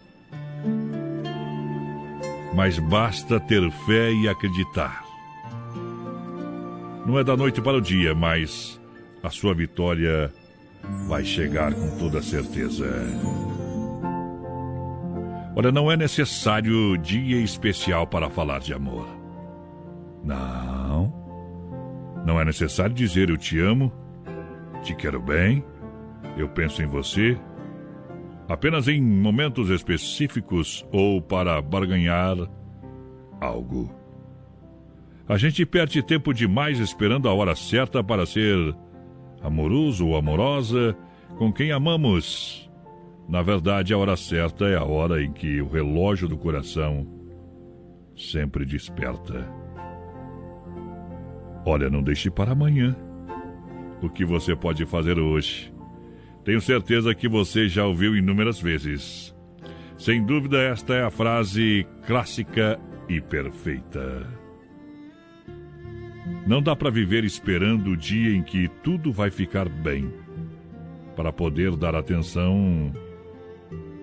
Mas 2.54 2.78
basta 2.78 3.40
ter 3.40 3.70
fé 3.86 4.12
e 4.12 4.30
acreditar. 4.30 5.04
Não 7.06 7.18
é 7.18 7.24
da 7.24 7.36
noite 7.36 7.60
para 7.60 7.78
o 7.78 7.82
dia, 7.82 8.14
mas 8.14 8.80
a 9.24 9.32
sua 9.32 9.56
vitória 9.56 10.32
vai 11.08 11.26
chegar 11.26 11.74
com 11.74 11.98
toda 11.98 12.22
certeza. 12.22 12.86
Olha, 15.56 15.72
não 15.72 15.92
é 15.92 15.98
necessário 15.98 16.96
dia 16.98 17.42
especial 17.42 18.06
para 18.06 18.30
falar 18.30 18.60
de 18.60 18.72
amor. 18.72 19.19
Não. 20.24 21.14
Não 22.26 22.40
é 22.40 22.46
necessário 22.46 22.94
dizer 22.94 23.30
eu 23.30 23.38
te 23.38 23.60
amo, 23.60 23.92
te 24.84 24.94
quero 24.96 25.22
bem, 25.22 25.64
eu 26.38 26.50
penso 26.50 26.82
em 26.82 26.88
você. 26.88 27.38
apenas 28.50 28.88
em 28.88 29.00
momentos 29.00 29.70
específicos 29.70 30.84
ou 30.92 31.22
para 31.22 31.62
barganhar 31.62 32.36
algo. 33.40 33.94
A 35.28 35.38
gente 35.38 35.64
perde 35.66 36.02
tempo 36.02 36.34
demais 36.34 36.80
esperando 36.80 37.30
a 37.30 37.34
hora 37.34 37.56
certa 37.56 38.04
para 38.04 38.26
ser 38.26 38.76
amoroso 39.42 40.08
ou 40.08 40.18
amorosa 40.18 40.98
com 41.38 41.54
quem 41.54 41.72
amamos. 41.72 42.68
Na 43.28 43.44
verdade, 43.44 43.94
a 43.94 43.98
hora 44.00 44.18
certa 44.18 44.66
é 44.66 44.76
a 44.76 44.84
hora 44.84 45.24
em 45.24 45.32
que 45.32 45.62
o 45.62 45.70
relógio 45.70 46.28
do 46.28 46.36
coração 46.36 47.06
sempre 48.16 48.66
desperta. 48.66 49.48
Olha, 51.66 51.90
não 51.90 52.02
deixe 52.02 52.30
para 52.30 52.52
amanhã 52.52 52.96
o 54.02 54.10
que 54.10 54.24
você 54.24 54.56
pode 54.56 54.86
fazer 54.86 55.20
hoje. 55.20 55.74
Tenho 56.44 56.62
certeza 56.62 57.14
que 57.14 57.28
você 57.28 57.68
já 57.68 57.86
ouviu 57.86 58.16
inúmeras 58.16 58.60
vezes. 58.60 59.36
Sem 59.98 60.26
dúvida, 60.26 60.58
esta 60.58 60.94
é 60.94 61.04
a 61.04 61.10
frase 61.10 61.86
clássica 62.08 62.80
e 63.10 63.20
perfeita. 63.20 64.26
Não 66.48 66.62
dá 66.62 66.76
para 66.76 66.90
viver 66.90 67.24
esperando 67.24 67.92
o 67.92 67.98
dia 67.98 68.36
em 68.36 68.42
que 68.42 68.68
tudo 68.82 69.12
vai 69.12 69.30
ficar 69.30 69.68
bem, 69.68 70.12
para 71.16 71.34
poder 71.34 71.76
dar 71.76 71.96
atenção 71.96 72.92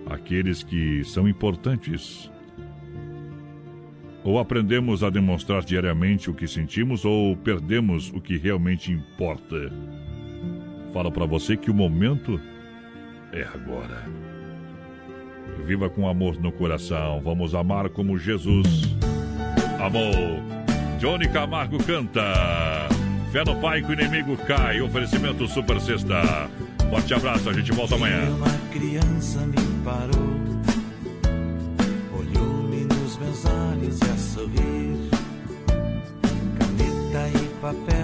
àqueles 0.06 0.62
que 0.62 1.02
são 1.04 1.26
importantes. 1.26 2.30
Ou 4.26 4.40
aprendemos 4.40 5.04
a 5.04 5.08
demonstrar 5.08 5.62
diariamente 5.62 6.28
o 6.28 6.34
que 6.34 6.48
sentimos, 6.48 7.04
ou 7.04 7.36
perdemos 7.36 8.10
o 8.12 8.20
que 8.20 8.36
realmente 8.36 8.90
importa. 8.90 9.70
Falo 10.92 11.12
para 11.12 11.24
você 11.24 11.56
que 11.56 11.70
o 11.70 11.74
momento 11.74 12.40
é 13.32 13.42
agora. 13.42 14.04
Viva 15.64 15.88
com 15.88 16.08
amor 16.08 16.40
no 16.40 16.50
coração. 16.50 17.20
Vamos 17.22 17.54
amar 17.54 17.88
como 17.88 18.18
Jesus 18.18 18.96
amou. 19.78 20.42
Johnny 20.98 21.28
Camargo 21.28 21.78
canta. 21.84 22.20
Fé 23.30 23.44
no 23.44 23.54
Pai 23.60 23.80
que 23.80 23.90
o 23.90 23.92
inimigo 23.92 24.36
cai. 24.38 24.80
Oferecimento 24.80 25.46
Super 25.46 25.80
Sexta. 25.80 26.50
Forte 26.90 27.14
abraço, 27.14 27.48
a 27.48 27.52
gente 27.52 27.70
volta 27.70 27.94
amanhã. 27.94 28.28
Uma 28.30 28.50
criança 28.72 29.38
me 29.46 29.84
parou 29.84 30.35
seus 33.36 33.44
olhos 33.44 33.98
e 34.00 34.04
a 34.04 34.16
sorrir, 34.16 35.10
caneta 36.58 37.28
e 37.28 37.48
papel. 37.60 37.95